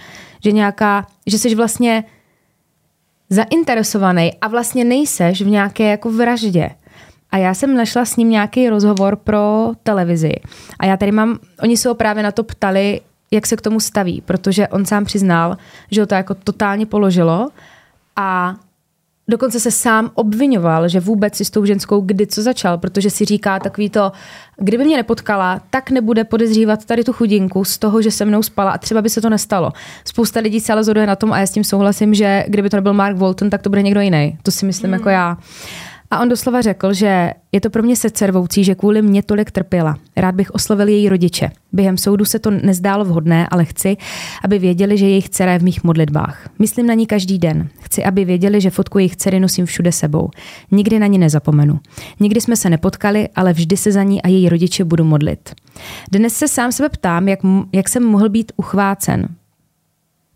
že 0.44 0.52
nějaká, 0.52 1.06
že 1.26 1.38
jsi 1.38 1.54
vlastně 1.54 2.04
zainteresovaný 3.30 4.34
a 4.40 4.48
vlastně 4.48 4.84
nejseš 4.84 5.42
v 5.42 5.46
nějaké 5.46 5.84
jako 5.90 6.10
vraždě. 6.10 6.70
A 7.30 7.36
já 7.36 7.54
jsem 7.54 7.76
našla 7.76 8.04
s 8.04 8.16
ním 8.16 8.30
nějaký 8.30 8.68
rozhovor 8.68 9.16
pro 9.16 9.72
televizi. 9.82 10.32
A 10.78 10.86
já 10.86 10.96
tady 10.96 11.12
mám, 11.12 11.38
oni 11.62 11.76
se 11.76 11.88
ho 11.88 11.94
právě 11.94 12.22
na 12.22 12.32
to 12.32 12.44
ptali, 12.44 13.00
jak 13.30 13.46
se 13.46 13.56
k 13.56 13.60
tomu 13.60 13.80
staví, 13.80 14.20
protože 14.20 14.68
on 14.68 14.84
sám 14.84 15.04
přiznal, 15.04 15.56
že 15.90 16.00
ho 16.00 16.06
to 16.06 16.14
jako 16.14 16.34
totálně 16.34 16.86
položilo 16.86 17.48
a 18.16 18.56
dokonce 19.28 19.60
se 19.60 19.70
sám 19.70 20.10
obvinoval, 20.14 20.88
že 20.88 21.00
vůbec 21.00 21.36
si 21.36 21.44
s 21.44 21.50
tou 21.50 21.64
ženskou 21.64 22.00
kdy 22.00 22.26
co 22.26 22.42
začal, 22.42 22.78
protože 22.78 23.10
si 23.10 23.24
říká 23.24 23.58
takový 23.58 23.90
to, 23.90 24.12
kdyby 24.56 24.84
mě 24.84 24.96
nepotkala, 24.96 25.60
tak 25.70 25.90
nebude 25.90 26.24
podezřívat 26.24 26.84
tady 26.84 27.04
tu 27.04 27.12
chudinku 27.12 27.64
z 27.64 27.78
toho, 27.78 28.02
že 28.02 28.10
se 28.10 28.24
mnou 28.24 28.42
spala 28.42 28.70
a 28.70 28.78
třeba 28.78 29.02
by 29.02 29.10
se 29.10 29.20
to 29.20 29.30
nestalo. 29.30 29.72
Spousta 30.04 30.40
lidí 30.40 30.60
se 30.60 30.72
ale 30.72 30.84
zhoduje 30.84 31.06
na 31.06 31.16
tom 31.16 31.32
a 31.32 31.38
já 31.38 31.46
s 31.46 31.50
tím 31.50 31.64
souhlasím, 31.64 32.14
že 32.14 32.44
kdyby 32.48 32.70
to 32.70 32.76
nebyl 32.76 32.92
Mark 32.92 33.16
Walton, 33.16 33.50
tak 33.50 33.62
to 33.62 33.70
bude 33.70 33.82
někdo 33.82 34.00
jiný. 34.00 34.38
To 34.42 34.50
si 34.50 34.66
myslím 34.66 34.90
mm. 34.90 34.94
jako 34.94 35.08
já. 35.08 35.38
A 36.10 36.20
on 36.20 36.28
doslova 36.28 36.62
řekl, 36.62 36.92
že 36.92 37.30
je 37.52 37.60
to 37.60 37.70
pro 37.70 37.82
mě 37.82 37.96
srdcervoucí, 37.96 38.64
že 38.64 38.74
kvůli 38.74 39.02
mě 39.02 39.22
tolik 39.22 39.50
trpěla. 39.50 39.98
Rád 40.16 40.34
bych 40.34 40.50
oslovil 40.50 40.88
její 40.88 41.08
rodiče. 41.08 41.50
Během 41.72 41.98
soudu 41.98 42.24
se 42.24 42.38
to 42.38 42.50
nezdálo 42.50 43.04
vhodné, 43.04 43.48
ale 43.50 43.64
chci, 43.64 43.96
aby 44.44 44.58
věděli, 44.58 44.98
že 44.98 45.06
jejich 45.06 45.28
dcera 45.28 45.52
je 45.52 45.58
v 45.58 45.62
mých 45.62 45.84
modlitbách. 45.84 46.48
Myslím 46.58 46.86
na 46.86 46.94
ní 46.94 47.06
každý 47.06 47.38
den. 47.38 47.68
Chci, 47.80 48.04
aby 48.04 48.24
věděli, 48.24 48.60
že 48.60 48.70
fotku 48.70 48.98
jejich 48.98 49.16
dcery 49.16 49.40
nosím 49.40 49.66
všude 49.66 49.92
sebou. 49.92 50.30
Nikdy 50.70 50.98
na 50.98 51.06
ní 51.06 51.18
nezapomenu. 51.18 51.80
Nikdy 52.20 52.40
jsme 52.40 52.56
se 52.56 52.70
nepotkali, 52.70 53.28
ale 53.36 53.52
vždy 53.52 53.76
se 53.76 53.92
za 53.92 54.02
ní 54.02 54.22
a 54.22 54.28
její 54.28 54.48
rodiče 54.48 54.84
budu 54.84 55.04
modlit. 55.04 55.54
Dnes 56.12 56.34
se 56.34 56.48
sám 56.48 56.72
sebe 56.72 56.88
ptám, 56.88 57.28
jak, 57.28 57.40
jak 57.72 57.88
jsem 57.88 58.04
mohl 58.04 58.28
být 58.28 58.52
uchvácen 58.56 59.28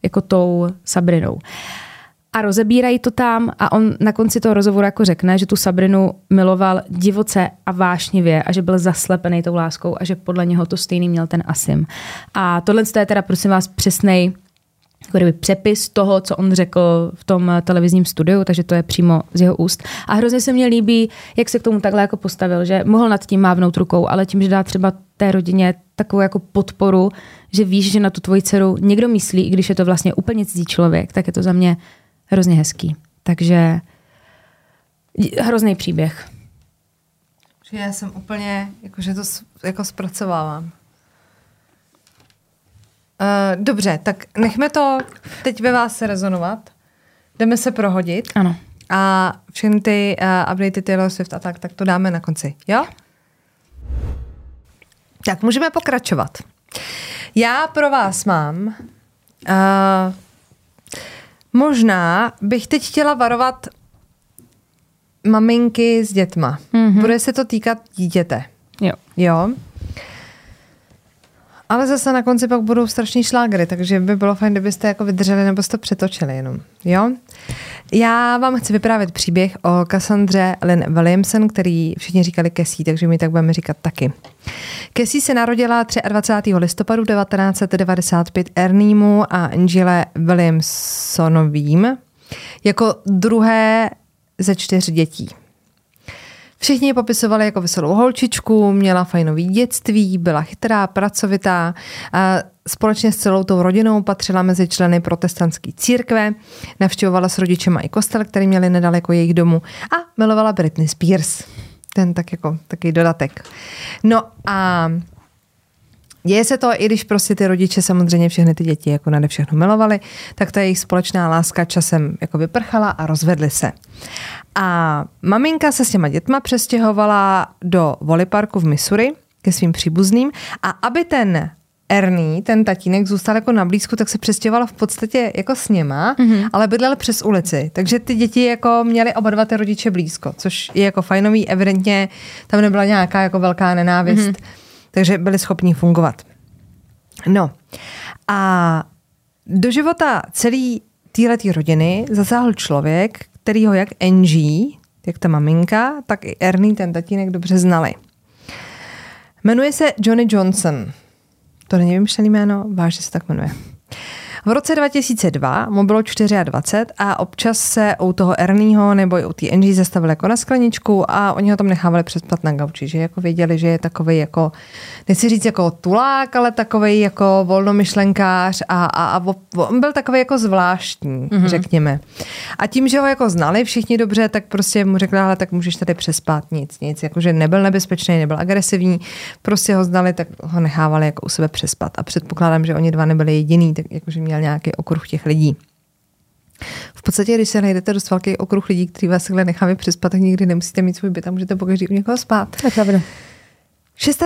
jako 0.02 0.20
tou 0.20 0.68
Sabrinou 0.84 1.38
a 2.32 2.42
rozebírají 2.42 2.98
to 2.98 3.10
tam 3.10 3.50
a 3.58 3.72
on 3.72 3.94
na 4.00 4.12
konci 4.12 4.40
toho 4.40 4.54
rozhovoru 4.54 4.84
jako 4.84 5.04
řekne, 5.04 5.38
že 5.38 5.46
tu 5.46 5.56
Sabrinu 5.56 6.12
miloval 6.30 6.82
divoce 6.88 7.50
a 7.66 7.72
vášnivě 7.72 8.42
a 8.42 8.52
že 8.52 8.62
byl 8.62 8.78
zaslepený 8.78 9.42
tou 9.42 9.54
láskou 9.54 9.96
a 10.00 10.04
že 10.04 10.16
podle 10.16 10.46
něho 10.46 10.66
to 10.66 10.76
stejný 10.76 11.08
měl 11.08 11.26
ten 11.26 11.42
Asim. 11.46 11.86
A 12.34 12.60
tohle 12.60 12.82
je 12.96 13.06
teda 13.06 13.22
prosím 13.22 13.50
vás 13.50 13.68
přesnej 13.68 14.32
jako 15.06 15.18
kdyby 15.18 15.32
přepis 15.32 15.88
toho, 15.88 16.20
co 16.20 16.36
on 16.36 16.52
řekl 16.52 17.12
v 17.14 17.24
tom 17.24 17.52
televizním 17.64 18.04
studiu, 18.04 18.44
takže 18.44 18.64
to 18.64 18.74
je 18.74 18.82
přímo 18.82 19.22
z 19.34 19.40
jeho 19.40 19.56
úst. 19.56 19.82
A 20.06 20.14
hrozně 20.14 20.40
se 20.40 20.52
mně 20.52 20.66
líbí, 20.66 21.10
jak 21.36 21.48
se 21.48 21.58
k 21.58 21.62
tomu 21.62 21.80
takhle 21.80 22.00
jako 22.00 22.16
postavil, 22.16 22.64
že 22.64 22.84
mohl 22.86 23.08
nad 23.08 23.26
tím 23.26 23.40
mávnout 23.40 23.76
rukou, 23.76 24.08
ale 24.08 24.26
tím, 24.26 24.42
že 24.42 24.48
dá 24.48 24.62
třeba 24.62 24.92
té 25.16 25.32
rodině 25.32 25.74
takovou 25.96 26.20
jako 26.20 26.38
podporu, 26.38 27.08
že 27.52 27.64
víš, 27.64 27.92
že 27.92 28.00
na 28.00 28.10
tu 28.10 28.20
tvoji 28.20 28.42
dceru 28.42 28.76
někdo 28.80 29.08
myslí, 29.08 29.46
i 29.46 29.50
když 29.50 29.68
je 29.68 29.74
to 29.74 29.84
vlastně 29.84 30.14
úplně 30.14 30.46
cizí 30.46 30.64
člověk, 30.64 31.12
tak 31.12 31.26
je 31.26 31.32
to 31.32 31.42
za 31.42 31.52
mě 31.52 31.76
hrozně 32.30 32.54
hezký. 32.54 32.96
Takže 33.22 33.80
hrozný 35.40 35.74
příběh. 35.74 36.28
Že 37.70 37.78
já 37.78 37.92
jsem 37.92 38.12
úplně, 38.14 38.68
jakože 38.82 39.14
to 39.14 39.22
jako 39.62 39.84
zpracovávám. 39.84 40.64
Uh, 40.64 40.70
dobře, 43.64 43.98
tak 44.02 44.24
nechme 44.38 44.70
to 44.70 44.98
teď 45.42 45.60
ve 45.60 45.72
vás 45.72 46.02
rezonovat. 46.02 46.70
Jdeme 47.38 47.56
se 47.56 47.70
prohodit. 47.70 48.28
Ano. 48.34 48.56
A 48.90 49.32
všechny 49.52 49.80
ty 49.80 50.16
uh, 50.20 50.52
updaty 50.52 50.82
Taylor 50.82 51.10
Swift 51.10 51.34
a 51.34 51.38
tak, 51.38 51.58
tak 51.58 51.72
to 51.72 51.84
dáme 51.84 52.10
na 52.10 52.20
konci, 52.20 52.54
jo? 52.68 52.86
Tak 55.24 55.42
můžeme 55.42 55.70
pokračovat. 55.70 56.38
Já 57.34 57.66
pro 57.66 57.90
vás 57.90 58.24
mám. 58.24 58.66
Uh, 58.66 58.74
možná 61.52 62.32
bych 62.42 62.66
teď 62.66 62.86
chtěla 62.88 63.14
varovat 63.14 63.66
maminky 65.26 66.04
s 66.04 66.12
dětma. 66.12 66.58
Mm-hmm. 66.74 67.00
Bude 67.00 67.18
se 67.18 67.32
to 67.32 67.44
týkat 67.44 67.78
dítěte. 67.96 68.44
Jo. 68.80 68.92
Jo. 69.16 69.50
Ale 71.70 71.86
zase 71.86 72.12
na 72.12 72.22
konci 72.22 72.48
pak 72.48 72.62
budou 72.62 72.86
strašný 72.86 73.24
šlágry, 73.24 73.66
takže 73.66 74.00
by 74.00 74.16
bylo 74.16 74.34
fajn, 74.34 74.52
kdybyste 74.52 74.88
jako 74.88 75.04
vydrželi 75.04 75.44
nebo 75.44 75.62
jste 75.62 75.76
to 75.76 75.80
přetočili 75.80 76.36
jenom. 76.36 76.60
Jo? 76.84 77.10
Já 77.92 78.38
vám 78.38 78.60
chci 78.60 78.72
vyprávět 78.72 79.12
příběh 79.12 79.56
o 79.62 79.84
Cassandře 79.90 80.56
Lynn 80.62 80.94
Williamson, 80.94 81.48
který 81.48 81.94
všichni 81.98 82.22
říkali 82.22 82.50
Cassie, 82.56 82.84
takže 82.84 83.08
my 83.08 83.18
tak 83.18 83.30
budeme 83.30 83.52
říkat 83.52 83.76
taky. 83.82 84.12
Cassie 84.98 85.22
se 85.22 85.34
narodila 85.34 85.86
23. 86.08 86.54
listopadu 86.54 87.04
1995 87.04 88.50
Erniemu 88.56 89.24
a 89.30 89.44
Angele 89.44 90.06
Williamsonovým 90.14 91.96
jako 92.64 92.94
druhé 93.06 93.90
ze 94.38 94.54
čtyř 94.54 94.90
dětí. 94.90 95.28
Všichni 96.62 96.88
ji 96.88 96.94
popisovali 96.94 97.44
jako 97.44 97.60
veselou 97.60 97.94
holčičku, 97.94 98.72
měla 98.72 99.04
fajnový 99.04 99.46
dětství, 99.46 100.18
byla 100.18 100.42
chytrá, 100.42 100.86
pracovitá. 100.86 101.74
A 102.12 102.38
společně 102.68 103.12
s 103.12 103.16
celou 103.16 103.44
tou 103.44 103.62
rodinou 103.62 104.02
patřila 104.02 104.42
mezi 104.42 104.68
členy 104.68 105.00
protestantské 105.00 105.70
církve, 105.76 106.34
navštěvovala 106.80 107.28
s 107.28 107.38
rodičema 107.38 107.80
i 107.80 107.88
kostel, 107.88 108.24
který 108.24 108.46
měli 108.46 108.70
nedaleko 108.70 109.12
jejich 109.12 109.34
domu 109.34 109.62
a 109.96 109.96
milovala 110.18 110.52
Britney 110.52 110.88
Spears. 110.88 111.44
Ten 111.94 112.14
tak 112.14 112.32
jako 112.32 112.58
takový 112.68 112.92
dodatek. 112.92 113.44
No 114.02 114.22
a 114.46 114.88
Děje 116.22 116.44
se 116.44 116.58
to, 116.58 116.70
i 116.78 116.86
když 116.86 117.04
prostě 117.04 117.34
ty 117.34 117.46
rodiče 117.46 117.82
samozřejmě 117.82 118.28
všechny 118.28 118.54
ty 118.54 118.64
děti 118.64 118.90
jako 118.90 119.10
nade 119.10 119.28
všechno 119.28 119.58
milovali, 119.58 120.00
tak 120.34 120.52
ta 120.52 120.60
jejich 120.60 120.78
společná 120.78 121.28
láska 121.28 121.64
časem 121.64 122.16
jako 122.20 122.38
vyprchala 122.38 122.90
a 122.90 123.06
rozvedli 123.06 123.50
se. 123.50 123.72
A 124.54 125.04
maminka 125.22 125.72
se 125.72 125.84
s 125.84 125.90
těma 125.90 126.08
dětma 126.08 126.40
přestěhovala 126.40 127.48
do 127.64 127.96
Valley 128.00 128.26
Parku 128.26 128.60
v 128.60 128.64
Missouri 128.64 129.12
ke 129.42 129.52
svým 129.52 129.72
příbuzným 129.72 130.30
a 130.62 130.70
aby 130.70 131.04
ten 131.04 131.50
Ernie, 131.88 132.42
ten 132.42 132.64
tatínek, 132.64 133.06
zůstal 133.06 133.34
jako 133.34 133.52
na 133.52 133.64
blízku, 133.64 133.96
tak 133.96 134.08
se 134.08 134.18
přestěhovala 134.18 134.66
v 134.66 134.72
podstatě 134.72 135.32
jako 135.36 135.56
s 135.56 135.68
něma, 135.68 136.14
mm-hmm. 136.18 136.48
ale 136.52 136.68
bydlel 136.68 136.96
přes 136.96 137.22
ulici. 137.22 137.70
Takže 137.72 137.98
ty 137.98 138.14
děti 138.14 138.44
jako 138.44 138.84
měly 138.84 139.14
oba 139.14 139.30
dva 139.30 139.44
ty 139.44 139.56
rodiče 139.56 139.90
blízko, 139.90 140.32
což 140.36 140.70
je 140.74 140.84
jako 140.84 141.02
fajnový, 141.02 141.48
evidentně 141.48 142.08
tam 142.46 142.60
nebyla 142.60 142.84
nějaká 142.84 143.22
jako 143.22 143.38
velká 143.38 143.74
nenávist. 143.74 144.28
Mm-hmm 144.28 144.59
takže 144.90 145.18
byli 145.18 145.38
schopni 145.38 145.74
fungovat. 145.74 146.22
No 147.26 147.50
a 148.28 148.82
do 149.46 149.70
života 149.70 150.22
celý 150.32 150.82
téhletý 151.12 151.52
rodiny 151.52 152.04
zasáhl 152.10 152.52
člověk, 152.52 153.24
který 153.42 153.66
ho 153.66 153.74
jak 153.74 153.88
Angie, 154.00 154.72
jak 155.06 155.18
ta 155.18 155.28
maminka, 155.28 155.94
tak 156.06 156.24
i 156.24 156.36
Ernie, 156.40 156.74
ten 156.74 156.92
tatínek, 156.92 157.30
dobře 157.30 157.58
znali. 157.58 157.94
Jmenuje 159.44 159.72
se 159.72 159.92
Johnny 160.00 160.26
Johnson. 160.28 160.92
To 161.68 161.76
není 161.76 161.92
vymyšlený 161.92 162.30
jméno, 162.30 162.64
vážně 162.74 163.02
se 163.02 163.10
tak 163.10 163.28
jmenuje. 163.28 163.48
V 164.46 164.48
roce 164.52 164.74
2002 164.74 165.66
mu 165.70 165.84
bylo 165.84 166.02
24 166.02 166.36
a 166.98 167.18
občas 167.18 167.58
se 167.58 167.94
u 168.00 168.12
toho 168.12 168.40
Ernieho 168.40 168.94
nebo 168.94 169.18
i 169.18 169.24
u 169.24 169.32
té 169.32 169.50
Angie 169.50 169.74
zastavili 169.74 170.12
jako 170.12 170.28
na 170.28 170.36
skleničku 170.36 171.10
a 171.10 171.32
oni 171.32 171.50
ho 171.50 171.56
tam 171.56 171.66
nechávali 171.66 172.02
přespat 172.02 172.44
na 172.44 172.52
gauči, 172.52 172.88
že 172.88 172.98
jako 172.98 173.20
věděli, 173.20 173.58
že 173.58 173.68
je 173.68 173.78
takový 173.78 174.18
jako, 174.18 174.52
nechci 175.08 175.28
říct 175.28 175.44
jako 175.44 175.70
tulák, 175.70 176.36
ale 176.36 176.52
takový 176.52 177.00
jako 177.00 177.44
volnomyšlenkář 177.44 178.62
a, 178.68 178.84
a, 178.84 179.16
a 179.16 179.24
on 179.56 179.80
byl 179.80 179.92
takový 179.92 180.18
jako 180.18 180.38
zvláštní, 180.38 181.28
mm-hmm. 181.28 181.46
řekněme. 181.46 182.00
A 182.58 182.66
tím, 182.66 182.88
že 182.88 183.00
ho 183.00 183.06
jako 183.06 183.30
znali 183.30 183.64
všichni 183.64 183.98
dobře, 183.98 184.28
tak 184.28 184.44
prostě 184.44 184.84
mu 184.84 184.98
řekla, 184.98 185.24
ale 185.24 185.36
tak 185.36 185.52
můžeš 185.52 185.76
tady 185.76 185.94
přespat, 185.94 186.44
nic, 186.52 186.80
nic, 186.80 187.02
jakože 187.02 187.32
nebyl 187.32 187.62
nebezpečný, 187.62 188.18
nebyl 188.18 188.36
agresivní, 188.40 189.00
prostě 189.42 189.76
ho 189.76 189.84
znali, 189.84 190.12
tak 190.12 190.28
ho 190.42 190.60
nechávali 190.60 191.06
jako 191.06 191.26
u 191.26 191.28
sebe 191.28 191.48
přespat. 191.48 191.92
A 191.98 192.02
předpokládám, 192.02 192.64
že 192.64 192.74
oni 192.74 192.90
dva 192.90 193.04
nebyli 193.04 193.32
jediný, 193.32 193.74
tak 193.74 193.86
jakože 193.90 194.20
měl 194.30 194.40
nějaký 194.40 194.72
okruh 194.72 195.08
těch 195.08 195.26
lidí. 195.26 195.56
V 196.94 197.02
podstatě, 197.02 197.34
když 197.34 197.48
se 197.48 197.62
najdete 197.62 197.92
dost 197.92 198.10
velký 198.10 198.36
okruh 198.36 198.68
lidí, 198.68 198.86
kteří 198.86 199.06
vás 199.06 199.24
takhle 199.24 199.44
necháme 199.44 199.74
přespat, 199.74 200.12
tak 200.12 200.20
nikdy 200.20 200.46
nemusíte 200.46 200.82
mít 200.82 200.96
svůj 200.96 201.10
byt 201.10 201.26
a 201.26 201.30
můžete 201.30 201.56
pokaždý 201.56 201.88
u 201.88 201.92
někoho 201.92 202.16
spát. 202.16 202.56
Pravda. 202.74 203.00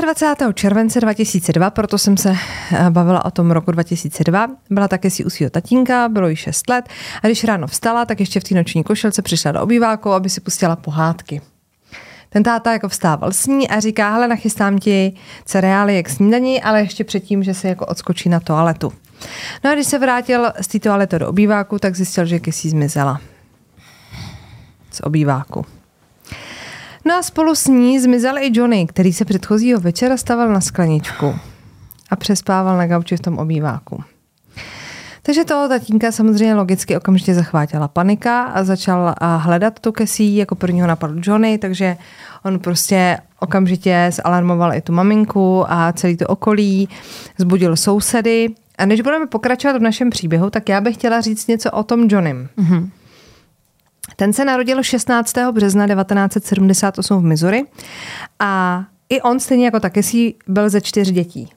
26. 0.03 0.55
července 0.55 1.01
2002, 1.01 1.71
proto 1.71 1.99
jsem 1.99 2.17
se 2.17 2.31
eh, 2.73 2.91
bavila 2.91 3.25
o 3.25 3.31
tom 3.31 3.51
roku 3.51 3.71
2002, 3.71 4.49
byla 4.71 4.89
také 4.89 5.11
si 5.11 5.25
u 5.25 5.31
svého 5.31 5.51
tatínka, 5.51 6.09
bylo 6.09 6.29
jí 6.29 6.37
6 6.37 6.71
let 6.71 6.89
a 7.23 7.27
když 7.27 7.45
ráno 7.45 7.67
vstala, 7.67 8.05
tak 8.05 8.21
ještě 8.21 8.41
v 8.41 8.45
té 8.45 8.55
noční 8.55 8.85
košilce 8.85 9.23
přišla 9.23 9.53
do 9.53 9.63
obýváku, 9.63 10.13
aby 10.13 10.31
si 10.31 10.41
pustila 10.41 10.77
pohádky. 10.77 11.41
Ten 12.29 12.43
táta 12.43 12.73
jako 12.73 12.89
vstával 12.89 13.33
s 13.33 13.47
ní 13.47 13.69
a 13.69 13.81
říká, 13.81 14.13
hele, 14.13 14.29
nachystám 14.29 14.79
ti 14.79 15.13
cereály 15.45 15.97
jak 15.97 16.11
snídaní, 16.11 16.63
ale 16.63 16.81
ještě 16.81 17.05
předtím, 17.05 17.43
že 17.43 17.55
se 17.55 17.69
jako 17.69 17.87
odskočí 17.87 18.29
na 18.29 18.41
toaletu. 18.41 18.93
No 19.65 19.71
a 19.71 19.75
když 19.75 19.87
se 19.87 19.99
vrátil 19.99 20.53
z 20.61 20.69
té 20.69 20.79
toalety 20.79 21.19
do 21.19 21.29
obýváku, 21.29 21.79
tak 21.79 21.97
zjistil, 21.97 22.27
že 22.27 22.41
Kissy 22.41 22.69
zmizela. 22.69 23.21
Z 24.91 25.01
obýváku. 25.01 25.67
No 27.05 27.15
a 27.15 27.23
spolu 27.23 27.55
s 27.55 27.67
ní 27.67 28.01
zmizel 28.01 28.39
i 28.39 28.51
Johnny, 28.53 28.87
který 28.87 29.13
se 29.13 29.25
předchozího 29.25 29.81
večera 29.81 30.17
stavil 30.17 30.53
na 30.53 30.61
skleničku 30.61 31.39
a 32.11 32.17
přespával 32.17 32.77
na 32.77 32.87
gauči 32.87 33.17
v 33.17 33.21
tom 33.21 33.39
obýváku. 33.39 34.05
Takže 35.23 35.45
toho 35.45 35.69
tatínka 35.69 36.13
samozřejmě 36.13 36.55
logicky 36.55 36.97
okamžitě 36.97 37.35
zachvátila 37.35 37.89
panika 37.89 38.43
a 38.43 38.65
začal 38.65 39.15
hledat 39.39 39.81
tu 39.81 39.93
Kesí, 39.93 40.37
jako 40.37 40.55
prvního 40.55 40.87
napadl 40.87 41.21
Johnny, 41.23 41.59
takže 41.59 41.97
on 42.43 42.59
prostě 42.59 43.19
okamžitě 43.41 44.11
zalarmoval 44.13 44.75
i 44.75 44.81
tu 44.81 44.93
maminku 44.93 45.65
a 45.69 45.93
celý 45.93 46.17
to 46.17 46.27
okolí, 46.27 46.89
zbudil 47.39 47.77
sousedy 47.77 48.49
a 48.79 48.87
než 48.87 49.01
budeme 49.01 49.27
pokračovat 49.27 49.77
v 49.77 49.83
našem 49.83 50.11
příběhu, 50.11 50.51
tak 50.51 50.69
já 50.69 50.81
bych 50.81 50.95
chtěla 50.95 51.21
říct 51.21 51.47
něco 51.47 51.71
o 51.71 51.83
tom 51.83 52.07
Johnem. 52.09 52.49
Mm-hmm. 52.59 52.91
Ten 54.17 54.33
se 54.33 54.45
narodil 54.45 54.83
16. 54.83 55.35
března 55.53 55.87
1978 55.87 57.23
v 57.23 57.25
Missouri 57.25 57.65
a 58.39 58.85
i 59.09 59.21
on, 59.21 59.41
stejně 59.41 59.65
jako 59.65 59.81
si 60.01 60.35
byl 60.47 60.71
ze 60.71 60.81
čtyř 60.81 61.11
dětí. 61.11 61.53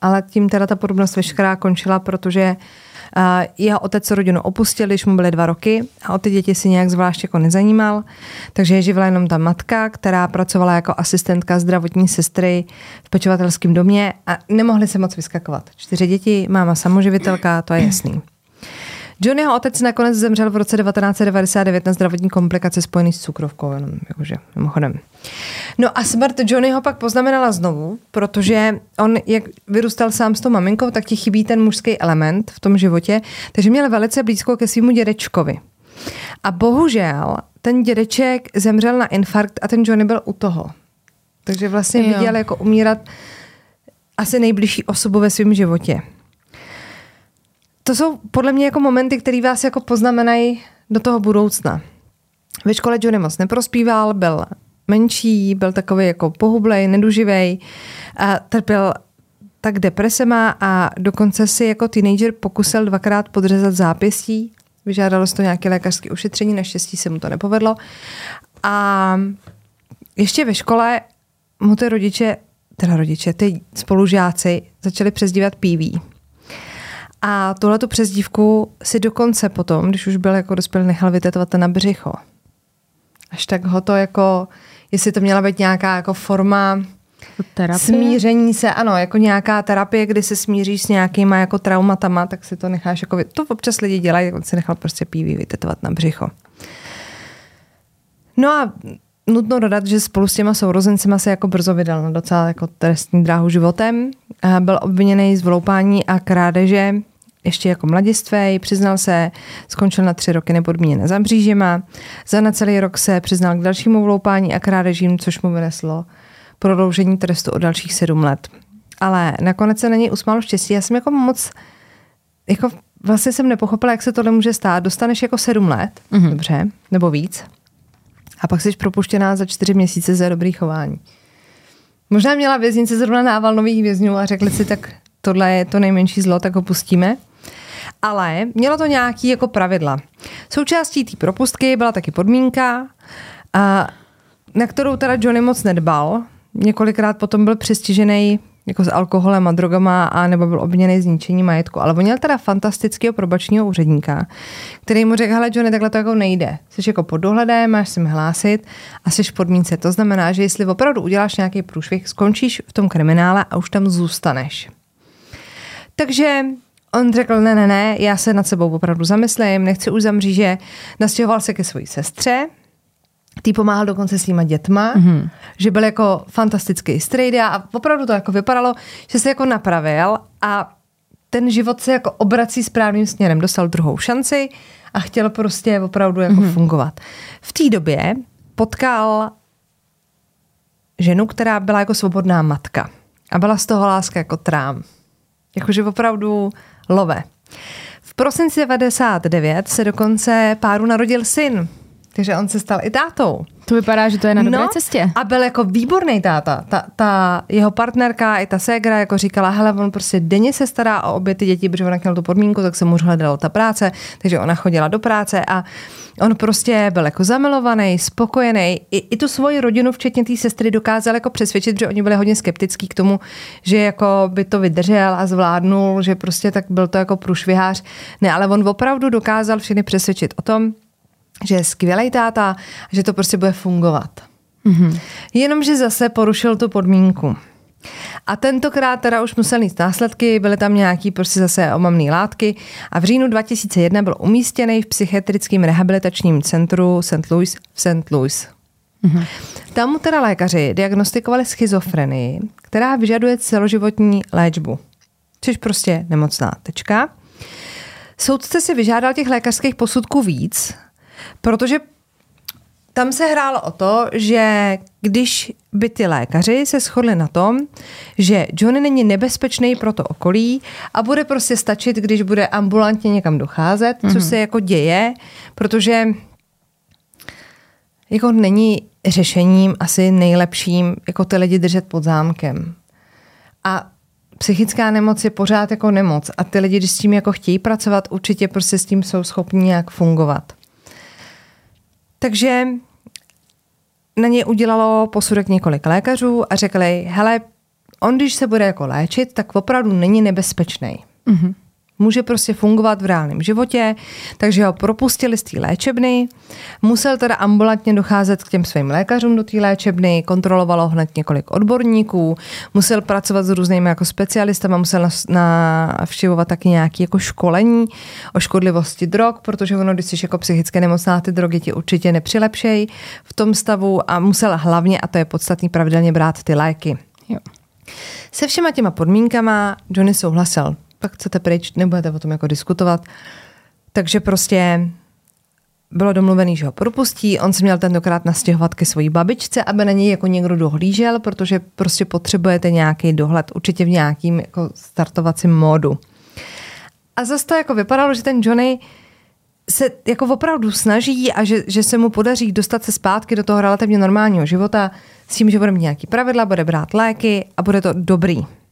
Ale 0.00 0.22
tím 0.30 0.48
teda 0.48 0.66
ta 0.66 0.76
podobnost 0.76 1.16
veškerá 1.16 1.56
končila, 1.56 1.98
protože 1.98 2.56
jeho 3.58 3.78
otec 3.78 4.10
rodinu 4.10 4.40
opustil, 4.40 4.86
když 4.86 5.06
mu 5.06 5.16
byly 5.16 5.30
dva 5.30 5.46
roky 5.46 5.84
a 6.02 6.14
o 6.14 6.18
ty 6.18 6.30
děti 6.30 6.54
si 6.54 6.68
nějak 6.68 6.90
zvlášť 6.90 7.22
jako 7.22 7.38
nezajímal. 7.38 8.04
Takže 8.52 8.74
je 8.74 8.82
živila 8.82 9.06
jenom 9.06 9.26
ta 9.26 9.38
matka, 9.38 9.88
která 9.88 10.28
pracovala 10.28 10.74
jako 10.74 10.94
asistentka 10.96 11.58
zdravotní 11.58 12.08
sestry 12.08 12.64
v 13.04 13.10
pečovatelském 13.10 13.74
domě 13.74 14.12
a 14.26 14.38
nemohli 14.48 14.86
se 14.86 14.98
moc 14.98 15.16
vyskakovat. 15.16 15.70
Čtyři 15.76 16.06
děti, 16.06 16.46
máma 16.50 16.74
samoživitelka, 16.74 17.62
to 17.62 17.74
je 17.74 17.84
jasný. 17.84 18.22
Johnnyho 19.24 19.56
otec 19.56 19.80
nakonec 19.80 20.16
zemřel 20.16 20.50
v 20.50 20.56
roce 20.56 20.76
1999 20.76 21.86
na 21.86 21.92
zdravotní 21.92 22.28
komplikace 22.28 22.82
spojený 22.82 23.12
s 23.12 23.20
cukrovkou, 23.20 23.72
jenom 23.72 23.90
jakože 24.08 24.34
mimochodem. 24.56 24.94
No 25.78 25.98
a 25.98 26.04
smrt 26.04 26.40
Johnnyho 26.44 26.82
pak 26.82 26.98
poznamenala 26.98 27.52
znovu, 27.52 27.98
protože 28.10 28.80
on, 28.98 29.16
jak 29.26 29.44
vyrůstal 29.68 30.10
sám 30.10 30.34
s 30.34 30.40
tou 30.40 30.50
maminkou, 30.50 30.90
tak 30.90 31.04
ti 31.04 31.16
chybí 31.16 31.44
ten 31.44 31.62
mužský 31.62 32.00
element 32.00 32.50
v 32.50 32.60
tom 32.60 32.78
životě, 32.78 33.20
takže 33.52 33.70
měl 33.70 33.90
velice 33.90 34.22
blízko 34.22 34.56
ke 34.56 34.68
svýmu 34.68 34.90
dědečkovi. 34.90 35.58
A 36.42 36.50
bohužel 36.50 37.36
ten 37.62 37.82
dědeček 37.82 38.48
zemřel 38.56 38.98
na 38.98 39.06
infarkt 39.06 39.58
a 39.62 39.68
ten 39.68 39.82
Johnny 39.86 40.04
byl 40.04 40.20
u 40.24 40.32
toho. 40.32 40.70
Takže 41.44 41.68
vlastně 41.68 42.00
jo. 42.00 42.18
viděl 42.18 42.36
jako 42.36 42.56
umírat 42.56 42.98
asi 44.16 44.38
nejbližší 44.38 44.84
osobu 44.84 45.20
ve 45.20 45.30
svém 45.30 45.54
životě 45.54 46.02
to 47.86 47.94
jsou 47.94 48.16
podle 48.30 48.52
mě 48.52 48.64
jako 48.64 48.80
momenty, 48.80 49.18
které 49.18 49.40
vás 49.40 49.64
jako 49.64 49.80
poznamenají 49.80 50.62
do 50.90 51.00
toho 51.00 51.20
budoucna. 51.20 51.80
Ve 52.64 52.74
škole 52.74 52.98
Johnny 53.00 53.18
moc 53.18 53.38
neprospíval, 53.38 54.14
byl 54.14 54.44
menší, 54.88 55.54
byl 55.54 55.72
takový 55.72 56.06
jako 56.06 56.30
pohublej, 56.30 56.88
neduživej, 56.88 57.58
a 58.16 58.38
trpěl 58.38 58.94
tak 59.60 59.78
depresema 59.78 60.56
a 60.60 60.90
dokonce 60.98 61.46
si 61.46 61.64
jako 61.64 61.88
teenager 61.88 62.32
pokusil 62.32 62.84
dvakrát 62.84 63.28
podřezat 63.28 63.74
zápěstí. 63.74 64.52
Vyžádalo 64.86 65.26
se 65.26 65.34
to 65.34 65.42
nějaké 65.42 65.68
lékařské 65.68 66.10
ušetření, 66.10 66.54
naštěstí 66.54 66.96
se 66.96 67.10
mu 67.10 67.18
to 67.18 67.28
nepovedlo. 67.28 67.74
A 68.62 69.20
ještě 70.16 70.44
ve 70.44 70.54
škole 70.54 71.00
mu 71.60 71.76
ty 71.76 71.88
rodiče, 71.88 72.36
teda 72.76 72.96
rodiče, 72.96 73.32
ty 73.32 73.60
spolužáci 73.74 74.62
začali 74.82 75.10
přezdívat 75.10 75.56
PV. 75.56 76.13
A 77.26 77.54
tuhle 77.54 77.78
tu 77.78 77.88
přezdívku 77.88 78.72
si 78.82 79.00
dokonce 79.00 79.48
potom, 79.48 79.88
když 79.88 80.06
už 80.06 80.16
byl 80.16 80.34
jako 80.34 80.54
dospělý, 80.54 80.86
nechal 80.86 81.10
vytetovat 81.10 81.54
na 81.54 81.68
břicho. 81.68 82.12
Až 83.30 83.46
tak 83.46 83.64
ho 83.64 83.80
to 83.80 83.92
jako, 83.92 84.48
jestli 84.92 85.12
to 85.12 85.20
měla 85.20 85.42
být 85.42 85.58
nějaká 85.58 85.96
jako 85.96 86.14
forma 86.14 86.82
Terapie? 87.54 87.78
Smíření 87.78 88.54
se, 88.54 88.74
ano, 88.74 88.96
jako 88.96 89.16
nějaká 89.16 89.62
terapie, 89.62 90.06
kdy 90.06 90.22
se 90.22 90.36
smíříš 90.36 90.82
s 90.82 90.88
nějakýma 90.88 91.36
jako 91.36 91.58
traumatama, 91.58 92.26
tak 92.26 92.44
si 92.44 92.56
to 92.56 92.68
necháš 92.68 93.02
jako, 93.02 93.16
vy- 93.16 93.24
to 93.24 93.44
občas 93.48 93.80
lidi 93.80 93.98
dělají, 93.98 94.32
on 94.32 94.42
si 94.42 94.56
nechal 94.56 94.74
prostě 94.74 95.04
pívý 95.04 95.36
vytetovat 95.36 95.82
na 95.82 95.90
břicho. 95.90 96.28
No 98.36 98.48
a 98.48 98.72
nutno 99.26 99.58
dodat, 99.58 99.86
že 99.86 100.00
spolu 100.00 100.26
s 100.26 100.34
těma 100.34 100.54
sourozencima 100.54 101.18
se 101.18 101.30
jako 101.30 101.48
brzo 101.48 101.74
vydal 101.74 102.02
na 102.02 102.10
docela 102.10 102.48
jako 102.48 102.66
trestní 102.66 103.24
dráhu 103.24 103.48
životem. 103.48 104.10
Byl 104.60 104.78
obviněný 104.82 105.36
z 105.36 105.42
vloupání 105.42 106.06
a 106.06 106.18
krádeže 106.18 106.94
ještě 107.44 107.68
jako 107.68 107.86
mladistvej, 107.86 108.58
přiznal 108.58 108.98
se, 108.98 109.30
skončil 109.68 110.04
na 110.04 110.14
tři 110.14 110.32
roky 110.32 110.52
nepodmíněné 110.52 111.08
za 111.08 111.18
mřížema. 111.18 111.82
Za 112.28 112.40
necelý 112.40 112.80
rok 112.80 112.98
se 112.98 113.20
přiznal 113.20 113.56
k 113.56 113.62
dalšímu 113.62 114.04
vloupání 114.04 114.54
a 114.54 114.60
krádežím, 114.60 115.18
což 115.18 115.42
mu 115.42 115.52
vyneslo 115.52 116.04
prodloužení 116.58 117.16
trestu 117.16 117.50
o 117.50 117.58
dalších 117.58 117.94
sedm 117.94 118.24
let. 118.24 118.48
Ale 119.00 119.34
nakonec 119.40 119.78
se 119.78 119.88
na 119.88 119.96
něj 119.96 120.10
usmálo 120.12 120.42
štěstí. 120.42 120.74
Já 120.74 120.80
jsem 120.80 120.94
jako 120.94 121.10
moc, 121.10 121.50
jako 122.48 122.70
vlastně 123.04 123.32
jsem 123.32 123.48
nepochopila, 123.48 123.92
jak 123.92 124.02
se 124.02 124.12
tohle 124.12 124.32
může 124.32 124.52
stát. 124.52 124.82
Dostaneš 124.82 125.22
jako 125.22 125.38
sedm 125.38 125.68
let, 125.68 126.00
mm-hmm. 126.12 126.30
dobře, 126.30 126.68
nebo 126.90 127.10
víc. 127.10 127.44
A 128.40 128.48
pak 128.48 128.60
jsi 128.60 128.72
propuštěná 128.72 129.36
za 129.36 129.46
čtyři 129.46 129.74
měsíce 129.74 130.14
za 130.14 130.28
dobrý 130.28 130.52
chování. 130.52 131.00
Možná 132.10 132.34
měla 132.34 132.56
věznice 132.56 132.98
zrovna 132.98 133.22
nával 133.22 133.54
nových 133.54 133.82
vězňů 133.82 134.16
a 134.16 134.26
řekli 134.26 134.50
si, 134.50 134.64
tak 134.64 134.92
tohle 135.20 135.52
je 135.52 135.64
to 135.64 135.80
nejmenší 135.80 136.20
zlo, 136.20 136.40
tak 136.40 136.54
ho 136.54 136.62
pustíme. 136.62 137.16
Ale 138.04 138.46
mělo 138.54 138.76
to 138.76 138.86
nějaký 138.86 139.28
jako 139.28 139.48
pravidla. 139.48 139.96
Součástí 140.50 141.04
té 141.04 141.16
propustky 141.16 141.76
byla 141.76 141.92
taky 141.92 142.10
podmínka, 142.10 142.86
a 143.52 143.88
na 144.54 144.66
kterou 144.66 144.96
teda 144.96 145.16
Johnny 145.20 145.40
moc 145.40 145.62
nedbal. 145.62 146.22
Několikrát 146.54 147.18
potom 147.18 147.44
byl 147.44 147.56
přestižený 147.56 148.40
jako 148.66 148.84
s 148.84 148.92
alkoholem 148.92 149.48
a 149.48 149.52
drogama 149.52 150.04
a 150.04 150.26
nebo 150.26 150.46
byl 150.46 150.60
obviněný 150.60 151.00
z 151.00 151.06
ničení 151.06 151.42
majetku. 151.42 151.82
Ale 151.82 151.92
on 151.92 152.02
měl 152.02 152.18
teda 152.18 152.38
fantastického 152.38 153.12
probačního 153.12 153.66
úředníka, 153.66 154.26
který 154.80 155.04
mu 155.04 155.16
řekl, 155.16 155.34
hele 155.34 155.50
Johnny, 155.52 155.70
takhle 155.70 155.90
to 155.90 155.98
jako 155.98 156.14
nejde. 156.14 156.58
Jsi 156.70 156.82
jako 156.86 157.02
pod 157.02 157.16
dohledem, 157.16 157.70
máš 157.70 157.88
se 157.88 158.00
mi 158.00 158.08
hlásit 158.08 158.66
a 159.04 159.10
jsi 159.10 159.22
v 159.22 159.32
podmínce. 159.32 159.76
To 159.76 159.92
znamená, 159.92 160.32
že 160.32 160.42
jestli 160.42 160.66
opravdu 160.66 161.02
uděláš 161.02 161.36
nějaký 161.36 161.62
průšvih, 161.62 162.08
skončíš 162.08 162.62
v 162.66 162.72
tom 162.72 162.88
kriminále 162.88 163.44
a 163.50 163.56
už 163.56 163.70
tam 163.70 163.86
zůstaneš. 163.86 164.70
Takže 165.96 166.42
on 166.94 167.12
řekl, 167.12 167.40
ne, 167.40 167.54
ne, 167.54 167.66
ne, 167.66 167.96
já 167.98 168.16
se 168.16 168.34
nad 168.34 168.46
sebou 168.46 168.70
opravdu 168.70 169.04
zamyslím, 169.04 169.64
nechci 169.64 169.90
už 169.90 170.02
za 170.02 170.12
mříže. 170.12 170.58
Nastěhoval 171.00 171.40
se 171.40 171.54
ke 171.54 171.64
své 171.64 171.86
sestře, 171.86 172.46
Tý 173.42 173.52
pomáhal 173.52 173.86
dokonce 173.86 174.18
s 174.18 174.24
těma 174.24 174.42
dětma, 174.44 174.94
mm-hmm. 174.94 175.30
že 175.58 175.70
byl 175.70 175.84
jako 175.84 176.24
fantastický 176.28 177.00
strejda 177.00 177.48
a 177.48 177.74
opravdu 177.74 178.06
to 178.06 178.12
jako 178.12 178.32
vypadalo, 178.32 178.74
že 179.10 179.18
se 179.18 179.28
jako 179.28 179.44
napravil 179.44 180.18
a 180.42 180.76
ten 181.30 181.50
život 181.50 181.80
se 181.80 181.92
jako 181.92 182.10
obrací 182.10 182.62
správným 182.62 183.06
směrem. 183.06 183.40
Dostal 183.40 183.68
druhou 183.68 183.98
šanci 183.98 184.48
a 184.94 185.00
chtěl 185.00 185.30
prostě 185.30 185.80
opravdu 185.80 186.20
jako 186.20 186.34
mm-hmm. 186.34 186.52
fungovat. 186.52 187.00
V 187.40 187.52
té 187.52 187.70
době 187.70 188.14
potkal 188.54 189.30
ženu, 190.98 191.26
která 191.26 191.60
byla 191.60 191.78
jako 191.78 191.94
svobodná 191.94 192.42
matka. 192.42 192.90
A 193.32 193.38
byla 193.38 193.56
z 193.56 193.66
toho 193.66 193.86
láska 193.86 194.20
jako 194.20 194.36
trám. 194.36 194.82
Jakože 195.56 195.84
opravdu 195.84 196.50
love. 196.88 197.22
V 198.02 198.14
prosinci 198.14 198.66
99 198.66 199.68
se 199.68 199.84
dokonce 199.84 200.56
páru 200.60 200.86
narodil 200.86 201.24
syn. 201.24 201.68
Takže 202.16 202.36
on 202.36 202.48
se 202.48 202.60
stal 202.60 202.78
i 202.82 202.90
tátou. 202.90 203.44
To 203.64 203.74
vypadá, 203.74 204.08
že 204.08 204.18
to 204.18 204.26
je 204.26 204.34
na 204.34 204.42
dobré 204.42 204.68
cestě. 204.72 205.10
A 205.14 205.24
byl 205.24 205.42
jako 205.42 205.64
výborný 205.64 206.20
táta. 206.20 206.64
Ta, 206.68 206.84
ta 206.96 207.42
jeho 207.48 207.70
partnerka 207.70 208.38
i 208.38 208.46
ta 208.46 208.58
ségra 208.58 208.98
jako 208.98 209.18
říkala, 209.18 209.50
hele, 209.50 209.72
on 209.72 209.90
prostě 209.90 210.20
denně 210.20 210.52
se 210.52 210.66
stará 210.66 211.02
o 211.02 211.14
obě 211.14 211.34
ty 211.34 211.46
děti, 211.46 211.68
protože 211.68 211.84
ona 211.84 211.96
měla 212.02 212.14
tu 212.14 212.22
podmínku, 212.22 212.62
tak 212.62 212.76
se 212.76 212.84
mu 212.84 212.96
hledala 213.02 213.36
ta 213.36 213.48
práce, 213.48 213.92
takže 214.18 214.38
ona 214.38 214.54
chodila 214.54 214.88
do 214.88 214.98
práce 214.98 215.44
a 215.48 215.64
on 216.20 216.36
prostě 216.36 216.90
byl 216.94 217.04
jako 217.04 217.24
zamilovaný, 217.24 217.98
spokojený. 217.98 218.80
I, 218.90 218.98
i 218.98 219.16
tu 219.16 219.28
svoji 219.28 219.60
rodinu, 219.60 219.92
včetně 219.92 220.24
té 220.24 220.36
sestry, 220.36 220.70
dokázal 220.70 221.14
jako 221.14 221.30
přesvědčit, 221.30 221.78
že 221.78 221.88
oni 221.88 222.02
byli 222.02 222.14
hodně 222.14 222.36
skeptický 222.36 222.88
k 222.88 222.94
tomu, 222.94 223.20
že 223.62 223.76
jako 223.76 224.06
by 224.32 224.44
to 224.44 224.60
vydržel 224.60 225.14
a 225.14 225.26
zvládnul, 225.26 226.02
že 226.02 226.14
prostě 226.14 226.50
tak 226.50 226.64
byl 226.70 226.88
to 226.88 226.98
jako 226.98 227.16
průšvihář. 227.16 227.82
Ne, 228.20 228.32
ale 228.32 228.46
on 228.46 228.68
opravdu 228.68 229.10
dokázal 229.10 229.58
všechny 229.58 229.82
přesvědčit 229.82 230.34
o 230.36 230.42
tom, 230.42 230.72
že 231.44 231.54
je 231.54 231.64
skvělý 231.64 232.10
táta, 232.10 232.56
že 232.92 233.02
to 233.02 233.12
prostě 233.12 233.36
bude 233.36 233.52
fungovat. 233.52 234.10
Mm-hmm. 234.66 235.00
Jenomže 235.34 235.76
zase 235.76 236.08
porušil 236.08 236.56
tu 236.56 236.68
podmínku. 236.68 237.36
A 238.26 238.36
tentokrát 238.36 238.96
teda 238.96 239.22
už 239.22 239.34
musel 239.34 239.58
mít 239.58 239.78
následky, 239.78 240.38
byly 240.38 240.56
tam 240.56 240.74
nějaký 240.74 241.10
prostě 241.10 241.40
zase 241.40 241.74
omamné 241.74 242.10
látky 242.10 242.56
a 242.92 242.98
v 242.98 243.04
říjnu 243.04 243.28
2001 243.28 244.02
byl 244.02 244.14
umístěný 244.18 244.82
v 244.82 244.86
psychiatrickém 244.86 245.64
rehabilitačním 245.64 246.42
centru 246.42 247.02
St. 247.02 247.30
Louis 247.30 247.56
v 247.72 247.80
St. 247.80 248.10
Louis. 248.10 248.48
Mm-hmm. 249.04 249.26
Tam 249.72 249.90
mu 249.90 249.98
teda 249.98 250.20
lékaři 250.20 250.74
diagnostikovali 250.74 251.44
schizofrenii, 251.44 252.40
která 252.56 252.96
vyžaduje 252.96 253.38
celoživotní 253.38 254.22
léčbu. 254.32 254.78
Což 255.40 255.56
prostě 255.56 256.06
nemocná 256.08 256.52
tečka. 256.62 257.08
Soudce 258.18 258.60
si 258.60 258.74
vyžádal 258.74 259.14
těch 259.14 259.28
lékařských 259.28 259.74
posudků 259.74 260.22
víc, 260.22 260.74
protože 261.40 261.78
tam 262.92 263.12
se 263.12 263.26
hrálo 263.26 263.60
o 263.60 263.70
to, 263.70 264.06
že 264.12 264.78
když 265.00 265.52
by 265.72 265.88
ty 265.88 266.06
lékaři 266.06 266.66
se 266.66 266.80
shodli 266.80 267.14
na 267.14 267.28
tom, 267.28 267.58
že 268.18 268.46
Johnny 268.60 268.80
není 268.80 269.04
nebezpečný 269.04 269.76
pro 269.76 269.92
to 269.92 270.04
okolí 270.04 270.62
a 270.94 271.02
bude 271.02 271.24
prostě 271.24 271.56
stačit, 271.56 271.96
když 271.96 272.22
bude 272.22 272.46
ambulantně 272.46 273.10
někam 273.10 273.38
docházet, 273.38 273.94
mm-hmm. 274.02 274.12
co 274.12 274.20
se 274.20 274.38
jako 274.38 274.60
děje, 274.60 275.14
protože 275.54 276.06
jako 278.10 278.32
není 278.32 278.82
řešením 279.06 279.74
asi 279.80 280.10
nejlepším 280.10 280.96
jako 281.06 281.24
ty 281.24 281.36
lidi 281.36 281.58
držet 281.58 281.84
pod 281.88 282.04
zámkem. 282.04 282.74
A 283.64 283.90
psychická 284.38 284.90
nemoc 284.90 285.24
je 285.24 285.30
pořád 285.30 285.70
jako 285.70 285.90
nemoc 285.90 286.30
a 286.36 286.44
ty 286.44 286.58
lidi, 286.58 286.76
když 286.76 286.90
s 286.90 286.98
tím 286.98 287.12
jako 287.12 287.32
chtějí 287.32 287.58
pracovat, 287.58 288.08
určitě 288.10 288.48
prostě 288.48 288.78
s 288.78 288.84
tím 288.84 289.02
jsou 289.02 289.24
schopni 289.24 289.64
nějak 289.64 289.90
fungovat. 289.90 290.52
Takže 292.24 292.66
na 294.16 294.28
ně 294.28 294.44
udělalo 294.44 295.06
posudek 295.06 295.48
několik 295.48 295.86
lékařů 295.86 296.52
a 296.52 296.56
řekli, 296.56 297.06
hele, 297.08 297.40
on 298.00 298.16
když 298.16 298.34
se 298.34 298.46
bude 298.46 298.64
jako 298.64 298.86
léčit, 298.86 299.32
tak 299.32 299.56
opravdu 299.56 299.92
není 299.92 300.22
nebezpečný. 300.22 301.04
Mm-hmm. 301.26 301.54
Může 301.98 302.22
prostě 302.22 302.54
fungovat 302.54 303.02
v 303.02 303.06
reálném 303.06 303.42
životě, 303.42 303.94
takže 304.36 304.66
ho 304.66 304.72
propustili 304.72 305.36
z 305.36 305.42
té 305.42 305.60
léčebny. 305.60 306.28
Musel 306.82 307.18
teda 307.18 307.34
ambulantně 307.34 307.94
docházet 307.94 308.44
k 308.44 308.48
těm 308.48 308.64
svým 308.64 308.90
lékařům 308.90 309.36
do 309.36 309.44
té 309.44 309.60
léčebny, 309.60 310.22
kontrolovalo 310.22 310.88
hned 310.88 311.16
několik 311.16 311.50
odborníků, 311.50 312.34
musel 312.74 313.00
pracovat 313.00 313.42
s 313.42 313.50
různými 313.50 313.88
jako 313.88 314.04
specialistami, 314.04 314.78
musel 314.78 315.08
navštěvovat 315.28 316.48
taky 316.48 316.68
nějaké 316.68 317.02
jako 317.02 317.18
školení 317.18 317.86
o 318.34 318.40
škodlivosti 318.40 319.06
drog, 319.06 319.34
protože 319.42 319.76
ono, 319.76 319.94
když 319.94 320.06
jsi 320.06 320.16
jako 320.22 320.38
psychicky 320.38 320.80
nemocná, 320.80 321.20
ty 321.20 321.32
drogy 321.32 321.60
ti 321.60 321.72
určitě 321.72 322.12
nepřilepšejí 322.12 322.86
v 323.24 323.32
tom 323.32 323.54
stavu 323.54 324.10
a 324.10 324.20
musel 324.20 324.56
hlavně, 324.56 325.00
a 325.00 325.06
to 325.06 325.18
je 325.18 325.24
podstatný, 325.24 325.68
pravidelně 325.68 326.12
brát 326.12 326.42
ty 326.42 326.54
léky. 326.54 326.98
Jo. 327.28 327.38
Se 328.32 328.46
všema 328.46 328.70
těma 328.70 328.90
podmínkama 328.90 329.76
Johnny 329.90 330.14
souhlasil 330.14 330.76
pak 331.04 331.12
chcete 331.12 331.38
pryč, 331.38 331.72
nebudete 331.76 332.10
o 332.10 332.18
tom 332.18 332.30
jako 332.30 332.46
diskutovat. 332.46 333.04
Takže 333.92 334.20
prostě 334.20 334.88
bylo 335.90 336.12
domluvený, 336.12 336.56
že 336.56 336.66
ho 336.66 336.72
propustí. 336.72 337.40
On 337.40 337.52
se 337.52 337.64
měl 337.64 337.78
tentokrát 337.78 338.24
nastěhovat 338.24 338.74
ke 338.74 338.84
své 338.84 339.10
babičce, 339.10 339.64
aby 339.64 339.84
na 339.84 339.92
něj 339.92 340.10
jako 340.10 340.26
někdo 340.26 340.56
dohlížel, 340.56 341.20
protože 341.20 341.60
prostě 341.60 342.04
potřebujete 342.04 342.70
nějaký 342.70 343.12
dohled, 343.12 343.52
určitě 343.54 343.84
v 343.84 343.88
nějakým 343.88 344.40
jako 344.40 344.70
startovacím 344.74 345.58
módu. 345.58 345.98
A 347.16 347.24
zase 347.24 347.46
to 347.46 347.54
jako 347.54 347.74
vypadalo, 347.74 348.14
že 348.14 348.22
ten 348.22 348.40
Johnny 348.44 348.78
se 349.70 349.90
jako 350.08 350.26
opravdu 350.26 350.72
snaží 350.72 351.32
a 351.32 351.44
že, 351.44 351.64
že 351.66 351.82
se 351.82 351.98
mu 351.98 352.08
podaří 352.08 352.52
dostat 352.52 352.84
se 352.84 352.92
zpátky 352.92 353.36
do 353.36 353.44
toho 353.44 353.60
relativně 353.60 353.98
normálního 353.98 354.46
života 354.46 354.90
s 355.28 355.36
tím, 355.36 355.50
že 355.50 355.58
bude 355.58 355.72
mít 355.72 355.80
nějaký 355.80 356.06
pravidla, 356.06 356.46
bude 356.46 356.64
brát 356.64 356.94
léky 356.94 357.48
a 357.56 357.62
bude 357.62 357.80
to 357.80 357.92
dobrý. 357.92 358.63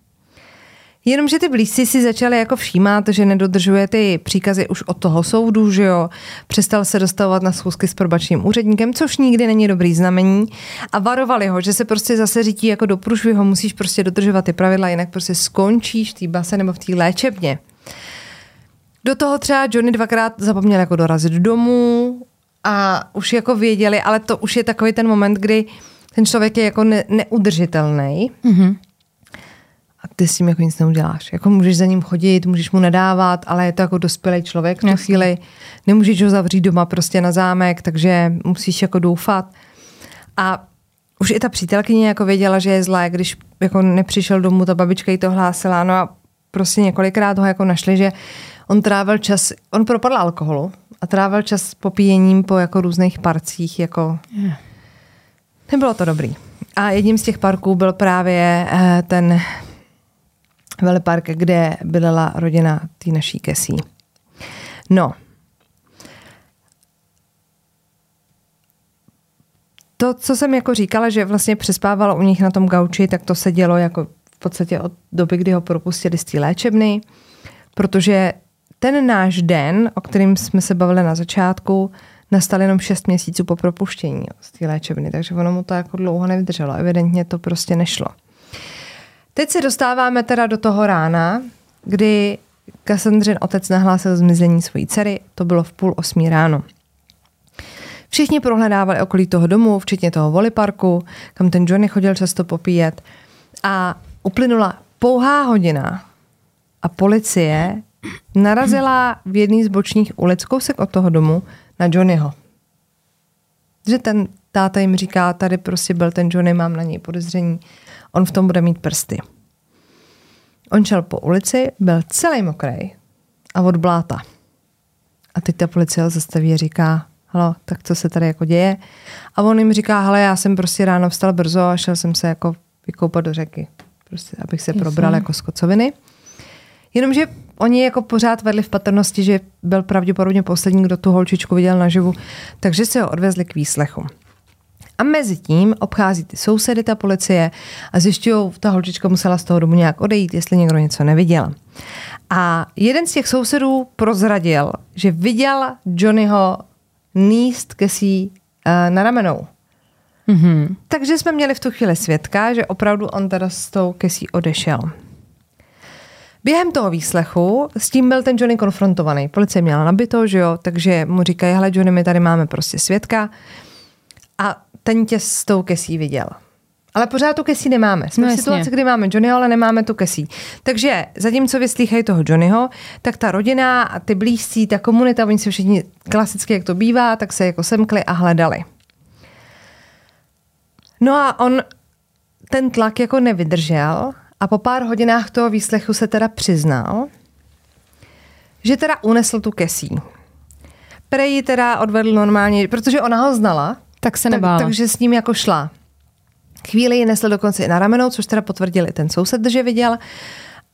Jenomže 1.05 1.38
ty 1.38 1.48
blízci 1.48 1.86
si 1.86 2.03
začali 2.03 2.38
jako 2.38 2.57
všímat, 2.57 3.09
že 3.09 3.24
nedodržuje 3.24 3.88
ty 3.88 4.20
příkazy 4.22 4.68
už 4.68 4.82
od 4.82 4.96
toho 4.96 5.22
soudu, 5.22 5.70
že 5.70 5.82
jo. 5.82 6.11
Přestal 6.46 6.84
se 6.84 6.98
dostavovat 6.98 7.42
na 7.42 7.53
schůzky 7.53 7.88
s 7.88 7.94
probačním 7.94 8.46
úředníkem, 8.46 8.94
což 8.94 9.18
nikdy 9.18 9.46
není 9.46 9.68
dobrý 9.68 9.94
znamení. 9.94 10.46
A 10.92 10.98
varovali 10.98 11.46
ho, 11.46 11.61
že 11.61 11.72
se 11.72 11.84
prostě 11.84 12.16
zase 12.16 12.42
řídí 12.42 12.66
jako 12.66 12.86
do 12.86 12.96
průšvihu, 12.96 13.44
musíš 13.44 13.72
prostě 13.72 14.05
dodržovat 14.05 14.44
ty 14.44 14.53
pravidla, 14.53 14.88
jinak 14.88 15.11
prostě 15.11 15.34
skončíš 15.34 16.11
v 16.11 16.14
té 16.14 16.28
base 16.28 16.57
nebo 16.57 16.72
v 16.72 16.78
té 16.78 16.94
léčebně. 16.94 17.59
Do 19.05 19.14
toho 19.14 19.38
třeba 19.38 19.66
Johnny 19.70 19.92
dvakrát 19.92 20.32
zapomněl 20.38 20.80
jako 20.80 20.96
dorazit 20.96 21.32
domů 21.32 22.18
a 22.64 23.05
už 23.12 23.32
jako 23.32 23.57
věděli, 23.57 24.00
ale 24.00 24.20
to 24.20 24.36
už 24.36 24.57
je 24.57 24.64
takový 24.64 24.92
ten 24.92 25.09
moment, 25.09 25.34
kdy 25.34 25.64
ten 26.14 26.26
člověk 26.26 26.57
je 26.57 26.64
jako 26.64 26.84
ne, 26.84 27.05
neudržitelný. 27.09 28.30
Mhm. 28.42 28.76
Ty 30.17 30.29
s 30.29 30.37
tím 30.37 30.49
jako 30.49 30.63
nic 30.63 30.79
neuděláš. 30.79 31.33
Jako 31.33 31.51
můžeš 31.51 31.77
za 31.77 31.87
ním 31.87 32.03
chodit, 32.03 32.47
můžeš 32.47 32.71
mu 32.71 32.81
nadávat, 32.81 33.45
ale 33.47 33.67
je 33.67 33.73
to 33.73 33.83
jako 33.83 33.99
dospělý 33.99 34.43
člověk 34.43 34.79
v 34.79 34.81
tu 34.81 34.87
Jasně. 34.87 35.05
chvíli. 35.05 35.39
Nemůžeš 35.87 36.23
ho 36.23 36.31
zavřít 36.31 36.61
doma 36.61 36.87
prostě 36.87 37.21
na 37.21 37.33
zámek, 37.33 37.83
takže 37.83 38.33
musíš 38.45 38.83
jako 38.83 38.99
doufat. 38.99 39.51
A 40.37 40.65
už 41.21 41.31
i 41.31 41.39
ta 41.39 41.49
přítelkyně 41.49 42.09
jako 42.09 42.25
věděla, 42.25 42.59
že 42.59 42.71
je 42.71 42.83
zlé, 42.83 43.11
když 43.11 43.37
jako 43.61 43.83
nepřišel 43.83 44.41
domů, 44.41 44.65
ta 44.65 44.75
babička 44.75 45.13
jí 45.13 45.19
to 45.19 45.31
hlásila. 45.31 45.85
No 45.85 45.95
a 45.95 46.09
prostě 46.51 46.81
několikrát 46.81 47.39
ho 47.39 47.45
jako 47.45 47.65
našli, 47.65 47.97
že 47.97 48.13
on 48.67 48.83
trávil 48.83 49.19
čas, 49.19 49.53
on 49.71 49.85
propadl 49.85 50.17
alkoholu 50.17 50.73
a 51.01 51.07
trávil 51.07 51.43
čas 51.43 51.75
popíjením 51.75 52.45
po 52.45 52.59
jako 52.59 52.81
různých 52.81 53.19
parcích, 53.19 53.79
jako 53.79 54.19
Nebylo 55.73 55.95
to 55.95 56.05
dobrý. 56.05 56.37
A 56.77 56.91
jedním 56.91 57.19
z 57.19 57.23
těch 57.23 57.39
parků 57.39 57.75
byl 57.75 57.93
právě 57.93 58.67
eh, 58.71 59.03
ten 59.07 59.41
velepark, 60.83 61.25
kde 61.29 61.77
bydlela 61.85 62.33
rodina 62.37 62.89
té 62.99 63.11
naší 63.11 63.41
Kesí. 63.41 63.77
No. 64.91 65.12
To, 69.97 70.14
co 70.14 70.37
jsem 70.37 70.55
jako 70.55 70.75
říkala, 70.75 71.11
že 71.11 71.25
vlastně 71.25 71.57
přespávala 71.57 72.14
u 72.14 72.23
nich 72.23 72.41
na 72.41 72.51
tom 72.51 72.66
gauči, 72.66 73.09
tak 73.09 73.23
to 73.23 73.35
se 73.35 73.53
dělo 73.53 73.77
jako 73.77 74.07
v 74.35 74.39
podstatě 74.39 74.81
od 74.81 74.93
doby, 75.12 75.37
kdy 75.37 75.53
ho 75.53 75.61
propustili 75.61 76.18
z 76.18 76.25
té 76.25 76.41
léčebny, 76.41 77.01
protože 77.75 78.33
ten 78.79 79.07
náš 79.07 79.43
den, 79.43 79.91
o 79.95 80.01
kterým 80.01 80.37
jsme 80.37 80.61
se 80.61 80.75
bavili 80.75 81.03
na 81.03 81.14
začátku, 81.14 81.91
nastal 82.31 82.62
jenom 82.62 82.79
6 82.79 83.07
měsíců 83.07 83.45
po 83.45 83.57
propuštění 83.57 84.27
z 84.41 84.53
té 84.53 84.66
léčebny, 84.66 85.11
takže 85.11 85.35
ono 85.35 85.53
mu 85.53 85.62
to 85.62 85.75
jako 85.75 85.97
dlouho 85.97 86.27
nevydrželo. 86.27 86.75
Evidentně 86.75 87.25
to 87.25 87.39
prostě 87.39 87.77
nešlo. 87.77 88.07
Teď 89.35 89.51
se 89.51 89.61
dostáváme 89.61 90.22
teda 90.22 90.47
do 90.47 90.59
toho 90.59 90.87
rána, 90.87 91.43
kdy 91.85 92.39
Cassandrin 92.85 93.39
otec 93.41 93.68
nahlásil 93.68 94.16
zmizení 94.16 94.62
své 94.62 94.87
dcery, 94.87 95.20
to 95.35 95.45
bylo 95.45 95.62
v 95.62 95.72
půl 95.72 95.95
osmí 95.97 96.28
ráno. 96.28 96.62
Všichni 98.09 98.41
prohledávali 98.41 99.01
okolí 99.01 99.26
toho 99.26 99.47
domu, 99.47 99.78
včetně 99.78 100.11
toho 100.11 100.30
voliparku, 100.30 101.05
kam 101.35 101.51
ten 101.51 101.64
Johnny 101.68 101.89
chodil 101.89 102.14
často 102.14 102.45
popíjet. 102.45 103.03
A 103.62 104.01
uplynula 104.22 104.78
pouhá 104.99 105.43
hodina 105.43 106.05
a 106.83 106.89
policie 106.89 107.83
narazila 108.35 109.20
v 109.26 109.37
jedný 109.37 109.64
z 109.64 109.68
bočních 109.68 110.12
ulic 110.16 110.45
kousek 110.45 110.80
od 110.80 110.91
toho 110.91 111.11
domu 111.11 111.43
na 111.78 111.89
Johnnyho. 111.93 112.33
Že 113.89 113.99
ten 113.99 114.28
táta 114.53 114.80
jim 114.80 114.97
říká, 114.97 115.33
tady 115.33 115.59
prostě 115.59 115.95
byl 115.95 116.11
ten 116.12 116.28
Johnny, 116.33 116.55
mám 116.55 116.76
na 116.76 116.83
něj 116.83 116.99
podezření, 116.99 117.61
on 118.13 118.25
v 118.25 118.31
tom 118.31 118.47
bude 118.47 118.61
mít 118.61 118.79
prsty. 118.79 119.19
On 120.71 120.85
šel 120.85 121.03
po 121.03 121.19
ulici, 121.19 121.73
byl 121.81 122.01
celý 122.09 122.43
mokrý 122.43 122.93
a 123.55 123.61
od 123.61 123.77
bláta. 123.77 124.19
A 125.35 125.41
teď 125.41 125.57
ta 125.57 125.67
policie 125.67 126.05
ho 126.05 126.11
zastaví 126.11 126.53
a 126.53 126.57
říká, 126.57 127.07
halo, 127.27 127.55
tak 127.65 127.83
co 127.83 127.95
se 127.95 128.09
tady 128.09 128.27
jako 128.27 128.45
děje? 128.45 128.77
A 129.35 129.43
on 129.43 129.59
jim 129.59 129.73
říká, 129.73 130.01
hele, 130.01 130.21
já 130.21 130.37
jsem 130.37 130.57
prostě 130.57 130.85
ráno 130.85 131.11
vstal 131.11 131.33
brzo 131.33 131.61
a 131.61 131.77
šel 131.77 131.97
jsem 131.97 132.15
se 132.15 132.29
jako 132.29 132.55
vykoupat 132.87 133.25
do 133.25 133.35
řeky. 133.35 133.69
Prostě, 134.05 134.37
abych 134.41 134.61
se 134.61 134.71
Jasně. 134.71 134.81
probral 134.81 135.15
jako 135.15 135.33
z 135.33 135.41
kocoviny. 135.41 135.93
Jenomže 136.95 137.27
oni 137.59 137.85
jako 137.85 138.03
pořád 138.03 138.43
vedli 138.43 138.63
v 138.63 138.69
patrnosti, 138.69 139.23
že 139.23 139.41
byl 139.63 139.83
pravděpodobně 139.83 140.43
poslední, 140.43 140.83
kdo 140.83 140.97
tu 140.97 141.13
holčičku 141.13 141.55
viděl 141.55 141.79
naživu, 141.79 142.15
takže 142.61 142.87
se 142.87 143.03
ho 143.03 143.11
odvezli 143.11 143.45
k 143.45 143.55
výslechu. 143.55 144.07
A 145.03 145.05
mezi 145.05 145.36
tím 145.36 145.74
obchází 145.78 146.24
ty 146.24 146.36
sousedy 146.36 146.82
ta 146.82 146.94
policie 146.94 147.50
a 147.92 148.00
zjišťují, 148.00 148.53
ta 148.61 148.70
holčička 148.70 149.09
musela 149.09 149.38
z 149.38 149.44
toho 149.44 149.61
domu 149.61 149.74
nějak 149.74 150.00
odejít, 150.00 150.34
jestli 150.34 150.57
někdo 150.57 150.78
něco 150.78 151.05
neviděl. 151.05 151.55
A 152.30 152.66
jeden 152.76 153.07
z 153.07 153.12
těch 153.12 153.28
sousedů 153.28 153.86
prozradil, 153.96 154.72
že 154.94 155.11
viděl 155.11 155.72
Johnnyho 155.86 156.59
níst 157.14 157.74
kesí 157.74 158.30
uh, 158.30 158.94
na 158.94 159.03
ramenou. 159.03 159.46
Mhm. 160.26 160.76
Takže 160.88 161.18
jsme 161.18 161.32
měli 161.32 161.55
v 161.55 161.61
tu 161.61 161.70
chvíli 161.70 161.96
svědka, 161.96 162.55
že 162.55 162.66
opravdu 162.66 163.07
on 163.07 163.28
teda 163.28 163.48
s 163.48 163.70
tou 163.70 163.92
kesí 163.92 164.30
odešel. 164.30 164.80
Během 166.44 166.72
toho 166.72 166.90
výslechu 166.90 167.68
s 167.78 167.90
tím 167.90 168.09
byl 168.09 168.22
ten 168.22 168.36
Johnny 168.38 168.57
konfrontovaný. 168.57 169.28
Policie 169.28 169.62
měla 169.62 169.84
nabito, 169.84 170.26
že 170.26 170.38
jo, 170.38 170.59
takže 170.62 171.05
mu 171.05 171.22
říkají, 171.22 171.55
hele 171.55 171.70
Johnny, 171.74 171.90
my 171.90 172.05
tady 172.05 172.20
máme 172.20 172.46
prostě 172.46 172.78
svědka 172.78 173.30
a 174.38 174.62
ten 174.83 175.07
tě 175.07 175.20
s 175.20 175.45
tou 175.45 175.62
kesí 175.62 175.99
viděl. 175.99 176.26
Ale 176.95 177.07
pořád 177.07 177.37
tu 177.37 177.45
kesí 177.45 177.68
nemáme. 177.68 178.11
Jsme 178.11 178.26
No 178.26 178.33
v 178.33 178.37
situaci, 178.37 178.70
kdy 178.70 178.85
máme 178.85 179.09
Johnnyho, 179.11 179.37
ale 179.37 179.49
nemáme 179.49 179.83
tu 179.83 179.95
kesí. 179.95 180.28
Takže 180.62 181.07
zatímco 181.16 181.59
vyslýchají 181.59 182.03
toho 182.03 182.22
Johnnyho, 182.26 182.68
tak 183.03 183.16
ta 183.16 183.30
rodina 183.30 183.83
a 183.83 183.99
ty 183.99 184.14
blízcí, 184.14 184.66
ta 184.66 184.78
komunita, 184.78 185.26
oni 185.26 185.39
se 185.39 185.51
všichni 185.51 185.85
klasicky, 186.11 186.53
jak 186.53 186.64
to 186.64 186.74
bývá, 186.74 187.16
tak 187.16 187.33
se 187.33 187.47
jako 187.47 187.62
semkli 187.62 188.05
a 188.05 188.12
hledali. 188.12 188.64
No 191.01 191.14
a 191.14 191.41
on 191.41 191.62
ten 192.51 192.70
tlak 192.70 193.01
jako 193.01 193.20
nevydržel 193.20 194.12
a 194.41 194.47
po 194.47 194.59
pár 194.59 194.83
hodinách 194.83 195.30
toho 195.30 195.51
výslechu 195.51 195.95
se 195.95 196.07
teda 196.07 196.28
přiznal, 196.28 197.07
že 198.64 198.76
teda 198.76 199.03
unesl 199.03 199.41
tu 199.41 199.51
kesí. 199.51 199.97
Prej 201.09 201.33
ji 201.33 201.43
teda 201.43 201.78
odvedl 201.78 202.12
normálně, 202.12 202.68
protože 202.68 203.01
ona 203.01 203.22
ho 203.22 203.37
znala, 203.37 203.76
Tak 204.05 204.18
se 204.18 204.30
nebála. 204.30 204.59
tak, 204.59 204.66
takže 204.66 204.88
s 204.88 204.98
ním 204.98 205.12
jako 205.12 205.34
šla. 205.34 205.70
Chvíli 206.70 206.96
ji 206.96 207.07
nesl 207.07 207.28
dokonce 207.28 207.64
i 207.64 207.68
na 207.68 207.78
ramenou, 207.78 208.11
což 208.11 208.26
teda 208.26 208.42
potvrdil 208.42 208.88
i 208.88 208.92
ten 208.92 209.09
soused, 209.09 209.46
že 209.46 209.62
viděl. 209.62 209.98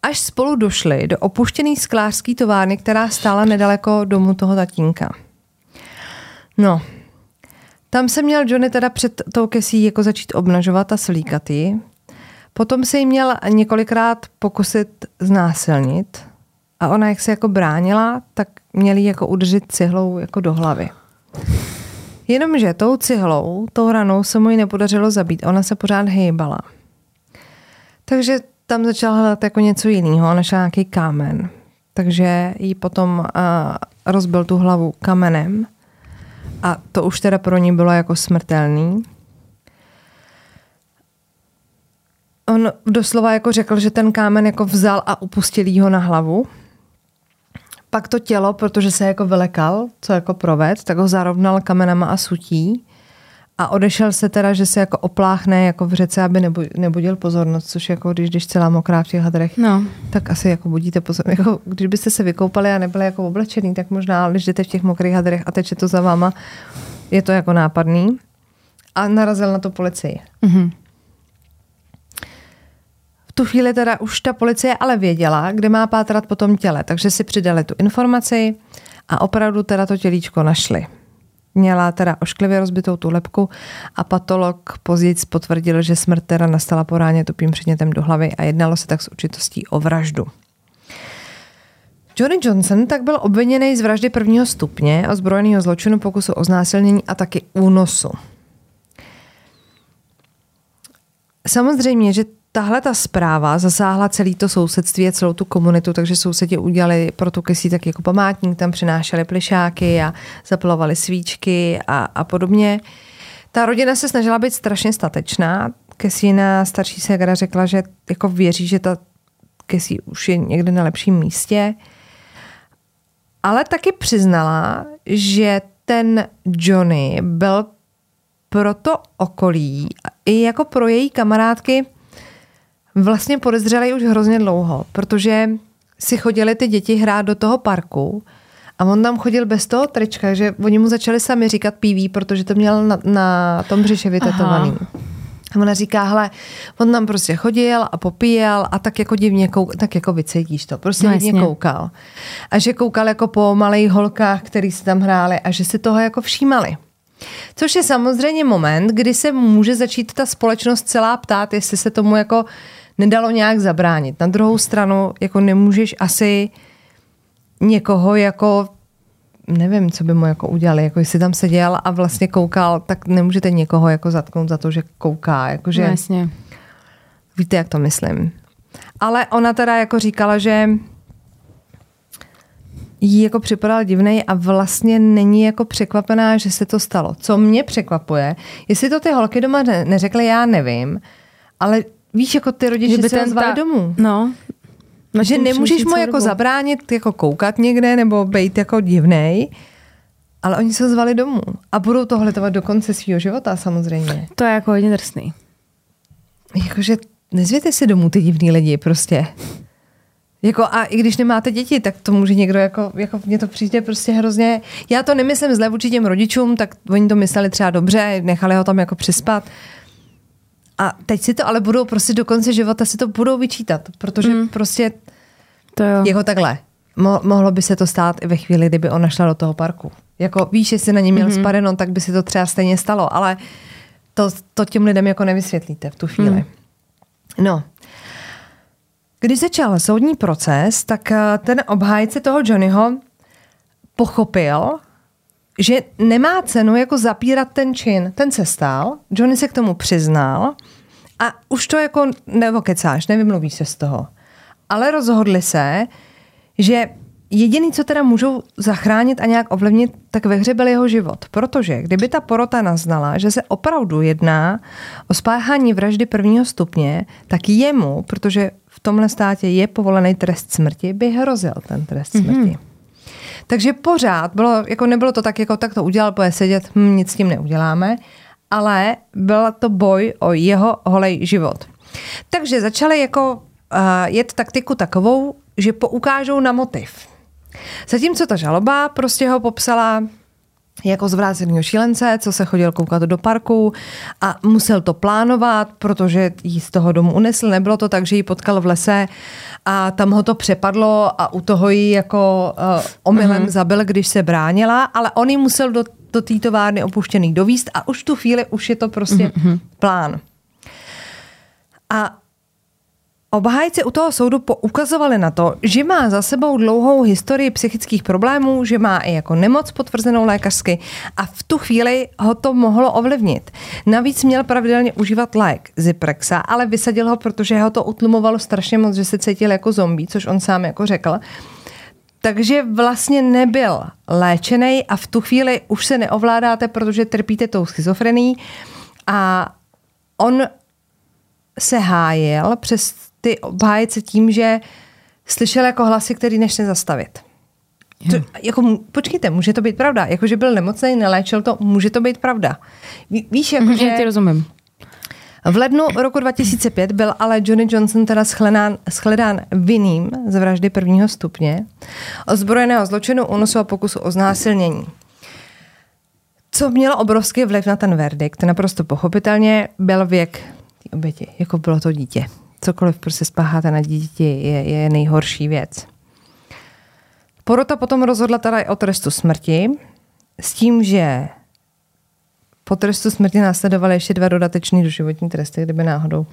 Až 0.02 0.20
spolu 0.20 0.56
došli 0.56 1.06
do 1.06 1.18
opuštěné 1.18 1.76
sklářské 1.76 2.34
továrny, 2.34 2.76
která 2.76 3.08
stála 3.08 3.44
nedaleko 3.44 4.04
domu 4.04 4.34
toho 4.34 4.54
tatínka. 4.56 5.14
No, 6.58 6.82
tam 7.90 8.08
se 8.08 8.22
měl 8.22 8.42
Johnny 8.46 8.70
teda 8.70 8.90
před 8.90 9.22
tou 9.34 9.46
kesí 9.46 9.84
jako 9.84 10.02
začít 10.02 10.34
obnažovat 10.34 10.92
a 10.92 10.96
slíkat 10.96 11.50
ji. 11.50 11.80
Potom 12.52 12.84
se 12.84 12.98
jí 12.98 13.06
měl 13.06 13.34
několikrát 13.48 14.26
pokusit 14.38 15.04
znásilnit 15.20 16.18
a 16.80 16.88
ona, 16.88 17.08
jak 17.08 17.20
se 17.20 17.30
jako 17.30 17.48
bránila, 17.48 18.22
tak 18.34 18.48
měl 18.72 18.96
jí 18.96 19.04
jako 19.04 19.26
udržet 19.26 19.64
cihlou 19.68 20.18
jako 20.18 20.40
do 20.40 20.54
hlavy. 20.54 20.90
Jenomže 22.28 22.74
tou 22.74 22.96
cihlou, 22.96 23.66
tou 23.72 23.92
ranou 23.92 24.22
se 24.22 24.38
mu 24.38 24.50
ji 24.50 24.56
nepodařilo 24.56 25.10
zabít. 25.10 25.46
Ona 25.46 25.62
se 25.62 25.74
pořád 25.74 26.08
hejbala. 26.08 26.58
Takže 28.04 28.38
tam 28.66 28.84
začala 28.84 29.16
hledat 29.16 29.44
jako 29.44 29.60
něco 29.60 29.88
jiného. 29.88 30.34
Našla 30.34 30.58
nějaký 30.58 30.84
kámen. 30.84 31.50
Takže 31.94 32.54
jí 32.58 32.74
potom 32.74 33.18
uh, 33.18 33.24
rozbil 34.06 34.44
tu 34.44 34.56
hlavu 34.56 34.94
kamenem. 34.98 35.66
A 36.62 36.76
to 36.92 37.04
už 37.04 37.20
teda 37.20 37.38
pro 37.38 37.56
ní 37.56 37.76
bylo 37.76 37.92
jako 37.92 38.16
smrtelný. 38.16 39.02
On 42.48 42.72
doslova 42.86 43.32
jako 43.32 43.52
řekl, 43.52 43.80
že 43.80 43.90
ten 43.90 44.12
kámen 44.12 44.46
jako 44.46 44.64
vzal 44.64 45.02
a 45.06 45.22
upustil 45.22 45.66
jí 45.66 45.80
ho 45.80 45.90
na 45.90 45.98
hlavu. 45.98 46.46
Pak 47.90 48.08
to 48.08 48.18
tělo, 48.18 48.52
protože 48.52 48.90
se 48.90 49.04
jako 49.06 49.26
vylekal, 49.26 49.88
co 50.00 50.12
jako 50.12 50.34
proved, 50.34 50.84
tak 50.84 50.98
ho 50.98 51.08
zarovnal 51.08 51.60
kamenama 51.60 52.06
a 52.06 52.16
sutí 52.16 52.84
a 53.58 53.68
odešel 53.68 54.12
se 54.12 54.28
teda, 54.28 54.52
že 54.52 54.66
se 54.66 54.80
jako 54.80 54.98
opláchne 54.98 55.64
jako 55.64 55.86
v 55.86 55.92
řece, 55.92 56.22
aby 56.22 56.40
nebu- 56.40 56.68
nebudil 56.78 57.16
pozornost, 57.16 57.66
což 57.70 57.88
jako 57.88 58.12
když 58.12 58.30
jdeš 58.30 58.46
celá 58.46 58.68
mokrá 58.68 59.02
v 59.02 59.06
těch 59.06 59.22
hadrech, 59.22 59.58
No. 59.58 59.82
tak 60.10 60.30
asi 60.30 60.48
jako 60.48 60.68
budíte 60.68 61.00
pozornost. 61.00 61.38
Jako, 61.38 61.60
když 61.64 61.86
byste 61.86 62.10
se 62.10 62.22
vykoupali 62.22 62.72
a 62.72 62.78
nebyli 62.78 63.04
jako 63.04 63.26
oblečený, 63.26 63.74
tak 63.74 63.90
možná, 63.90 64.24
ale 64.24 64.32
když 64.32 64.44
jdete 64.44 64.64
v 64.64 64.66
těch 64.66 64.82
mokrých 64.82 65.14
hadrech 65.14 65.42
a 65.46 65.52
teče 65.52 65.74
to 65.76 65.88
za 65.88 66.00
váma, 66.00 66.32
je 67.10 67.22
to 67.22 67.32
jako 67.32 67.52
nápadný. 67.52 68.18
A 68.94 69.08
narazil 69.08 69.52
na 69.52 69.58
to 69.58 69.70
policii. 69.70 70.18
Mhm. 70.42 70.70
Tu 73.38 73.44
chvíli 73.44 73.74
teda 73.74 74.00
už 74.00 74.20
ta 74.20 74.32
policie 74.32 74.76
ale 74.76 74.96
věděla, 74.96 75.52
kde 75.52 75.68
má 75.68 75.86
pátrat 75.86 76.26
po 76.26 76.36
tom 76.36 76.56
těle, 76.56 76.84
takže 76.84 77.10
si 77.10 77.24
přidali 77.24 77.64
tu 77.64 77.74
informaci 77.78 78.54
a 79.08 79.20
opravdu 79.20 79.62
teda 79.62 79.86
to 79.86 79.96
tělíčko 79.96 80.42
našli. 80.42 80.86
Měla 81.54 81.92
teda 81.92 82.16
ošklivě 82.20 82.60
rozbitou 82.60 82.96
tu 82.96 83.10
lepku 83.10 83.48
a 83.96 84.04
patolog 84.04 84.78
později 84.82 85.14
potvrdil, 85.28 85.82
že 85.82 85.96
smrt 85.96 86.24
teda 86.24 86.46
nastala 86.46 86.84
po 86.84 86.98
ráně 86.98 87.24
tupým 87.24 87.50
předmětem 87.50 87.90
do 87.90 88.02
hlavy 88.02 88.32
a 88.36 88.42
jednalo 88.42 88.76
se 88.76 88.86
tak 88.86 89.02
s 89.02 89.08
určitostí 89.08 89.66
o 89.66 89.80
vraždu. 89.80 90.26
Johnny 92.16 92.38
Johnson 92.42 92.86
tak 92.86 93.02
byl 93.02 93.18
obviněný 93.20 93.76
z 93.76 93.80
vraždy 93.80 94.10
prvního 94.10 94.46
stupně, 94.46 95.06
ozbrojeného 95.10 95.62
zločinu, 95.62 95.98
pokusu 95.98 96.32
o 96.32 96.44
znásilnění 96.44 97.04
a 97.04 97.14
taky 97.14 97.42
únosu. 97.52 98.10
Samozřejmě, 101.46 102.12
že 102.12 102.37
tahle 102.58 102.80
ta 102.80 102.94
zpráva 102.94 103.58
zasáhla 103.58 104.08
celý 104.08 104.34
to 104.34 104.48
sousedství 104.48 105.08
a 105.08 105.12
celou 105.12 105.32
tu 105.32 105.44
komunitu, 105.44 105.92
takže 105.92 106.16
sousedi 106.16 106.58
udělali 106.58 107.10
pro 107.16 107.30
tu 107.30 107.42
kesí 107.42 107.70
tak 107.70 107.86
jako 107.86 108.02
památník, 108.02 108.58
tam 108.58 108.70
přinášeli 108.70 109.24
plišáky 109.24 110.02
a 110.02 110.14
zapalovali 110.46 110.96
svíčky 110.96 111.78
a, 111.86 112.04
a 112.04 112.24
podobně. 112.24 112.80
Ta 113.52 113.66
rodina 113.66 113.94
se 113.94 114.08
snažila 114.08 114.38
být 114.38 114.54
strašně 114.54 114.92
statečná. 114.92 115.70
Kesina 115.96 116.64
starší 116.64 117.00
ségra 117.00 117.34
řekla, 117.34 117.66
že 117.66 117.82
jako 118.10 118.28
věří, 118.28 118.66
že 118.66 118.78
ta 118.78 118.96
Kesi 119.66 120.00
už 120.00 120.28
je 120.28 120.36
někde 120.36 120.72
na 120.72 120.82
lepším 120.82 121.18
místě. 121.18 121.74
Ale 123.42 123.64
taky 123.64 123.92
přiznala, 123.92 124.86
že 125.06 125.60
ten 125.84 126.28
Johnny 126.44 127.18
byl 127.22 127.66
pro 128.48 128.74
to 128.74 129.02
okolí 129.16 129.88
i 130.26 130.40
jako 130.40 130.64
pro 130.64 130.88
její 130.88 131.10
kamarádky 131.10 131.86
vlastně 133.02 133.38
podezřelý 133.38 133.92
už 133.92 134.02
hrozně 134.02 134.38
dlouho, 134.38 134.86
protože 134.92 135.50
si 135.98 136.16
chodili 136.16 136.54
ty 136.54 136.68
děti 136.68 136.94
hrát 136.94 137.22
do 137.22 137.34
toho 137.34 137.58
parku 137.58 138.22
a 138.78 138.84
on 138.84 139.02
tam 139.02 139.18
chodil 139.18 139.46
bez 139.46 139.66
toho 139.66 139.86
trička, 139.86 140.34
že 140.34 140.54
oni 140.64 140.78
mu 140.78 140.88
začali 140.88 141.20
sami 141.20 141.48
říkat 141.48 141.74
PV, 141.74 142.12
protože 142.12 142.44
to 142.44 142.54
měl 142.54 142.84
na, 142.84 142.98
na 143.04 143.62
tom 143.68 143.82
břiše 143.82 144.10
vytetovaný. 144.10 144.74
A 145.56 145.58
ona 145.60 145.74
říká, 145.74 146.02
hele, 146.02 146.30
on 146.78 146.92
tam 146.92 147.06
prostě 147.06 147.36
chodil 147.36 147.84
a 147.92 147.96
popíjel 147.96 148.66
a 148.70 148.78
tak 148.78 148.98
jako 148.98 149.16
divně 149.16 149.48
kouk, 149.48 149.76
tak 149.76 149.94
jako 149.94 150.12
vycítíš 150.12 150.66
to, 150.66 150.78
prostě 150.78 151.06
no, 151.06 151.12
divně 151.12 151.40
koukal. 151.40 151.90
A 152.50 152.58
že 152.58 152.72
koukal 152.72 153.08
jako 153.08 153.26
po 153.26 153.54
malých 153.54 153.90
holkách, 153.90 154.42
který 154.42 154.72
se 154.72 154.84
tam 154.84 155.00
hráli 155.00 155.40
a 155.40 155.50
že 155.50 155.64
si 155.64 155.78
toho 155.78 155.98
jako 155.98 156.20
všímali. 156.20 156.76
Což 157.56 157.74
je 157.74 157.82
samozřejmě 157.82 158.44
moment, 158.44 158.90
kdy 158.90 159.14
se 159.14 159.32
může 159.32 159.76
začít 159.76 160.12
ta 160.12 160.26
společnost 160.26 160.88
celá 160.88 161.16
ptát, 161.16 161.54
jestli 161.54 161.76
se 161.76 161.90
tomu 161.90 162.16
jako 162.16 162.44
nedalo 162.98 163.30
nějak 163.30 163.60
zabránit. 163.60 164.20
Na 164.20 164.26
druhou 164.26 164.58
stranu, 164.58 165.12
jako 165.20 165.40
nemůžeš 165.40 165.94
asi 166.00 166.50
někoho 167.60 168.16
jako 168.16 168.68
nevím, 169.48 169.90
co 169.90 170.04
by 170.04 170.14
mu 170.14 170.26
jako 170.26 170.48
udělali, 170.48 170.84
jako 170.84 170.98
jestli 170.98 171.18
tam 171.18 171.34
seděl 171.34 171.78
a 171.84 171.90
vlastně 171.90 172.28
koukal, 172.28 172.80
tak 172.80 173.06
nemůžete 173.06 173.50
někoho 173.50 173.88
jako 173.88 174.10
zatknout 174.10 174.48
za 174.48 174.58
to, 174.58 174.70
že 174.70 174.82
kouká. 174.98 175.48
Jakože, 175.48 175.82
no, 175.82 175.88
jasně. 175.90 176.30
Víte, 177.36 177.56
jak 177.56 177.68
to 177.68 177.78
myslím. 177.78 178.32
Ale 179.00 179.26
ona 179.26 179.52
teda 179.52 179.76
jako 179.76 179.98
říkala, 179.98 180.38
že 180.38 180.68
jí 183.00 183.22
jako 183.22 183.40
připadal 183.40 183.84
divnej 183.84 184.24
a 184.26 184.34
vlastně 184.34 184.98
není 184.98 185.42
jako 185.42 185.64
překvapená, 185.64 186.36
že 186.36 186.50
se 186.50 186.66
to 186.66 186.80
stalo. 186.80 187.14
Co 187.20 187.38
mě 187.38 187.62
překvapuje, 187.62 188.36
jestli 188.68 188.90
to 188.90 189.00
ty 189.00 189.12
holky 189.12 189.40
doma 189.40 189.62
ne- 189.62 189.84
neřekly, 189.84 190.26
já 190.26 190.46
nevím, 190.46 191.00
ale 191.60 191.84
víš, 192.18 192.34
jako 192.34 192.52
ty 192.52 192.70
rodiče 192.70 192.96
že 192.96 193.02
by 193.02 193.08
se 193.08 193.28
zvali 193.28 193.48
ta... 193.48 193.54
domů. 193.54 193.94
No, 193.98 194.32
No, 195.14 195.24
že 195.24 195.38
nemůžeš 195.38 195.84
mu 195.84 195.96
jako 195.96 196.12
dobu. 196.12 196.24
zabránit 196.24 196.92
jako 196.92 197.12
koukat 197.12 197.58
někde 197.58 197.96
nebo 197.96 198.24
být 198.24 198.58
jako 198.58 198.80
divnej, 198.80 199.50
ale 200.42 200.56
oni 200.56 200.72
se 200.72 200.88
zvali 200.88 201.14
domů 201.14 201.40
a 201.72 201.78
budou 201.78 202.04
to 202.04 202.18
hledovat 202.18 202.50
do 202.52 202.62
konce 202.62 202.94
svého 202.94 203.20
života 203.20 203.56
samozřejmě. 203.56 204.28
To 204.34 204.44
je 204.44 204.50
jako 204.50 204.70
hodně 204.70 204.90
drsný. 204.90 205.32
Jakože 206.68 206.96
nezvěte 207.32 207.72
si 207.72 207.86
domů 207.86 208.10
ty 208.10 208.22
divný 208.22 208.50
lidi 208.50 208.76
prostě. 208.76 209.26
Jako 210.42 210.64
a 210.64 210.84
i 210.84 210.96
když 210.96 211.16
nemáte 211.16 211.50
děti, 211.50 211.80
tak 211.80 211.94
to 212.02 212.12
může 212.12 212.34
někdo 212.34 212.58
jako, 212.58 212.92
jako 212.94 213.20
mně 213.26 213.38
to 213.38 213.46
přijde 213.46 213.80
prostě 213.80 214.12
hrozně, 214.12 214.60
já 214.90 215.02
to 215.02 215.14
nemyslím 215.14 215.54
zle 215.54 215.68
vůči 215.68 215.90
těm 215.90 216.06
rodičům, 216.06 216.56
tak 216.56 216.74
oni 216.90 217.08
to 217.08 217.16
mysleli 217.16 217.50
třeba 217.50 217.70
dobře, 217.70 218.20
nechali 218.24 218.54
ho 218.54 218.64
tam 218.64 218.78
jako 218.78 218.94
přispat. 218.94 219.44
A 220.78 220.92
teď 221.06 221.22
si 221.22 221.34
to 221.34 221.46
ale 221.46 221.60
budou 221.60 221.84
prostě 221.84 222.14
do 222.14 222.24
konce 222.24 222.52
života 222.52 222.84
si 222.84 222.96
to 222.96 223.08
budou 223.08 223.38
vyčítat, 223.38 223.88
protože 223.98 224.28
mm. 224.28 224.48
prostě 224.48 224.92
to 225.74 225.84
jo. 225.84 226.04
jako 226.06 226.22
takhle. 226.22 226.58
Mo- 226.96 227.20
mohlo 227.22 227.50
by 227.50 227.62
se 227.62 227.76
to 227.76 227.86
stát 227.86 228.16
i 228.22 228.26
ve 228.26 228.36
chvíli, 228.36 228.66
kdyby 228.66 228.90
ona 228.90 229.08
šla 229.08 229.26
do 229.26 229.34
toho 229.34 229.54
parku. 229.54 229.92
Jako 230.18 230.48
víš, 230.52 230.72
jestli 230.72 230.92
na 230.92 231.00
něj 231.00 231.12
měl 231.12 231.28
mm-hmm. 231.28 231.76
tak 231.76 231.90
by 231.90 232.00
si 232.00 232.12
to 232.12 232.22
třeba 232.22 232.46
stejně 232.46 232.78
stalo, 232.78 233.14
ale 233.14 233.36
to, 234.14 234.30
to 234.54 234.64
těm 234.64 234.84
lidem 234.84 235.06
jako 235.06 235.24
nevysvětlíte 235.24 235.90
v 235.90 235.96
tu 235.96 236.06
chvíli. 236.06 236.36
Mm. 236.36 236.44
No. 237.44 237.62
Když 239.20 239.40
začal 239.40 239.80
soudní 239.80 240.16
proces, 240.16 240.84
tak 240.84 241.12
eh, 241.12 241.38
ten 241.44 241.62
obhájce 241.66 242.20
toho 242.20 242.40
Johnnyho 242.44 242.92
pochopil, 243.96 244.78
že 245.58 245.82
nemá 245.98 246.42
cenu 246.42 246.76
jako 246.76 246.98
zapírat 246.98 247.48
ten 247.52 247.74
čin. 247.74 248.12
Ten 248.14 248.30
se 248.30 248.44
stal, 248.44 248.98
Johnny 249.10 249.36
se 249.36 249.48
k 249.48 249.52
tomu 249.52 249.74
přiznal 249.74 250.54
a 251.18 251.34
už 251.48 251.66
to 251.66 251.76
jako 251.76 252.10
nevokecáš, 252.26 253.06
nevymluvíš 253.06 253.54
se 253.54 253.64
z 253.64 253.74
toho. 253.74 254.06
Ale 254.68 254.90
rozhodli 254.90 255.42
se, 255.42 255.86
že 256.58 256.88
jediný, 257.30 257.72
co 257.72 257.84
teda 257.84 258.02
můžou 258.02 258.42
zachránit 258.56 259.20
a 259.20 259.26
nějak 259.26 259.46
ovlivnit, 259.54 259.92
tak 260.10 260.26
ve 260.26 260.36
hře 260.36 260.54
byl 260.54 260.66
jeho 260.66 260.88
život. 260.88 261.24
Protože 261.30 261.82
kdyby 261.82 262.08
ta 262.08 262.20
porota 262.20 262.62
naznala, 262.62 263.18
že 263.18 263.30
se 263.30 263.42
opravdu 263.42 264.02
jedná 264.02 264.60
o 265.08 265.14
spáchání 265.14 265.72
vraždy 265.72 266.06
prvního 266.06 266.44
stupně, 266.44 267.06
tak 267.26 267.48
jemu, 267.48 268.02
protože 268.02 268.50
v 268.66 268.80
tomhle 268.80 269.08
státě 269.08 269.48
je 269.48 269.66
povolený 269.66 270.14
trest 270.14 270.52
smrti, 270.52 270.92
by 270.92 271.10
hrozil 271.10 271.54
ten 271.68 271.86
trest 271.86 272.10
smrti. 272.10 272.30
Mm-hmm. 272.30 272.58
Takže 273.50 273.72
pořád 273.72 274.34
bylo, 274.34 274.64
jako 274.68 274.86
nebylo 274.86 275.12
to 275.12 275.22
tak, 275.22 275.38
jako 275.38 275.56
tak 275.56 275.74
to 275.74 275.84
udělal, 275.84 276.12
bude 276.12 276.32
sedět, 276.32 276.70
hm, 276.74 276.96
nic 276.96 277.12
s 277.12 277.14
tím 277.14 277.28
neuděláme, 277.28 277.96
ale 278.50 278.96
byl 279.14 279.52
to 279.52 279.68
boj 279.68 280.14
o 280.18 280.32
jeho 280.32 280.76
holej 280.86 281.26
život. 281.26 281.64
Takže 282.30 282.60
začali 282.60 283.00
jako 283.00 283.34
uh, 283.34 283.78
jet 284.06 284.32
taktiku 284.32 284.74
takovou, 284.74 285.34
že 285.56 285.72
poukážou 285.72 286.40
na 286.40 286.52
motiv. 286.52 287.08
Zatímco 287.88 288.26
ta 288.26 288.36
žaloba 288.36 288.88
prostě 288.88 289.30
ho 289.30 289.40
popsala 289.40 290.02
jako 290.84 291.08
zvráceného 291.08 291.62
šílence, 291.62 292.18
co 292.20 292.32
se 292.32 292.44
chodil 292.44 292.72
koukat 292.72 293.02
do 293.02 293.18
parku 293.18 293.72
a 294.20 294.36
musel 294.42 294.80
to 294.80 294.94
plánovat, 294.94 295.68
protože 295.78 296.30
jí 296.44 296.60
z 296.60 296.70
toho 296.70 296.92
domu 296.92 297.12
unesl. 297.12 297.48
Nebylo 297.48 297.76
to 297.76 297.88
tak, 297.88 298.06
že 298.06 298.16
ji 298.16 298.22
potkal 298.22 298.60
v 298.60 298.66
lese 298.66 299.06
a 299.64 299.90
tam 299.90 300.10
ho 300.10 300.22
to 300.22 300.34
přepadlo 300.34 301.20
a 301.20 301.32
u 301.32 301.40
toho 301.40 301.68
ji 301.68 301.90
jako 301.90 302.54
uh, 302.58 302.82
omylem 303.02 303.42
mm-hmm. 303.42 303.50
zabil, 303.50 303.84
když 303.84 304.08
se 304.08 304.22
bránila, 304.22 304.84
ale 304.84 305.10
on 305.14 305.30
ji 305.30 305.36
musel 305.36 305.72
do, 305.72 305.84
do 306.12 306.22
té 306.22 306.38
továrny 306.38 306.84
opuštěný 306.84 307.34
dovíst 307.34 307.70
a 307.74 307.88
už 307.88 308.04
tu 308.04 308.16
chvíli 308.16 308.46
už 308.50 308.68
je 308.68 308.76
to 308.76 308.88
prostě 308.88 309.26
mm-hmm. 309.26 309.58
plán. 309.78 310.20
A 311.90 312.16
Obhájci 313.30 313.84
u 313.84 313.90
toho 313.90 314.12
soudu 314.12 314.38
poukazovali 314.38 315.18
na 315.18 315.30
to, 315.30 315.54
že 315.62 315.84
má 315.84 316.10
za 316.10 316.22
sebou 316.22 316.56
dlouhou 316.56 317.02
historii 317.02 317.50
psychických 317.50 318.02
problémů, 318.02 318.64
že 318.64 318.78
má 318.78 318.98
i 318.98 319.12
jako 319.12 319.34
nemoc 319.34 319.72
potvrzenou 319.72 320.24
lékařsky 320.24 320.78
a 321.16 321.26
v 321.26 321.42
tu 321.42 321.58
chvíli 321.58 322.08
ho 322.18 322.34
to 322.34 322.54
mohlo 322.54 322.92
ovlivnit. 322.92 323.50
Navíc 323.86 324.24
měl 324.24 324.44
pravidelně 324.44 324.92
užívat 324.92 325.34
lék 325.34 325.70
Zyprexa, 325.76 326.38
ale 326.38 326.66
vysadil 326.66 327.08
ho, 327.08 327.16
protože 327.16 327.60
ho 327.60 327.70
to 327.70 327.84
utlumovalo 327.84 328.38
strašně 328.38 328.78
moc, 328.78 328.94
že 328.94 329.04
se 329.04 329.18
cítil 329.18 329.50
jako 329.50 329.72
zombie, 329.72 330.06
což 330.06 330.26
on 330.26 330.40
sám 330.40 330.64
jako 330.64 330.86
řekl. 330.86 331.18
Takže 332.20 332.62
vlastně 332.62 333.22
nebyl 333.22 333.82
léčený 334.08 334.84
a 334.84 334.96
v 334.96 335.06
tu 335.06 335.20
chvíli 335.20 335.60
už 335.68 335.86
se 335.86 335.98
neovládáte, 335.98 336.68
protože 336.68 337.04
trpíte 337.04 337.48
tou 337.48 337.66
schizofrenií 337.66 338.36
a 339.06 339.48
on 340.18 340.42
se 341.58 341.78
hájil 341.78 342.56
přes 342.56 342.94
ty 343.20 343.38
obhájce 343.38 344.02
tím, 344.02 344.30
že 344.30 344.60
slyšel 345.26 345.64
jako 345.64 345.84
hlasy, 345.84 346.14
který 346.14 346.38
nešli 346.38 346.66
zastavit. 346.66 347.18
To, 348.10 348.16
jako, 348.42 348.78
počkejte, 348.92 349.30
může 349.30 349.52
to 349.52 349.60
být 349.60 349.76
pravda. 349.76 350.06
Jakože 350.06 350.36
byl 350.36 350.54
nemocný, 350.54 350.96
neléčil 350.96 351.42
to, 351.42 351.56
může 351.60 351.90
to 351.90 352.00
být 352.00 352.18
pravda. 352.18 352.58
Ví, 353.10 353.28
víš, 353.30 353.52
jako, 353.52 353.76
že... 353.76 353.90
ty 353.96 354.04
rozumím. 354.04 354.44
V 355.44 355.56
lednu 355.56 355.84
roku 355.96 356.20
2005 356.20 356.92
byl 356.92 357.14
ale 357.18 357.40
Johnny 357.44 357.66
Johnson 357.70 358.06
teda 358.06 358.24
shledán, 358.24 358.78
shledán 358.90 359.40
vinným 359.52 360.10
z 360.26 360.34
vraždy 360.38 360.70
prvního 360.70 361.08
stupně, 361.08 361.66
ozbrojeného 362.26 362.86
zločinu, 362.86 363.26
únosu 363.26 363.58
a 363.58 363.64
pokusu 363.64 364.00
o 364.00 364.10
znásilnění. 364.10 364.86
Co 366.50 366.70
mělo 366.70 366.96
obrovský 366.96 367.44
vliv 367.44 367.66
na 367.66 367.76
ten 367.76 367.96
verdikt, 367.96 368.42
naprosto 368.42 368.84
pochopitelně, 368.84 369.68
byl 369.78 370.06
věk 370.06 370.40
oběti, 370.90 371.26
jako 371.38 371.58
bylo 371.58 371.80
to 371.80 371.92
dítě 371.92 372.26
cokoliv 372.60 372.98
prostě 372.98 373.24
spácháte 373.24 373.70
na 373.70 373.80
dítě, 373.80 374.24
je, 374.24 374.62
je 374.62 374.88
nejhorší 374.88 375.48
věc. 375.48 375.86
Porota 377.44 377.76
potom 377.76 378.02
rozhodla 378.02 378.38
teda 378.38 378.70
o 378.70 378.76
trestu 378.76 379.10
smrti 379.10 379.70
s 380.40 380.54
tím, 380.54 380.84
že 380.84 381.28
po 382.64 382.76
trestu 382.76 383.10
smrti 383.10 383.40
následovaly 383.40 383.94
ještě 383.94 384.14
dva 384.14 384.28
dodatečné 384.28 384.82
doživotní 384.82 385.28
tresty, 385.28 385.62
kdyby 385.62 385.84
náhodou. 385.84 386.26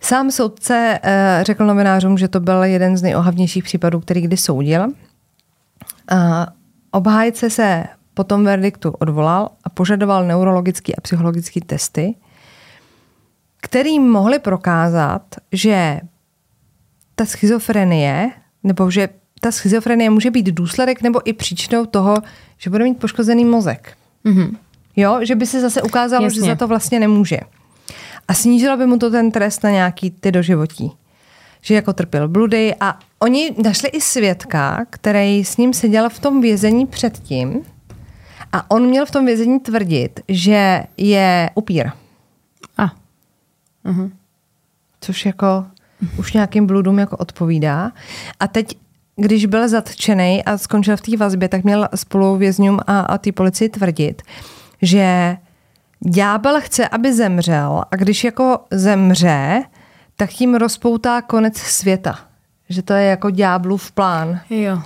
Sám 0.00 0.30
soudce 0.30 0.98
eh, 1.02 1.40
řekl 1.42 1.66
novinářům, 1.66 2.18
že 2.18 2.28
to 2.28 2.40
byl 2.40 2.62
jeden 2.64 2.96
z 2.96 3.02
nejohavnějších 3.02 3.64
případů, 3.64 4.00
který 4.00 4.20
kdy 4.20 4.36
soudil. 4.36 4.86
Obhájce 6.90 7.50
se 7.50 7.84
po 8.14 8.24
tom 8.24 8.44
verdiktu 8.44 8.90
odvolal 8.90 9.48
a 9.64 9.68
požadoval 9.68 10.26
neurologické 10.26 10.92
a 10.92 11.00
psychologické 11.00 11.60
testy, 11.60 12.14
který 13.66 14.00
mohli 14.00 14.38
prokázat, 14.38 15.22
že 15.52 16.00
ta 17.14 17.24
schizofrenie, 17.24 18.30
nebo 18.64 18.90
že 18.90 19.08
ta 19.40 19.52
schizofrenie 19.52 20.10
může 20.10 20.30
být 20.30 20.46
důsledek 20.46 21.02
nebo 21.02 21.28
i 21.28 21.32
příčinou 21.32 21.86
toho, 21.86 22.16
že 22.58 22.70
bude 22.70 22.84
mít 22.84 22.98
poškozený 22.98 23.44
mozek. 23.44 23.96
Mm-hmm. 24.24 24.56
Jo, 24.96 25.18
že 25.22 25.34
by 25.34 25.46
se 25.46 25.60
zase 25.60 25.82
ukázalo, 25.82 26.24
Jasně. 26.24 26.40
že 26.40 26.46
za 26.46 26.54
to 26.54 26.68
vlastně 26.68 27.00
nemůže. 27.00 27.40
A 28.28 28.34
snížilo 28.34 28.76
by 28.76 28.86
mu 28.86 28.98
to 28.98 29.10
ten 29.10 29.30
trest 29.30 29.62
na 29.62 29.70
nějaký 29.70 30.10
ty 30.10 30.32
doživotí. 30.32 30.92
Že 31.60 31.74
jako 31.74 31.92
trpěl 31.92 32.28
bludy 32.28 32.74
a 32.80 32.98
oni 33.18 33.54
našli 33.62 33.88
i 33.88 34.00
svědka, 34.00 34.86
který 34.90 35.44
s 35.44 35.56
ním 35.56 35.72
seděl 35.72 36.10
v 36.10 36.18
tom 36.18 36.40
vězení 36.40 36.86
předtím 36.86 37.62
a 38.52 38.70
on 38.70 38.86
měl 38.86 39.06
v 39.06 39.10
tom 39.10 39.26
vězení 39.26 39.60
tvrdit, 39.60 40.20
že 40.28 40.82
je 40.96 41.50
upír. 41.54 41.90
A, 43.86 44.10
což 45.00 45.26
jako 45.26 45.66
už 46.18 46.32
nějakým 46.32 46.66
bludům 46.66 46.98
jako 46.98 47.16
odpovídá. 47.16 47.92
A 48.40 48.48
teď, 48.48 48.78
když 49.16 49.46
byl 49.46 49.68
zatčený 49.68 50.44
a 50.44 50.58
skončil 50.58 50.96
v 50.96 51.00
té 51.00 51.16
vazbě, 51.16 51.48
tak 51.48 51.64
měl 51.64 51.88
spolu 51.94 52.36
vězňům 52.36 52.80
a, 52.86 53.00
a 53.00 53.18
té 53.18 53.32
policii 53.32 53.68
tvrdit, 53.68 54.22
že 54.82 55.36
ďábel 56.00 56.60
chce, 56.60 56.88
aby 56.88 57.14
zemřel 57.14 57.84
a 57.90 57.96
když 57.96 58.24
jako 58.24 58.58
zemře, 58.70 59.62
tak 60.16 60.30
tím 60.30 60.54
rozpoutá 60.54 61.22
konec 61.22 61.56
světa. 61.56 62.18
Že 62.68 62.82
to 62.82 62.92
je 62.92 63.04
jako 63.04 63.30
ďáblův 63.30 63.92
plán. 63.92 64.40
jo. 64.50 64.82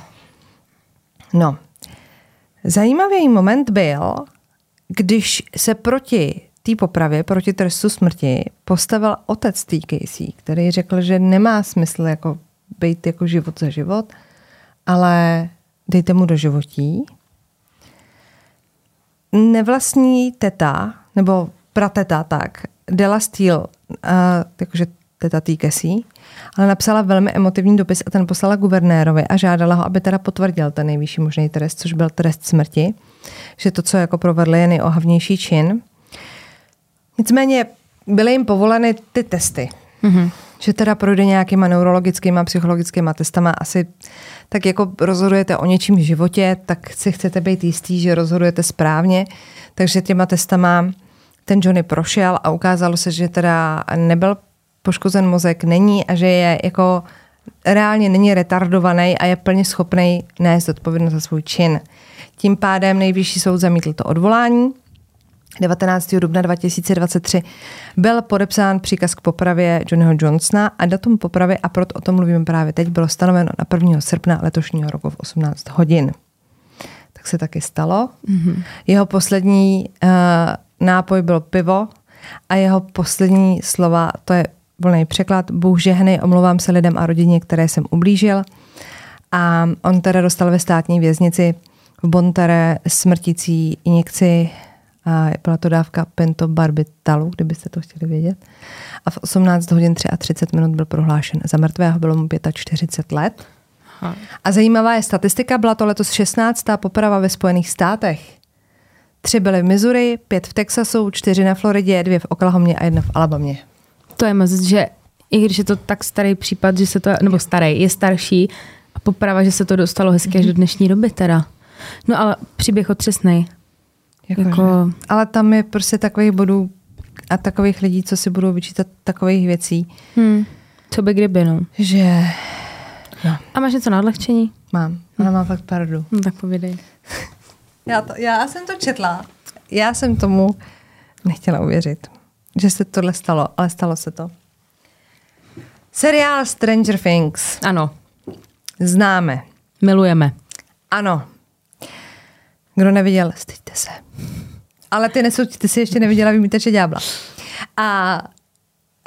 No, 1.32 1.58
zajímavý 2.64 3.28
moment 3.28 3.70
byl, 3.70 4.14
když 4.88 5.42
se 5.56 5.74
proti 5.74 6.49
té 6.62 6.76
popravě, 6.76 7.22
proti 7.22 7.52
trestu 7.52 7.88
smrti 7.88 8.44
postavil 8.64 9.16
otec 9.26 9.64
té 9.64 9.76
Casey, 9.90 10.32
který 10.36 10.70
řekl, 10.70 11.00
že 11.00 11.18
nemá 11.18 11.62
smysl 11.62 12.02
jako 12.02 12.38
být 12.78 13.06
jako 13.06 13.26
život 13.26 13.60
za 13.60 13.68
život, 13.68 14.12
ale 14.86 15.48
dejte 15.88 16.14
mu 16.14 16.26
do 16.26 16.36
životí. 16.36 17.06
Nevlastní 19.32 20.32
teta, 20.32 20.94
nebo 21.16 21.50
prateta 21.72 22.24
tak, 22.24 22.62
Della 22.90 23.20
Steele, 23.20 23.58
uh, 23.58 23.66
jakože 24.60 24.86
teta 25.18 25.40
té 25.40 25.56
Casey, 25.56 25.96
ale 26.58 26.66
napsala 26.66 27.02
velmi 27.02 27.32
emotivní 27.32 27.76
dopis 27.76 28.02
a 28.06 28.10
ten 28.10 28.26
poslala 28.26 28.56
guvernérovi 28.56 29.24
a 29.24 29.36
žádala 29.36 29.74
ho, 29.74 29.84
aby 29.84 30.00
teda 30.00 30.18
potvrdil 30.18 30.70
ten 30.70 30.86
nejvyšší 30.86 31.20
možný 31.20 31.48
trest, 31.48 31.78
což 31.78 31.92
byl 31.92 32.10
trest 32.10 32.46
smrti, 32.46 32.94
že 33.56 33.70
to, 33.70 33.82
co 33.82 33.96
jako 33.96 34.18
provedli, 34.18 34.60
je 34.60 34.66
nejohavnější 34.66 35.36
čin. 35.38 35.82
Nicméně 37.20 37.66
byly 38.06 38.32
jim 38.32 38.44
povoleny 38.44 38.94
ty 39.12 39.22
testy. 39.22 39.68
Mm-hmm. 40.02 40.30
Že 40.58 40.72
teda 40.72 40.94
projde 40.94 41.24
nějakýma 41.24 41.68
neurologickýma, 41.68 42.44
psychologickýma 42.44 43.14
testama. 43.14 43.50
Asi 43.50 43.86
tak 44.48 44.66
jako 44.66 44.92
rozhodujete 45.00 45.56
o 45.56 45.66
něčím 45.66 45.96
v 45.96 45.98
životě, 45.98 46.56
tak 46.66 46.90
si 46.90 47.12
chcete 47.12 47.40
být 47.40 47.64
jistý, 47.64 48.00
že 48.00 48.14
rozhodujete 48.14 48.62
správně. 48.62 49.24
Takže 49.74 50.02
těma 50.02 50.26
testama 50.26 50.90
ten 51.44 51.60
Johnny 51.62 51.82
prošel 51.82 52.38
a 52.42 52.50
ukázalo 52.50 52.96
se, 52.96 53.10
že 53.10 53.28
teda 53.28 53.84
nebyl 53.96 54.36
poškozen 54.82 55.28
mozek, 55.28 55.64
není 55.64 56.06
a 56.06 56.14
že 56.14 56.26
je 56.26 56.60
jako 56.64 57.02
reálně 57.66 58.08
není 58.08 58.34
retardovaný 58.34 59.18
a 59.18 59.26
je 59.26 59.36
plně 59.36 59.64
schopný 59.64 60.24
nést 60.38 60.68
odpovědnost 60.68 61.12
za 61.12 61.20
svůj 61.20 61.42
čin. 61.42 61.80
Tím 62.36 62.56
pádem 62.56 62.98
nejvyšší 62.98 63.40
soud 63.40 63.56
zamítl 63.56 63.92
to 63.92 64.04
odvolání 64.04 64.72
19. 65.60 66.14
dubna 66.14 66.42
2023 66.42 67.42
byl 67.96 68.22
podepsán 68.22 68.80
příkaz 68.80 69.14
k 69.14 69.20
popravě 69.20 69.84
Johnnyho 69.90 70.14
Johnsona 70.22 70.66
a 70.78 70.86
datum 70.86 71.18
popravy, 71.18 71.58
a 71.58 71.68
proto 71.68 71.94
o 71.94 72.00
tom 72.00 72.14
mluvíme 72.14 72.44
právě 72.44 72.72
teď, 72.72 72.88
bylo 72.88 73.08
stanoveno 73.08 73.50
na 73.58 73.76
1. 73.76 74.00
srpna 74.00 74.40
letošního 74.42 74.90
roku 74.90 75.10
v 75.10 75.16
18 75.16 75.68
hodin. 75.70 76.12
Tak 77.12 77.26
se 77.26 77.38
taky 77.38 77.60
stalo. 77.60 78.08
Mm-hmm. 78.28 78.62
Jeho 78.86 79.06
poslední 79.06 79.88
uh, 80.02 80.10
nápoj 80.80 81.22
bylo 81.22 81.40
pivo 81.40 81.88
a 82.48 82.54
jeho 82.54 82.80
poslední 82.80 83.60
slova, 83.62 84.10
to 84.24 84.32
je 84.32 84.44
volný 84.78 85.04
překlad, 85.04 85.50
Bůh 85.50 85.80
žehnej, 85.80 86.20
omlouvám 86.22 86.58
se 86.58 86.72
lidem 86.72 86.98
a 86.98 87.06
rodině, 87.06 87.40
které 87.40 87.68
jsem 87.68 87.84
ublížil. 87.90 88.42
A 89.32 89.68
on 89.82 90.00
teda 90.00 90.20
dostal 90.20 90.50
ve 90.50 90.58
státní 90.58 91.00
věznici 91.00 91.54
v 92.02 92.08
Bontare 92.08 92.78
smrtící 92.88 93.78
injekci 93.84 94.50
a 95.04 95.30
byla 95.44 95.56
to 95.56 95.68
dávka 95.68 96.06
pentobarbitalu, 96.14 97.30
kdybyste 97.36 97.68
to 97.68 97.80
chtěli 97.80 98.10
vědět. 98.10 98.44
A 99.06 99.10
v 99.10 99.18
18 99.18 99.70
hodin 99.70 99.94
33 100.18 100.56
minut 100.56 100.76
byl 100.76 100.84
prohlášen 100.86 101.40
za 101.44 101.58
mrtvého, 101.58 101.98
bylo 101.98 102.16
mu 102.16 102.28
45 102.54 103.16
let. 103.16 103.44
Aha. 104.00 104.16
A 104.44 104.52
zajímavá 104.52 104.94
je 104.94 105.02
statistika, 105.02 105.58
byla 105.58 105.74
to 105.74 105.86
letos 105.86 106.10
16. 106.10 106.64
poprava 106.76 107.18
ve 107.18 107.28
Spojených 107.28 107.70
státech. 107.70 108.38
Tři 109.20 109.40
byly 109.40 109.62
v 109.62 109.64
Missouri, 109.64 110.18
pět 110.28 110.46
v 110.46 110.54
Texasu, 110.54 111.10
čtyři 111.10 111.44
na 111.44 111.54
Floridě, 111.54 112.02
dvě 112.02 112.18
v 112.18 112.26
Oklahomě 112.28 112.76
a 112.76 112.84
jedna 112.84 113.02
v 113.02 113.10
Alabamě. 113.14 113.58
To 114.16 114.24
je 114.26 114.34
moc, 114.34 114.50
že 114.50 114.86
i 115.30 115.44
když 115.44 115.58
je 115.58 115.64
to 115.64 115.76
tak 115.76 116.04
starý 116.04 116.34
případ, 116.34 116.78
že 116.78 116.86
se 116.86 117.00
to, 117.00 117.10
nebo 117.22 117.38
starý, 117.38 117.80
je 117.80 117.90
starší 117.90 118.48
a 118.94 119.00
poprava, 119.00 119.44
že 119.44 119.52
se 119.52 119.64
to 119.64 119.76
dostalo 119.76 120.12
hezky 120.12 120.38
až 120.38 120.46
do 120.46 120.52
dnešní 120.52 120.88
doby 120.88 121.10
teda. 121.10 121.46
No 122.08 122.20
ale 122.20 122.36
příběh 122.56 122.90
otřesnej. 122.90 123.46
Jako, 124.30 124.40
Jako-. 124.42 124.90
Ale 125.08 125.26
tam 125.26 125.52
je 125.52 125.62
prostě 125.62 125.98
takových 125.98 126.30
bodů 126.32 126.70
a 127.30 127.36
takových 127.36 127.82
lidí, 127.82 128.02
co 128.02 128.16
si 128.16 128.30
budou 128.30 128.52
vyčítat 128.52 128.86
takových 129.04 129.46
věcí, 129.46 129.92
Hmm. 130.16 130.44
Co 130.90 131.02
by 131.02 131.14
kdyby, 131.14 131.44
no. 131.44 131.60
že 131.78 132.22
no, 133.24 133.36
A 133.54 133.60
máš 133.60 133.72
něco 133.72 133.90
na 133.90 133.98
odlehčení? 133.98 134.52
mám. 134.72 134.98
Ona 135.18 135.30
má 135.30 135.44
fakt 135.44 135.62
pravdu. 135.62 136.04
No 136.10 136.20
tak 136.20 136.34
povídej. 136.34 136.76
Já, 137.86 138.00
to, 138.02 138.12
já 138.16 138.48
jsem 138.48 138.66
to 138.66 138.72
četla. 138.78 139.24
Já 139.70 139.94
jsem 139.94 140.16
tomu 140.16 140.48
nechtěla 141.24 141.60
uvěřit, 141.60 142.06
že 142.60 142.70
se 142.70 142.84
tohle 142.84 143.12
stalo, 143.12 143.48
ale 143.56 143.70
stalo 143.70 143.96
se 143.96 144.10
to. 144.10 144.30
Seriál 145.92 146.44
Stranger 146.46 146.98
Things. 146.98 147.58
Ano, 147.62 147.90
Známe. 148.80 149.42
milujeme. 149.82 150.32
Ano. 150.90 151.22
Kdo 152.74 152.90
neviděl, 152.90 153.32
styďte 153.36 153.72
se. 153.74 153.90
Ale 154.90 155.08
ty, 155.08 155.22
nesou, 155.22 155.44
ty 155.44 155.68
si 155.68 155.80
ještě 155.80 156.00
neviděla 156.00 156.30
Vymítače 156.30 156.70
ďábla. 156.70 157.00
A 157.76 158.18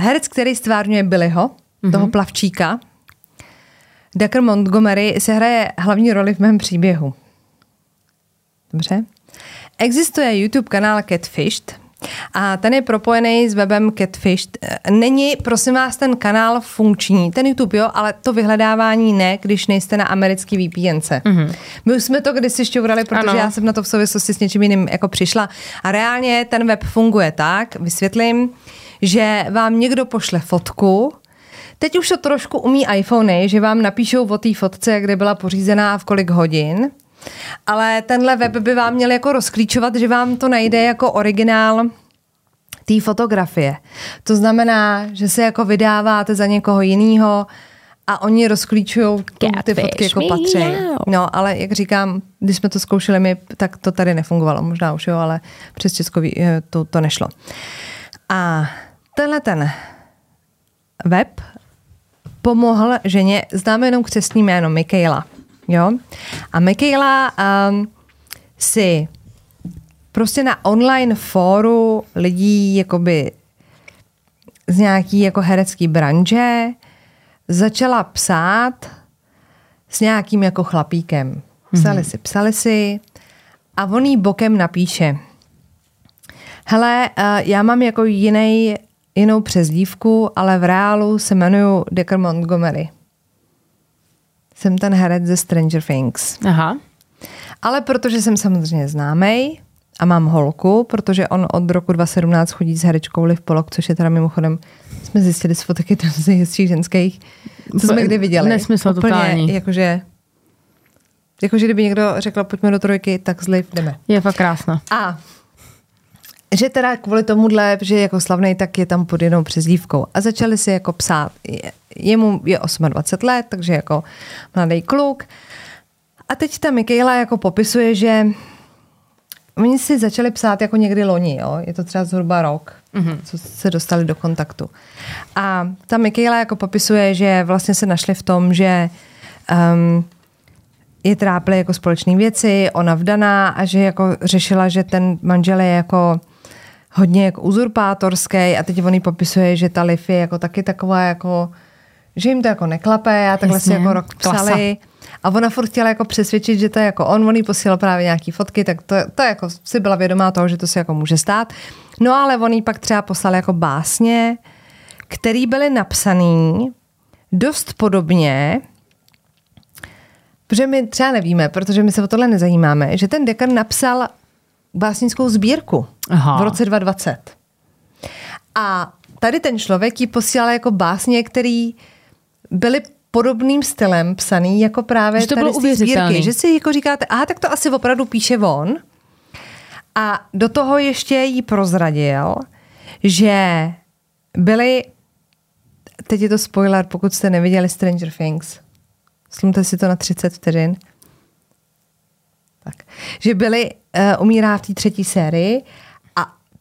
herec, 0.02 0.28
který 0.28 0.56
stvárňuje 0.56 1.04
Billyho, 1.04 1.48
mm-hmm. 1.48 1.92
toho 1.92 2.08
plavčíka, 2.08 2.80
Decker 4.16 4.42
Montgomery, 4.42 5.16
se 5.20 5.34
hraje 5.34 5.72
hlavní 5.78 6.14
roli 6.14 6.34
v 6.34 6.40
mém 6.40 6.58
příběhu. 6.58 7.14
Dobře. 8.74 9.04
Existuje 9.78 10.40
YouTube 10.40 10.70
kanál 10.70 11.02
Catfished 11.10 11.83
a 12.34 12.58
ten 12.58 12.74
je 12.74 12.82
propojený 12.82 13.50
s 13.50 13.54
webem 13.54 13.92
Catfished. 13.98 14.58
Není, 14.90 15.36
prosím 15.44 15.74
vás, 15.74 15.98
ten 15.98 16.18
kanál 16.18 16.62
funkční. 16.62 17.32
Ten 17.32 17.46
YouTube 17.46 17.78
jo, 17.78 17.90
ale 17.94 18.14
to 18.22 18.34
vyhledávání 18.34 19.14
ne, 19.14 19.38
když 19.42 19.68
nejste 19.68 19.98
na 19.98 20.06
americký 20.06 20.68
VPNce. 20.68 21.22
Mm-hmm. 21.26 21.56
My 21.86 21.96
už 21.96 22.04
jsme 22.04 22.22
to 22.22 22.34
kdysi 22.34 22.66
šťourali, 22.66 23.04
protože 23.04 23.20
Ano. 23.20 23.32
ano. 23.32 23.40
já 23.40 23.52
jsem 23.52 23.66
na 23.66 23.74
to 23.74 23.84
v 23.84 23.88
souvislosti 23.88 24.34
s 24.34 24.40
něčím 24.40 24.64
jiným 24.64 24.88
jako 24.92 25.08
přišla. 25.08 25.50
A 25.84 25.92
reálně 25.92 26.46
ten 26.50 26.68
web 26.68 26.84
funguje 26.84 27.32
tak, 27.32 27.76
vysvětlím, 27.80 28.50
že 29.02 29.46
vám 29.50 29.80
někdo 29.80 30.06
pošle 30.06 30.40
fotku, 30.40 31.14
Teď 31.80 31.98
už 31.98 32.10
to 32.10 32.18
trošku 32.18 32.60
umí 32.60 32.86
iPhony, 32.96 33.50
že 33.50 33.60
vám 33.60 33.82
napíšou 33.82 34.28
o 34.28 34.38
té 34.38 34.54
fotce, 34.54 35.02
kde 35.02 35.16
byla 35.16 35.36
pořízená 35.36 35.94
a 35.94 35.98
v 35.98 36.06
kolik 36.06 36.30
hodin. 36.30 36.92
Ale 37.68 38.02
tenhle 38.02 38.36
web 38.36 38.58
by 38.58 38.76
vám 38.76 38.94
měl 38.94 39.12
jako 39.12 39.34
rozklíčovat, 39.34 39.96
že 39.96 40.08
vám 40.08 40.38
to 40.38 40.50
najde 40.50 40.84
jako 40.84 41.12
originál 41.12 41.84
té 42.86 43.02
fotografie. 43.02 43.76
To 44.24 44.36
znamená, 44.36 45.08
že 45.14 45.30
se 45.30 45.42
jako 45.42 45.66
vydáváte 45.66 46.36
za 46.36 46.46
někoho 46.46 46.82
jiného 46.82 47.48
a 48.08 48.22
oni 48.22 48.48
rozklíčují 48.48 49.24
ty 49.40 49.74
fotky 49.74 50.04
jako 50.04 50.22
patří. 50.28 50.64
No, 51.08 51.36
ale 51.36 51.58
jak 51.58 51.72
říkám, 51.72 52.22
když 52.40 52.58
jsme 52.58 52.70
to 52.70 52.80
zkoušeli 52.80 53.20
my, 53.20 53.38
tak 53.58 53.78
to 53.78 53.92
tady 53.92 54.14
nefungovalo. 54.14 54.62
Možná 54.62 54.94
už 54.94 55.08
jo, 55.08 55.18
ale 55.18 55.40
přes 55.74 55.94
Česko 55.94 56.22
ví- 56.22 56.34
eh, 56.42 56.62
to, 56.70 56.86
to 56.86 57.02
nešlo. 57.02 57.28
A 58.30 58.66
tenhle 59.16 59.40
ten 59.42 59.70
web 61.06 61.42
pomohl 62.42 62.94
ženě, 63.04 63.46
známe 63.52 63.88
jenom 63.88 64.04
křesní 64.04 64.44
jméno 64.44 64.70
Michaela. 64.70 65.26
Jo? 65.68 65.92
A 66.54 66.60
Michaela 66.60 67.32
um, 67.70 67.88
si 68.58 69.08
prostě 70.12 70.44
na 70.44 70.66
online 70.66 71.16
fóru 71.16 72.04
lidí 72.16 72.76
jakoby 72.76 73.32
z 74.68 74.78
nějaký 74.78 75.20
jako 75.20 75.42
herecký 75.42 75.88
branže 75.88 76.68
začala 77.48 78.04
psát 78.04 78.92
s 79.90 80.00
nějakým 80.00 80.44
jako 80.44 80.64
chlapíkem. 80.64 81.42
Psali 81.74 82.02
mm-hmm. 82.02 82.10
si, 82.10 82.18
psali 82.18 82.54
si 82.54 83.00
a 83.78 83.86
on 83.86 84.06
jí 84.06 84.18
bokem 84.18 84.58
napíše. 84.58 85.18
Hele, 86.66 87.10
uh, 87.18 87.24
já 87.50 87.64
mám 87.64 87.82
jako 87.82 88.04
jiný, 88.04 88.76
jinou 89.16 89.42
přezdívku, 89.42 90.40
ale 90.40 90.60
v 90.60 90.64
reálu 90.64 91.20
se 91.20 91.36
jmenuju 91.36 91.86
Decker 91.92 92.18
Montgomery. 92.18 92.90
Jsem 94.64 94.78
ten 94.78 94.94
herec 94.94 95.26
ze 95.26 95.38
Stranger 95.38 95.82
Things. 95.82 96.40
Aha. 96.46 96.78
Ale 97.62 97.82
protože 97.82 98.22
jsem 98.22 98.38
samozřejmě 98.38 98.88
známej, 98.88 99.60
a 100.00 100.06
mám 100.06 100.26
holku, 100.26 100.84
protože 100.84 101.28
on 101.28 101.48
od 101.54 101.72
roku 101.72 101.94
2017 101.94 102.52
chodí 102.52 102.78
s 102.78 102.84
herečkou 102.84 103.24
Liv 103.24 103.42
Polok, 103.42 103.72
což 103.72 103.90
je 103.90 103.96
teda 103.96 104.10
mimochodem, 104.10 104.60
jsme 105.04 105.22
zjistili 105.22 105.56
z 105.56 105.62
fotek 105.62 106.02
tam 106.02 106.10
z 106.10 106.28
nejhezčích 106.28 106.68
ženských, 106.68 107.20
co 107.80 107.88
jsme 107.88 108.04
kdy 108.04 108.18
viděli. 108.18 108.50
Nesmysl 108.50 108.90
Úplně, 108.90 109.02
totální. 109.02 109.54
Jakože, 109.54 110.02
jakože 111.42 111.66
kdyby 111.66 111.84
někdo 111.84 112.14
řekl, 112.18 112.44
pojďme 112.44 112.72
do 112.72 112.80
trojky, 112.80 113.20
tak 113.20 113.44
z 113.44 113.48
Liv 113.48 113.68
jdeme. 113.74 113.96
Je 114.08 114.22
fakt 114.22 114.36
krásná. 114.36 114.82
A 114.92 115.20
že 116.54 116.70
teda 116.70 116.98
kvůli 116.98 117.24
tomuhle, 117.24 117.78
že 117.82 117.96
je 117.96 118.02
jako 118.02 118.22
slavný, 118.22 118.56
tak 118.56 118.78
je 118.78 118.86
tam 118.86 119.06
pod 119.06 119.22
jednou 119.22 119.44
přezdívkou. 119.44 120.06
A 120.14 120.22
začali 120.22 120.58
si 120.58 120.72
jako 120.72 120.94
psát. 120.94 121.32
Je- 121.48 121.72
Jemu 121.96 122.42
je 122.46 122.60
28 122.90 123.28
let, 123.28 123.46
takže 123.50 123.74
jako 123.74 124.04
mladý 124.56 124.82
kluk. 124.82 125.24
A 126.30 126.36
teď 126.36 126.60
ta 126.60 126.72
Michaela 126.72 127.16
jako 127.16 127.38
popisuje, 127.38 127.96
že 127.96 128.26
oni 129.58 129.80
si 129.80 130.00
začali 130.00 130.32
psát 130.32 130.62
jako 130.62 130.78
někdy 130.78 131.04
loni, 131.04 131.38
jo? 131.42 131.58
je 131.68 131.74
to 131.74 131.84
třeba 131.84 132.04
zhruba 132.04 132.42
rok, 132.42 132.74
mm-hmm. 132.96 133.18
co 133.24 133.38
se 133.38 133.70
dostali 133.70 134.06
do 134.06 134.16
kontaktu. 134.16 134.70
A 135.36 135.68
ta 135.88 135.98
Michaela 135.98 136.40
jako 136.40 136.56
popisuje, 136.56 137.14
že 137.14 137.44
vlastně 137.44 137.74
se 137.76 137.86
našli 137.86 138.14
v 138.14 138.24
tom, 138.24 138.54
že 138.54 138.90
um, 139.74 140.06
je 141.04 141.16
trápily 141.16 141.58
jako 141.58 141.74
společné 141.74 142.16
věci, 142.16 142.70
ona 142.74 142.96
vdaná 142.96 143.48
a 143.48 143.66
že 143.66 143.80
jako 143.80 144.18
řešila, 144.22 144.70
že 144.70 144.84
ten 144.84 145.18
manžel 145.22 145.60
je 145.60 145.68
jako 145.68 146.22
hodně 146.94 147.26
jako 147.26 147.42
uzurpátorský 147.42 148.38
a 148.38 148.64
teď 148.64 148.84
on 148.86 149.02
popisuje, 149.02 149.56
že 149.56 149.70
ta 149.70 149.84
Liv 149.84 150.10
je 150.10 150.18
jako 150.18 150.40
taky 150.40 150.64
taková 150.64 151.02
jako, 151.02 151.52
že 152.16 152.30
jim 152.30 152.42
to 152.42 152.48
jako 152.48 152.66
neklape 152.68 153.30
a 153.30 153.38
takhle 153.38 153.60
si 153.60 153.70
Jasně, 153.70 153.84
jako 153.84 153.94
rok 153.94 154.06
klasa. 154.14 154.44
psali. 154.44 154.78
A 155.24 155.30
ona 155.30 155.50
furt 155.50 155.70
chtěla 155.70 155.90
jako 155.90 156.06
přesvědčit, 156.06 156.60
že 156.60 156.70
to 156.70 156.80
je 156.80 156.86
jako 156.86 157.06
on, 157.06 157.28
on 157.28 157.36
jí 157.36 157.44
posílal 157.44 157.78
právě 157.78 158.04
nějaký 158.04 158.32
fotky, 158.32 158.64
tak 158.64 158.82
to, 158.82 158.96
to 159.16 159.24
jako 159.24 159.48
si 159.64 159.80
byla 159.80 159.96
vědomá 159.96 160.32
toho, 160.32 160.48
že 160.48 160.58
to 160.58 160.68
si 160.68 160.78
jako 160.78 160.94
může 160.94 161.18
stát. 161.18 161.54
No 162.00 162.14
ale 162.14 162.38
on 162.38 162.54
jí 162.54 162.62
pak 162.62 162.80
třeba 162.80 163.02
poslal 163.02 163.36
jako 163.36 163.54
básně, 163.54 164.38
který 165.08 165.48
byly 165.48 165.70
napsaný 165.70 166.70
dost 167.32 167.74
podobně, 167.74 168.62
Protože 170.48 170.68
my 170.68 170.88
třeba 170.88 171.12
nevíme, 171.12 171.50
protože 171.50 171.84
my 171.84 171.92
se 171.92 172.04
o 172.04 172.08
tohle 172.08 172.28
nezajímáme, 172.28 172.98
že 172.98 173.08
ten 173.08 173.26
dekan 173.26 173.54
napsal 173.54 174.08
básnickou 174.74 175.30
sbírku 175.30 175.88
Aha. 176.10 176.38
v 176.38 176.42
roce 176.42 176.66
2020. 176.66 177.38
A 178.56 178.94
tady 179.20 179.40
ten 179.40 179.60
člověk 179.60 180.02
ji 180.02 180.08
posílal 180.08 180.50
jako 180.50 180.72
básně, 180.72 181.24
který 181.24 181.76
byly 182.52 182.82
podobným 183.12 183.64
stylem 183.64 184.16
psaný 184.16 184.62
jako 184.62 184.84
právě 184.84 185.22
Že 185.22 185.28
to 185.28 185.36
tady 185.36 185.52
bylo 185.52 185.76
z 185.76 185.78
sbírky. 185.78 186.24
Že 186.24 186.34
si 186.34 186.54
jako 186.54 186.74
říkáte, 186.74 187.06
aha, 187.06 187.26
tak 187.26 187.40
to 187.40 187.52
asi 187.52 187.70
opravdu 187.70 188.06
píše 188.06 188.38
on. 188.38 188.76
A 189.96 190.28
do 190.34 190.50
toho 190.50 190.78
ještě 190.78 191.16
jí 191.16 191.42
prozradil, 191.42 192.36
že 193.04 193.72
byly, 194.38 194.84
teď 196.08 196.22
je 196.22 196.30
to 196.30 196.38
spoiler, 196.38 196.86
pokud 196.86 197.14
jste 197.14 197.30
neviděli 197.30 197.70
Stranger 197.70 198.12
Things, 198.12 198.60
slumte 199.30 199.64
si 199.64 199.78
to 199.78 199.88
na 199.88 199.96
30 199.96 200.34
vteřin, 200.34 200.76
tak. 202.64 202.76
Že 203.20 203.36
byly, 203.36 203.72
uh, 203.72 204.22
umírá 204.22 204.58
v 204.58 204.62
té 204.62 204.74
třetí 204.74 205.04
sérii 205.04 205.64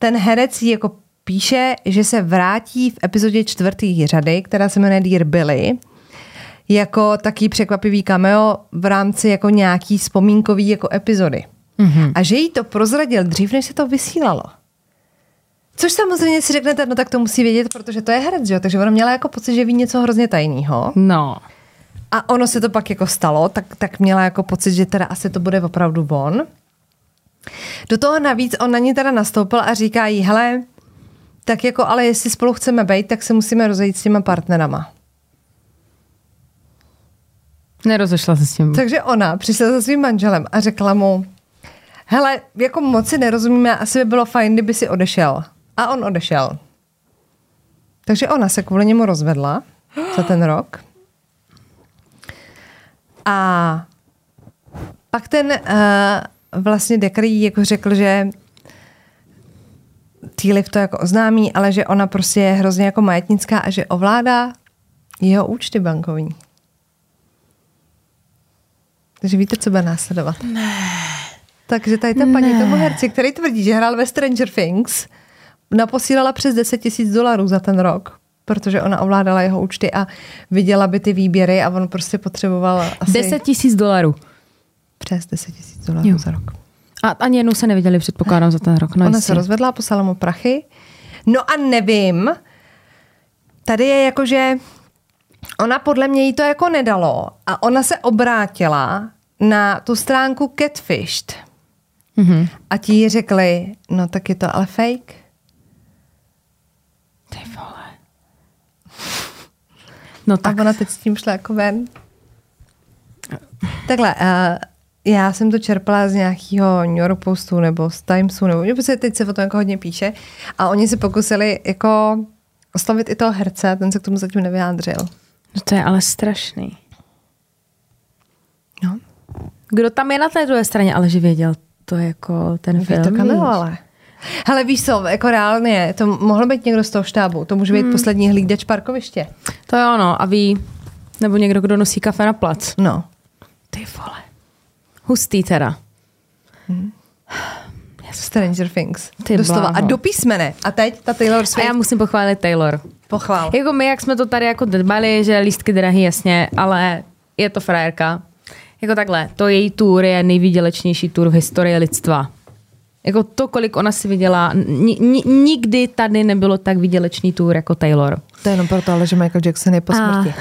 ten 0.03 0.17
herec 0.17 0.63
jí 0.63 0.71
jako 0.71 0.91
píše, 1.25 1.77
že 1.85 2.05
se 2.05 2.23
vrátí 2.23 2.91
v 2.91 2.99
epizodě 3.05 3.45
čtvrtý 3.45 4.07
řady, 4.07 4.43
která 4.43 4.69
se 4.69 4.81
jmenuje 4.81 5.01
Dear 5.01 5.25
Billy, 5.25 5.79
jako 6.69 7.17
taký 7.17 7.49
překvapivý 7.49 8.03
cameo 8.03 8.57
v 8.73 8.85
rámci 8.85 9.29
jako 9.29 9.51
nějaký 9.51 9.99
vzpomínkový 9.99 10.69
jako 10.69 10.89
epizody. 10.93 11.45
Mm-hmm. 11.79 12.13
A 12.15 12.23
že 12.23 12.37
jí 12.37 12.51
to 12.51 12.65
prozradil 12.65 13.25
dřív, 13.25 13.53
než 13.53 13.67
se 13.67 13.75
to 13.75 13.87
vysílalo. 13.89 14.43
Což 15.77 15.93
samozřejmě 15.93 16.43
si 16.43 16.53
řeknete, 16.53 16.87
no 16.87 16.95
tak 16.95 17.11
to 17.11 17.19
musí 17.19 17.43
vědět, 17.43 17.69
protože 17.73 18.03
to 18.03 18.11
je 18.11 18.19
herec, 18.19 18.47
že 18.47 18.55
jo? 18.55 18.61
Takže 18.61 18.79
ona 18.79 18.91
měla 18.91 19.13
jako 19.13 19.29
pocit, 19.29 19.55
že 19.55 19.65
ví 19.65 19.73
něco 19.73 20.01
hrozně 20.01 20.29
tajného. 20.29 20.93
No. 20.95 21.37
A 22.11 22.29
ono 22.29 22.47
se 22.47 22.61
to 22.61 22.71
pak 22.71 22.91
jako 22.91 23.07
stalo, 23.07 23.49
tak, 23.49 23.65
tak 23.79 24.01
měla 24.01 24.25
jako 24.25 24.43
pocit, 24.43 24.73
že 24.73 24.87
teda 24.87 25.05
asi 25.05 25.31
to 25.31 25.41
bude 25.41 25.63
opravdu 25.63 26.07
on. 26.11 26.43
Do 27.89 27.99
toho 27.99 28.21
navíc 28.21 28.55
on 28.61 28.71
na 28.71 28.79
ní 28.79 28.95
teda 28.95 29.11
nastoupil 29.11 29.61
a 29.61 29.75
říká 29.75 30.07
jí, 30.07 30.21
hele, 30.21 30.63
tak 31.45 31.65
jako 31.65 31.87
ale 31.87 32.05
jestli 32.05 32.31
spolu 32.31 32.53
chceme 32.53 32.85
být, 32.85 33.09
tak 33.09 33.23
se 33.23 33.33
musíme 33.33 33.69
rozejít 33.69 33.97
s 33.97 34.03
těma 34.03 34.21
partnerama. 34.21 34.93
Nerozešla 37.85 38.37
se 38.37 38.47
s 38.47 38.55
tím. 38.55 38.75
Takže 38.75 39.03
ona 39.03 39.37
přišla 39.37 39.71
za 39.71 39.83
svým 39.83 40.01
manželem 40.01 40.45
a 40.53 40.61
řekla 40.61 40.95
mu, 40.95 41.27
hele, 42.07 42.41
jako 42.55 42.81
moc 42.81 43.09
si 43.09 43.19
nerozumíme, 43.19 43.77
asi 43.77 43.99
by 43.99 44.05
bylo 44.05 44.25
fajn, 44.25 44.55
kdyby 44.55 44.75
si 44.75 44.89
odešel. 44.89 45.45
A 45.77 45.89
on 45.89 46.05
odešel. 46.05 46.59
Takže 48.05 48.29
ona 48.29 48.49
se 48.49 48.63
kvůli 48.63 48.87
němu 48.87 49.07
rozvedla 49.07 49.63
za 50.17 50.23
ten 50.23 50.43
rok. 50.43 50.85
A 53.25 53.87
pak 55.11 55.29
ten 55.29 55.47
uh, 55.47 55.53
vlastně 56.53 56.99
Dekry 56.99 57.43
jako 57.43 57.65
řekl, 57.65 57.95
že 57.95 58.29
Týliv 60.35 60.69
to 60.69 60.79
jako 60.79 60.99
oznámí, 60.99 61.53
ale 61.53 61.73
že 61.73 61.87
ona 61.87 62.07
prostě 62.07 62.41
je 62.41 62.53
hrozně 62.53 62.85
jako 62.85 63.03
majetnická 63.03 63.59
a 63.59 63.71
že 63.71 63.87
ovládá 63.87 64.53
jeho 65.21 65.47
účty 65.47 65.81
bankovní. 65.81 66.29
Takže 69.21 69.37
víte, 69.37 69.57
co 69.57 69.71
bude 69.71 69.83
následovat? 69.83 70.43
Ne. 70.43 70.73
Takže 71.67 71.99
tady 71.99 72.15
ta 72.15 72.27
paní 72.33 72.59
tomu 72.59 72.77
herci, 72.77 73.09
který 73.09 73.33
tvrdí, 73.33 73.63
že 73.63 73.75
hrál 73.75 73.97
ve 73.97 74.07
Stranger 74.07 74.49
Things, 74.49 75.07
naposílala 75.71 76.33
přes 76.33 76.55
10 76.55 76.79
tisíc 76.79 77.13
dolarů 77.13 77.49
za 77.49 77.61
ten 77.61 77.79
rok, 77.79 78.19
protože 78.45 78.83
ona 78.83 79.01
ovládala 79.01 79.43
jeho 79.43 79.63
účty 79.63 79.93
a 79.93 80.07
viděla 80.51 80.87
by 80.87 81.01
ty 81.01 81.13
výběry 81.13 81.63
a 81.63 81.71
on 81.71 81.89
prostě 81.89 82.19
potřeboval 82.19 82.85
asi 83.01 83.13
10 83.13 83.43
tisíc 83.43 83.75
dolarů. 83.75 84.15
Přes 85.05 85.27
10 85.27 85.53
tisíc 85.55 85.87
dolarů 85.87 86.19
za 86.19 86.31
rok. 86.31 86.43
A 87.03 87.09
ani 87.09 87.37
jednou 87.37 87.55
se 87.55 87.67
neviděli, 87.67 87.99
předpokládám, 87.99 88.51
za 88.51 88.59
ten 88.59 88.77
rok. 88.77 88.97
No 88.97 89.07
Ona 89.07 89.17
jistě. 89.19 89.27
se 89.27 89.35
rozvedla, 89.35 89.73
poslala 89.73 90.03
mu 90.03 90.15
prachy. 90.15 90.65
No 91.27 91.51
a 91.51 91.57
nevím, 91.57 92.31
tady 93.65 93.85
je 93.85 94.05
jako, 94.05 94.27
že 94.27 94.55
ona 95.61 95.79
podle 95.79 96.09
mě 96.09 96.23
jí 96.27 96.33
to 96.33 96.43
jako 96.43 96.69
nedalo 96.69 97.27
a 97.47 97.63
ona 97.63 97.83
se 97.83 97.99
obrátila 97.99 99.11
na 99.41 99.81
tu 99.81 99.97
stránku 99.97 100.55
Catfished. 100.59 101.35
Mhm. 102.17 102.47
A 102.71 102.77
ti 102.77 102.93
jí 102.95 103.09
řekli, 103.09 103.73
no 103.91 104.09
tak 104.09 104.29
je 104.29 104.35
to 104.35 104.57
ale 104.57 104.67
fake. 104.67 105.15
Ty 107.29 107.39
vole. 107.57 107.85
No 110.27 110.37
Tak. 110.37 110.43
tak. 110.43 110.59
A 110.59 110.63
ona 110.63 110.73
teď 110.73 110.89
s 110.89 110.97
tím 110.99 111.17
šla 111.17 111.33
jako 111.33 111.55
ven. 111.55 111.85
Takhle, 113.89 114.15
uh, 114.15 114.59
já 115.05 115.33
jsem 115.33 115.51
to 115.51 115.59
čerpala 115.59 116.09
z 116.09 116.15
nějakého 116.15 116.85
New 116.85 116.97
York 116.97 117.25
Postu 117.25 117.61
nebo 117.61 117.91
z 117.91 118.03
Timesu, 118.03 118.47
nebo 118.47 118.63
prostě 118.75 118.97
teď 118.97 119.17
se 119.17 119.27
o 119.27 119.33
tom 119.33 119.43
jako 119.43 119.57
hodně 119.57 119.79
píše. 119.79 120.13
A 120.59 120.69
oni 120.69 120.89
se 120.89 120.97
pokusili 120.97 121.61
jako 121.65 122.19
oslovit 122.75 123.09
i 123.09 123.15
toho 123.15 123.33
herce, 123.33 123.77
ten 123.77 123.93
se 123.93 123.99
k 123.99 124.03
tomu 124.03 124.17
zatím 124.17 124.43
nevyjádřil. 124.43 124.97
No 125.55 125.61
to 125.65 125.75
je 125.75 125.85
ale 125.85 126.01
strašný. 126.01 126.77
No. 128.83 128.99
Kdo 129.69 129.91
tam 129.91 130.11
je 130.11 130.19
na 130.19 130.29
té 130.29 130.47
druhé 130.47 130.65
straně, 130.65 130.95
ale 130.95 131.09
že 131.09 131.21
věděl 131.21 131.55
to 131.85 131.97
jako 131.97 132.59
ten 132.61 132.79
Ví 132.79 132.85
film. 132.85 133.05
to 133.05 133.11
kamilo, 133.11 133.35
víš? 133.35 133.55
ale. 133.55 133.79
Hele, 134.47 134.65
víš 134.65 134.85
co, 134.85 135.05
jako 135.07 135.31
reálně, 135.31 135.95
to 135.99 136.07
mohlo 136.07 136.47
být 136.47 136.65
někdo 136.65 136.85
z 136.85 136.91
toho 136.91 137.03
štábu, 137.03 137.45
to 137.45 137.57
může 137.57 137.73
být 137.73 137.83
hmm. 137.83 137.93
poslední 137.93 138.31
hlídač 138.31 138.65
parkoviště. 138.65 139.27
To 139.67 139.77
jo, 139.77 139.97
no. 139.99 140.23
A 140.23 140.25
ví, 140.25 140.59
nebo 141.21 141.37
někdo, 141.37 141.61
kdo 141.61 141.77
nosí 141.77 142.01
kafe 142.01 142.27
na 142.27 142.33
plac. 142.33 142.75
No. 142.79 143.05
Ty 143.71 143.85
vole. 143.99 144.32
Hustý 145.13 145.43
teda. 145.43 145.77
Stranger 148.13 148.69
Things. 148.69 149.11
Ty 149.25 149.37
Doslova. 149.37 149.67
A 149.67 149.73
bláho. 149.73 149.87
do 149.87 149.99
písmene. 149.99 150.55
A 150.65 150.71
teď 150.71 151.01
ta 151.05 151.15
Taylor 151.15 151.43
A 151.43 151.47
Swift 151.47 151.67
já 151.67 151.73
musím 151.73 151.99
pochválit 151.99 152.39
Taylor. 152.39 152.81
pochvál. 153.09 153.51
Jako 153.55 153.73
my, 153.73 153.87
jak 153.87 154.01
jsme 154.01 154.17
to 154.17 154.27
tady 154.27 154.47
jako 154.47 154.65
dbali, 154.65 155.25
že 155.25 155.39
lístky 155.39 155.73
drahý, 155.73 156.03
jasně, 156.03 156.49
ale 156.57 157.03
je 157.37 157.51
to 157.51 157.61
frajerka. 157.61 158.23
Jako 158.83 158.95
takhle, 158.95 159.29
to 159.37 159.49
její 159.49 159.71
tour 159.71 160.05
je 160.05 160.23
nejvýdělečnější 160.23 161.09
tour 161.09 161.29
v 161.29 161.33
historii 161.33 161.77
lidstva. 161.77 162.31
Jako 163.05 163.23
to, 163.23 163.49
kolik 163.49 163.77
ona 163.77 163.93
si 163.93 164.09
viděla, 164.09 164.53
ni, 164.69 164.99
ni, 165.01 165.23
nikdy 165.27 165.89
tady 165.89 166.25
nebylo 166.25 166.59
tak 166.59 166.77
výdělečný 166.79 167.33
tour 167.33 167.57
jako 167.57 167.75
Taylor. 167.75 168.21
To 168.43 168.49
je 168.49 168.53
jenom 168.53 168.69
proto, 168.69 168.93
ale 168.93 169.07
že 169.07 169.17
Michael 169.17 169.43
Jackson 169.45 169.75
je 169.75 169.81
po 169.81 169.93
smrti. 169.93 170.35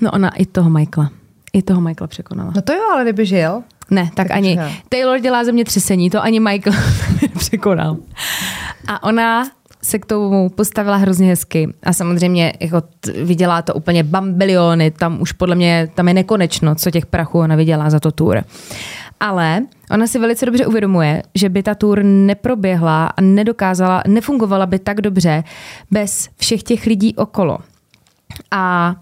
no 0.00 0.10
ona 0.10 0.30
i 0.30 0.46
toho 0.46 0.70
Michaela. 0.70 1.10
I 1.52 1.62
toho 1.62 1.80
Michaela 1.80 2.08
překonala. 2.08 2.52
No 2.56 2.62
to 2.62 2.72
jo, 2.72 2.82
ale 2.92 3.02
kdyby 3.02 3.26
žil. 3.26 3.62
Ne, 3.92 4.04
tak, 4.14 4.28
Tak 4.28 4.36
ani 4.36 4.56
počkej. 4.56 4.82
Taylor 4.88 5.18
dělá 5.18 5.44
ze 5.44 5.52
mě 5.52 5.64
třesení, 5.64 6.10
to 6.10 6.22
ani 6.22 6.40
Michael 6.40 6.76
překonal. 7.38 7.96
A 8.86 9.02
ona 9.02 9.44
se 9.82 9.98
k 9.98 10.06
tomu 10.06 10.48
postavila 10.48 10.96
hrozně 10.96 11.28
hezky. 11.28 11.68
A 11.82 11.92
samozřejmě 11.92 12.52
jako 12.60 12.80
t- 12.80 13.12
vydělá 13.24 13.62
to 13.62 13.74
úplně 13.74 14.02
bambiliony, 14.04 14.90
tam 14.90 15.20
už 15.20 15.32
podle 15.32 15.54
mě, 15.54 15.88
tam 15.94 16.08
je 16.08 16.14
nekonečno, 16.14 16.74
co 16.74 16.90
těch 16.90 17.06
prachů 17.06 17.38
ona 17.38 17.56
vydělá 17.56 17.90
za 17.90 18.00
to 18.00 18.12
tour. 18.12 18.44
Ale 19.20 19.60
ona 19.90 20.06
si 20.06 20.18
velice 20.18 20.46
dobře 20.46 20.66
uvědomuje, 20.66 21.22
že 21.34 21.48
by 21.48 21.62
ta 21.62 21.74
tour 21.74 22.02
neproběhla 22.02 23.06
a 23.06 23.20
nedokázala, 23.20 24.02
nefungovala 24.06 24.66
by 24.66 24.78
tak 24.78 25.00
dobře 25.00 25.44
bez 25.90 26.28
všech 26.36 26.62
těch 26.62 26.86
lidí 26.86 27.16
okolo. 27.16 27.58
A 28.50 28.94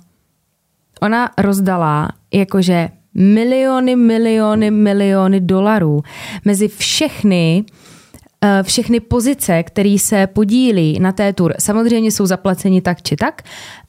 ona 1.01 1.31
rozdala 1.39 2.09
jakože 2.33 2.89
miliony, 3.15 3.97
miliony, 3.97 4.71
miliony 4.71 5.41
dolarů 5.41 6.03
mezi 6.45 6.69
všechny 6.69 7.65
eh, 8.45 8.63
všechny 8.63 9.01
pozice, 9.01 9.63
které 9.63 9.97
se 9.99 10.27
podílí 10.27 11.01
na 11.01 11.13
té 11.13 11.33
tur, 11.33 11.55
samozřejmě 11.59 12.11
jsou 12.11 12.27
zaplaceni 12.27 12.81
tak 12.81 13.03
či 13.03 13.17
tak, 13.17 13.43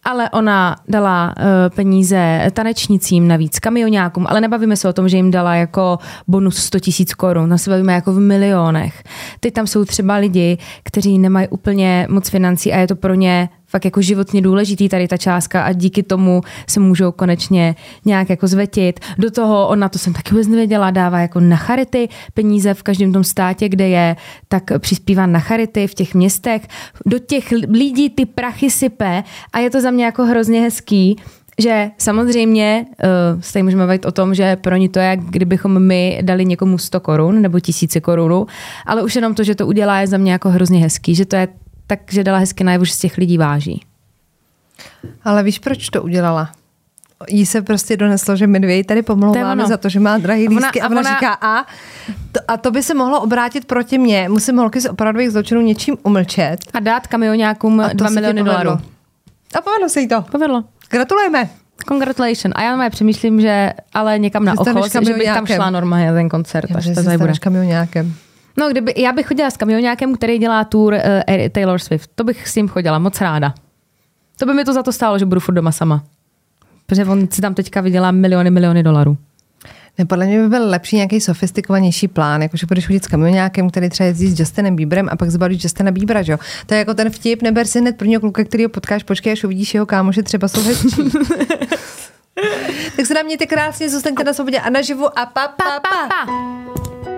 ale 0.03 0.29
ona 0.29 0.75
dala 0.87 1.33
uh, 1.37 1.45
peníze 1.75 2.49
tanečnicím 2.53 3.27
navíc, 3.27 3.59
kamionákům, 3.59 4.25
ale 4.29 4.41
nebavíme 4.41 4.75
se 4.75 4.89
o 4.89 4.93
tom, 4.93 5.09
že 5.09 5.17
jim 5.17 5.31
dala 5.31 5.55
jako 5.55 5.99
bonus 6.27 6.57
100 6.57 6.79
tisíc 6.79 7.13
korun, 7.13 7.49
no 7.49 7.57
se 7.57 7.69
bavíme 7.69 7.93
jako 7.93 8.13
v 8.13 8.19
milionech. 8.19 9.03
Teď 9.39 9.53
tam 9.53 9.67
jsou 9.67 9.85
třeba 9.85 10.15
lidi, 10.15 10.57
kteří 10.83 11.19
nemají 11.19 11.47
úplně 11.47 12.07
moc 12.09 12.29
financí 12.29 12.73
a 12.73 12.77
je 12.77 12.87
to 12.87 12.95
pro 12.95 13.13
ně 13.13 13.49
fakt 13.71 13.85
jako 13.85 14.01
životně 14.01 14.41
důležitý 14.41 14.89
tady 14.89 15.07
ta 15.07 15.17
částka 15.17 15.63
a 15.63 15.71
díky 15.71 16.03
tomu 16.03 16.41
se 16.69 16.79
můžou 16.79 17.11
konečně 17.11 17.75
nějak 18.05 18.29
jako 18.29 18.47
zvetit. 18.47 18.99
Do 19.17 19.31
toho 19.31 19.67
ona, 19.67 19.89
to 19.89 19.99
jsem 19.99 20.13
taky 20.13 20.31
vůbec 20.31 20.47
nevěděla, 20.47 20.91
dává 20.91 21.19
jako 21.19 21.39
na 21.39 21.57
charity 21.57 22.09
peníze 22.33 22.73
v 22.73 22.83
každém 22.83 23.13
tom 23.13 23.23
státě, 23.23 23.69
kde 23.69 23.87
je, 23.87 24.15
tak 24.47 24.63
přispívá 24.79 25.25
na 25.25 25.39
charity 25.39 25.87
v 25.87 25.93
těch 25.93 26.15
městech. 26.15 26.67
Do 27.05 27.19
těch 27.19 27.51
lidí 27.51 28.09
ty 28.09 28.25
prachy 28.25 28.69
sype 28.69 29.23
a 29.53 29.59
je 29.59 29.69
to 29.69 29.81
za 29.81 29.90
mě 29.91 30.05
jako 30.05 30.25
hrozně 30.25 30.61
hezký, 30.61 31.15
že 31.59 31.91
samozřejmě 31.97 32.85
uh, 33.35 33.41
se 33.41 33.53
tady 33.53 33.63
můžeme 33.63 33.83
bavit 33.83 34.05
o 34.05 34.11
tom, 34.11 34.35
že 34.35 34.55
pro 34.55 34.75
ní 34.75 34.89
to 34.89 34.99
je, 34.99 35.05
jak 35.05 35.19
kdybychom 35.19 35.79
my 35.79 36.19
dali 36.21 36.45
někomu 36.45 36.77
100 36.77 36.99
korun 36.99 37.41
nebo 37.41 37.59
tisíce 37.59 37.99
korun, 37.99 38.45
ale 38.85 39.03
už 39.03 39.15
jenom 39.15 39.35
to, 39.35 39.43
že 39.43 39.55
to 39.55 39.67
udělá, 39.67 39.99
je 39.99 40.07
za 40.07 40.17
mě 40.17 40.31
jako 40.31 40.49
hrozně 40.49 40.79
hezký, 40.79 41.15
že 41.15 41.25
to 41.25 41.35
je 41.35 41.47
tak, 41.87 41.99
že 42.11 42.23
dala 42.23 42.37
hezky 42.37 42.63
najevo, 42.63 42.85
že 42.85 42.93
z 42.93 42.97
těch 42.97 43.17
lidí 43.17 43.37
váží. 43.37 43.81
Ale 45.23 45.43
víš, 45.43 45.59
proč 45.59 45.89
to 45.89 46.03
udělala? 46.03 46.49
Jí 47.29 47.45
se 47.45 47.61
prostě 47.61 47.97
doneslo, 47.97 48.35
že 48.35 48.47
my 48.47 48.59
dvě 48.59 48.75
jí 48.75 48.83
tady 48.83 49.01
pomlouváme 49.01 49.67
za 49.67 49.77
to, 49.77 49.89
že 49.89 49.99
má 49.99 50.17
drahý 50.17 50.47
lístky 50.47 50.81
a 50.81 50.89
ona, 50.89 50.99
a 50.99 51.01
ona 51.01 51.13
říká 51.13 51.33
a, 51.41 51.65
to, 52.31 52.39
a 52.47 52.57
to 52.57 52.71
by 52.71 52.83
se 52.83 52.93
mohlo 52.93 53.21
obrátit 53.21 53.65
proti 53.65 53.97
mně. 53.97 54.29
Musím 54.29 54.57
holky 54.57 54.81
z 54.81 54.89
opravdových 54.89 55.31
zločinů 55.31 55.61
něčím 55.61 55.97
umlčet. 56.03 56.57
A 56.73 56.79
dát 56.79 57.07
kamionňákům 57.07 57.83
2 57.93 58.09
miliony 58.09 58.43
dolarů. 58.43 58.77
A 59.57 59.61
povedlo 59.61 59.89
se 59.89 59.99
jí 59.99 60.07
to. 60.07 60.21
Povedlo. 60.21 60.63
Gratulujeme. 60.89 61.49
Congratulations. 61.87 62.53
A 62.55 62.61
já 62.61 62.75
mám 62.75 62.91
přemýšlím, 62.91 63.41
že 63.41 63.73
ale 63.93 64.19
někam 64.19 64.45
na 64.45 64.53
ochos, 64.59 64.91
že 64.91 65.13
bych 65.13 65.25
tam 65.25 65.45
šla 65.45 65.69
normálně 65.69 66.07
na 66.07 66.13
ten 66.13 66.29
koncert. 66.29 66.69
Já, 66.69 66.77
až 66.77 66.83
že 66.83 66.93
to 66.93 67.01
si 67.01 67.39
kamionňákem. 67.39 68.13
No, 68.57 68.69
kdyby, 68.69 68.93
já 68.97 69.11
bych 69.11 69.27
chodila 69.27 69.49
s 69.49 69.57
kamionňákem, 69.57 70.15
který 70.15 70.37
dělá 70.37 70.63
tour 70.63 70.93
uh, 70.93 70.99
Taylor 71.51 71.79
Swift. 71.79 72.09
To 72.15 72.23
bych 72.23 72.47
s 72.47 72.55
ním 72.55 72.67
chodila, 72.67 72.99
moc 72.99 73.21
ráda. 73.21 73.53
To 74.39 74.45
by 74.45 74.53
mi 74.53 74.65
to 74.65 74.73
za 74.73 74.83
to 74.83 74.91
stálo, 74.91 75.19
že 75.19 75.25
budu 75.25 75.39
furt 75.41 75.55
doma 75.55 75.71
sama. 75.71 76.03
Protože 76.85 77.05
on 77.05 77.27
si 77.31 77.41
tam 77.41 77.53
teďka 77.53 77.81
vydělá 77.81 78.11
miliony, 78.11 78.51
miliony 78.51 78.83
dolarů. 78.83 79.17
Ne, 79.97 80.05
podle 80.05 80.25
mě 80.25 80.39
by 80.39 80.49
byl 80.49 80.69
lepší 80.69 80.95
nějaký 80.95 81.21
sofistikovanější 81.21 82.07
plán, 82.07 82.41
jakože 82.41 82.65
budeš 82.65 82.87
chodit 82.87 83.03
s 83.03 83.07
kamionákem, 83.07 83.69
který 83.69 83.89
třeba 83.89 84.07
jezdí 84.07 84.27
s 84.27 84.39
Justinem 84.39 84.75
Bieberem 84.75 85.09
a 85.11 85.15
pak 85.15 85.29
zbalíš 85.29 85.63
Justina 85.63 85.91
Biebera, 85.91 86.21
že 86.21 86.31
jo? 86.31 86.37
To 86.65 86.73
je 86.73 86.77
jako 86.77 86.93
ten 86.93 87.09
vtip, 87.09 87.41
neber 87.41 87.67
si 87.67 87.79
hned 87.79 87.97
prvního 87.97 88.21
kluka, 88.21 88.43
který 88.43 88.63
ho 88.63 88.69
potkáš, 88.69 89.03
počkej, 89.03 89.33
až 89.33 89.43
uvidíš 89.43 89.73
jeho 89.73 89.85
kámoše, 89.85 90.23
třeba 90.23 90.47
jsou 90.47 90.61
hezčí. 90.61 91.03
tak 92.95 93.05
se 93.05 93.13
na 93.13 93.21
mě 93.21 93.37
ty 93.37 93.47
krásně, 93.47 93.89
zůstaňte 93.89 94.23
na 94.23 94.33
svobodě 94.33 94.59
a 94.59 94.69
naživu 94.69 95.19
a 95.19 95.25
pa, 95.25 95.47
pa, 95.47 95.79
pa. 95.79 95.79
pa, 95.79 96.25
pa. 96.25 97.10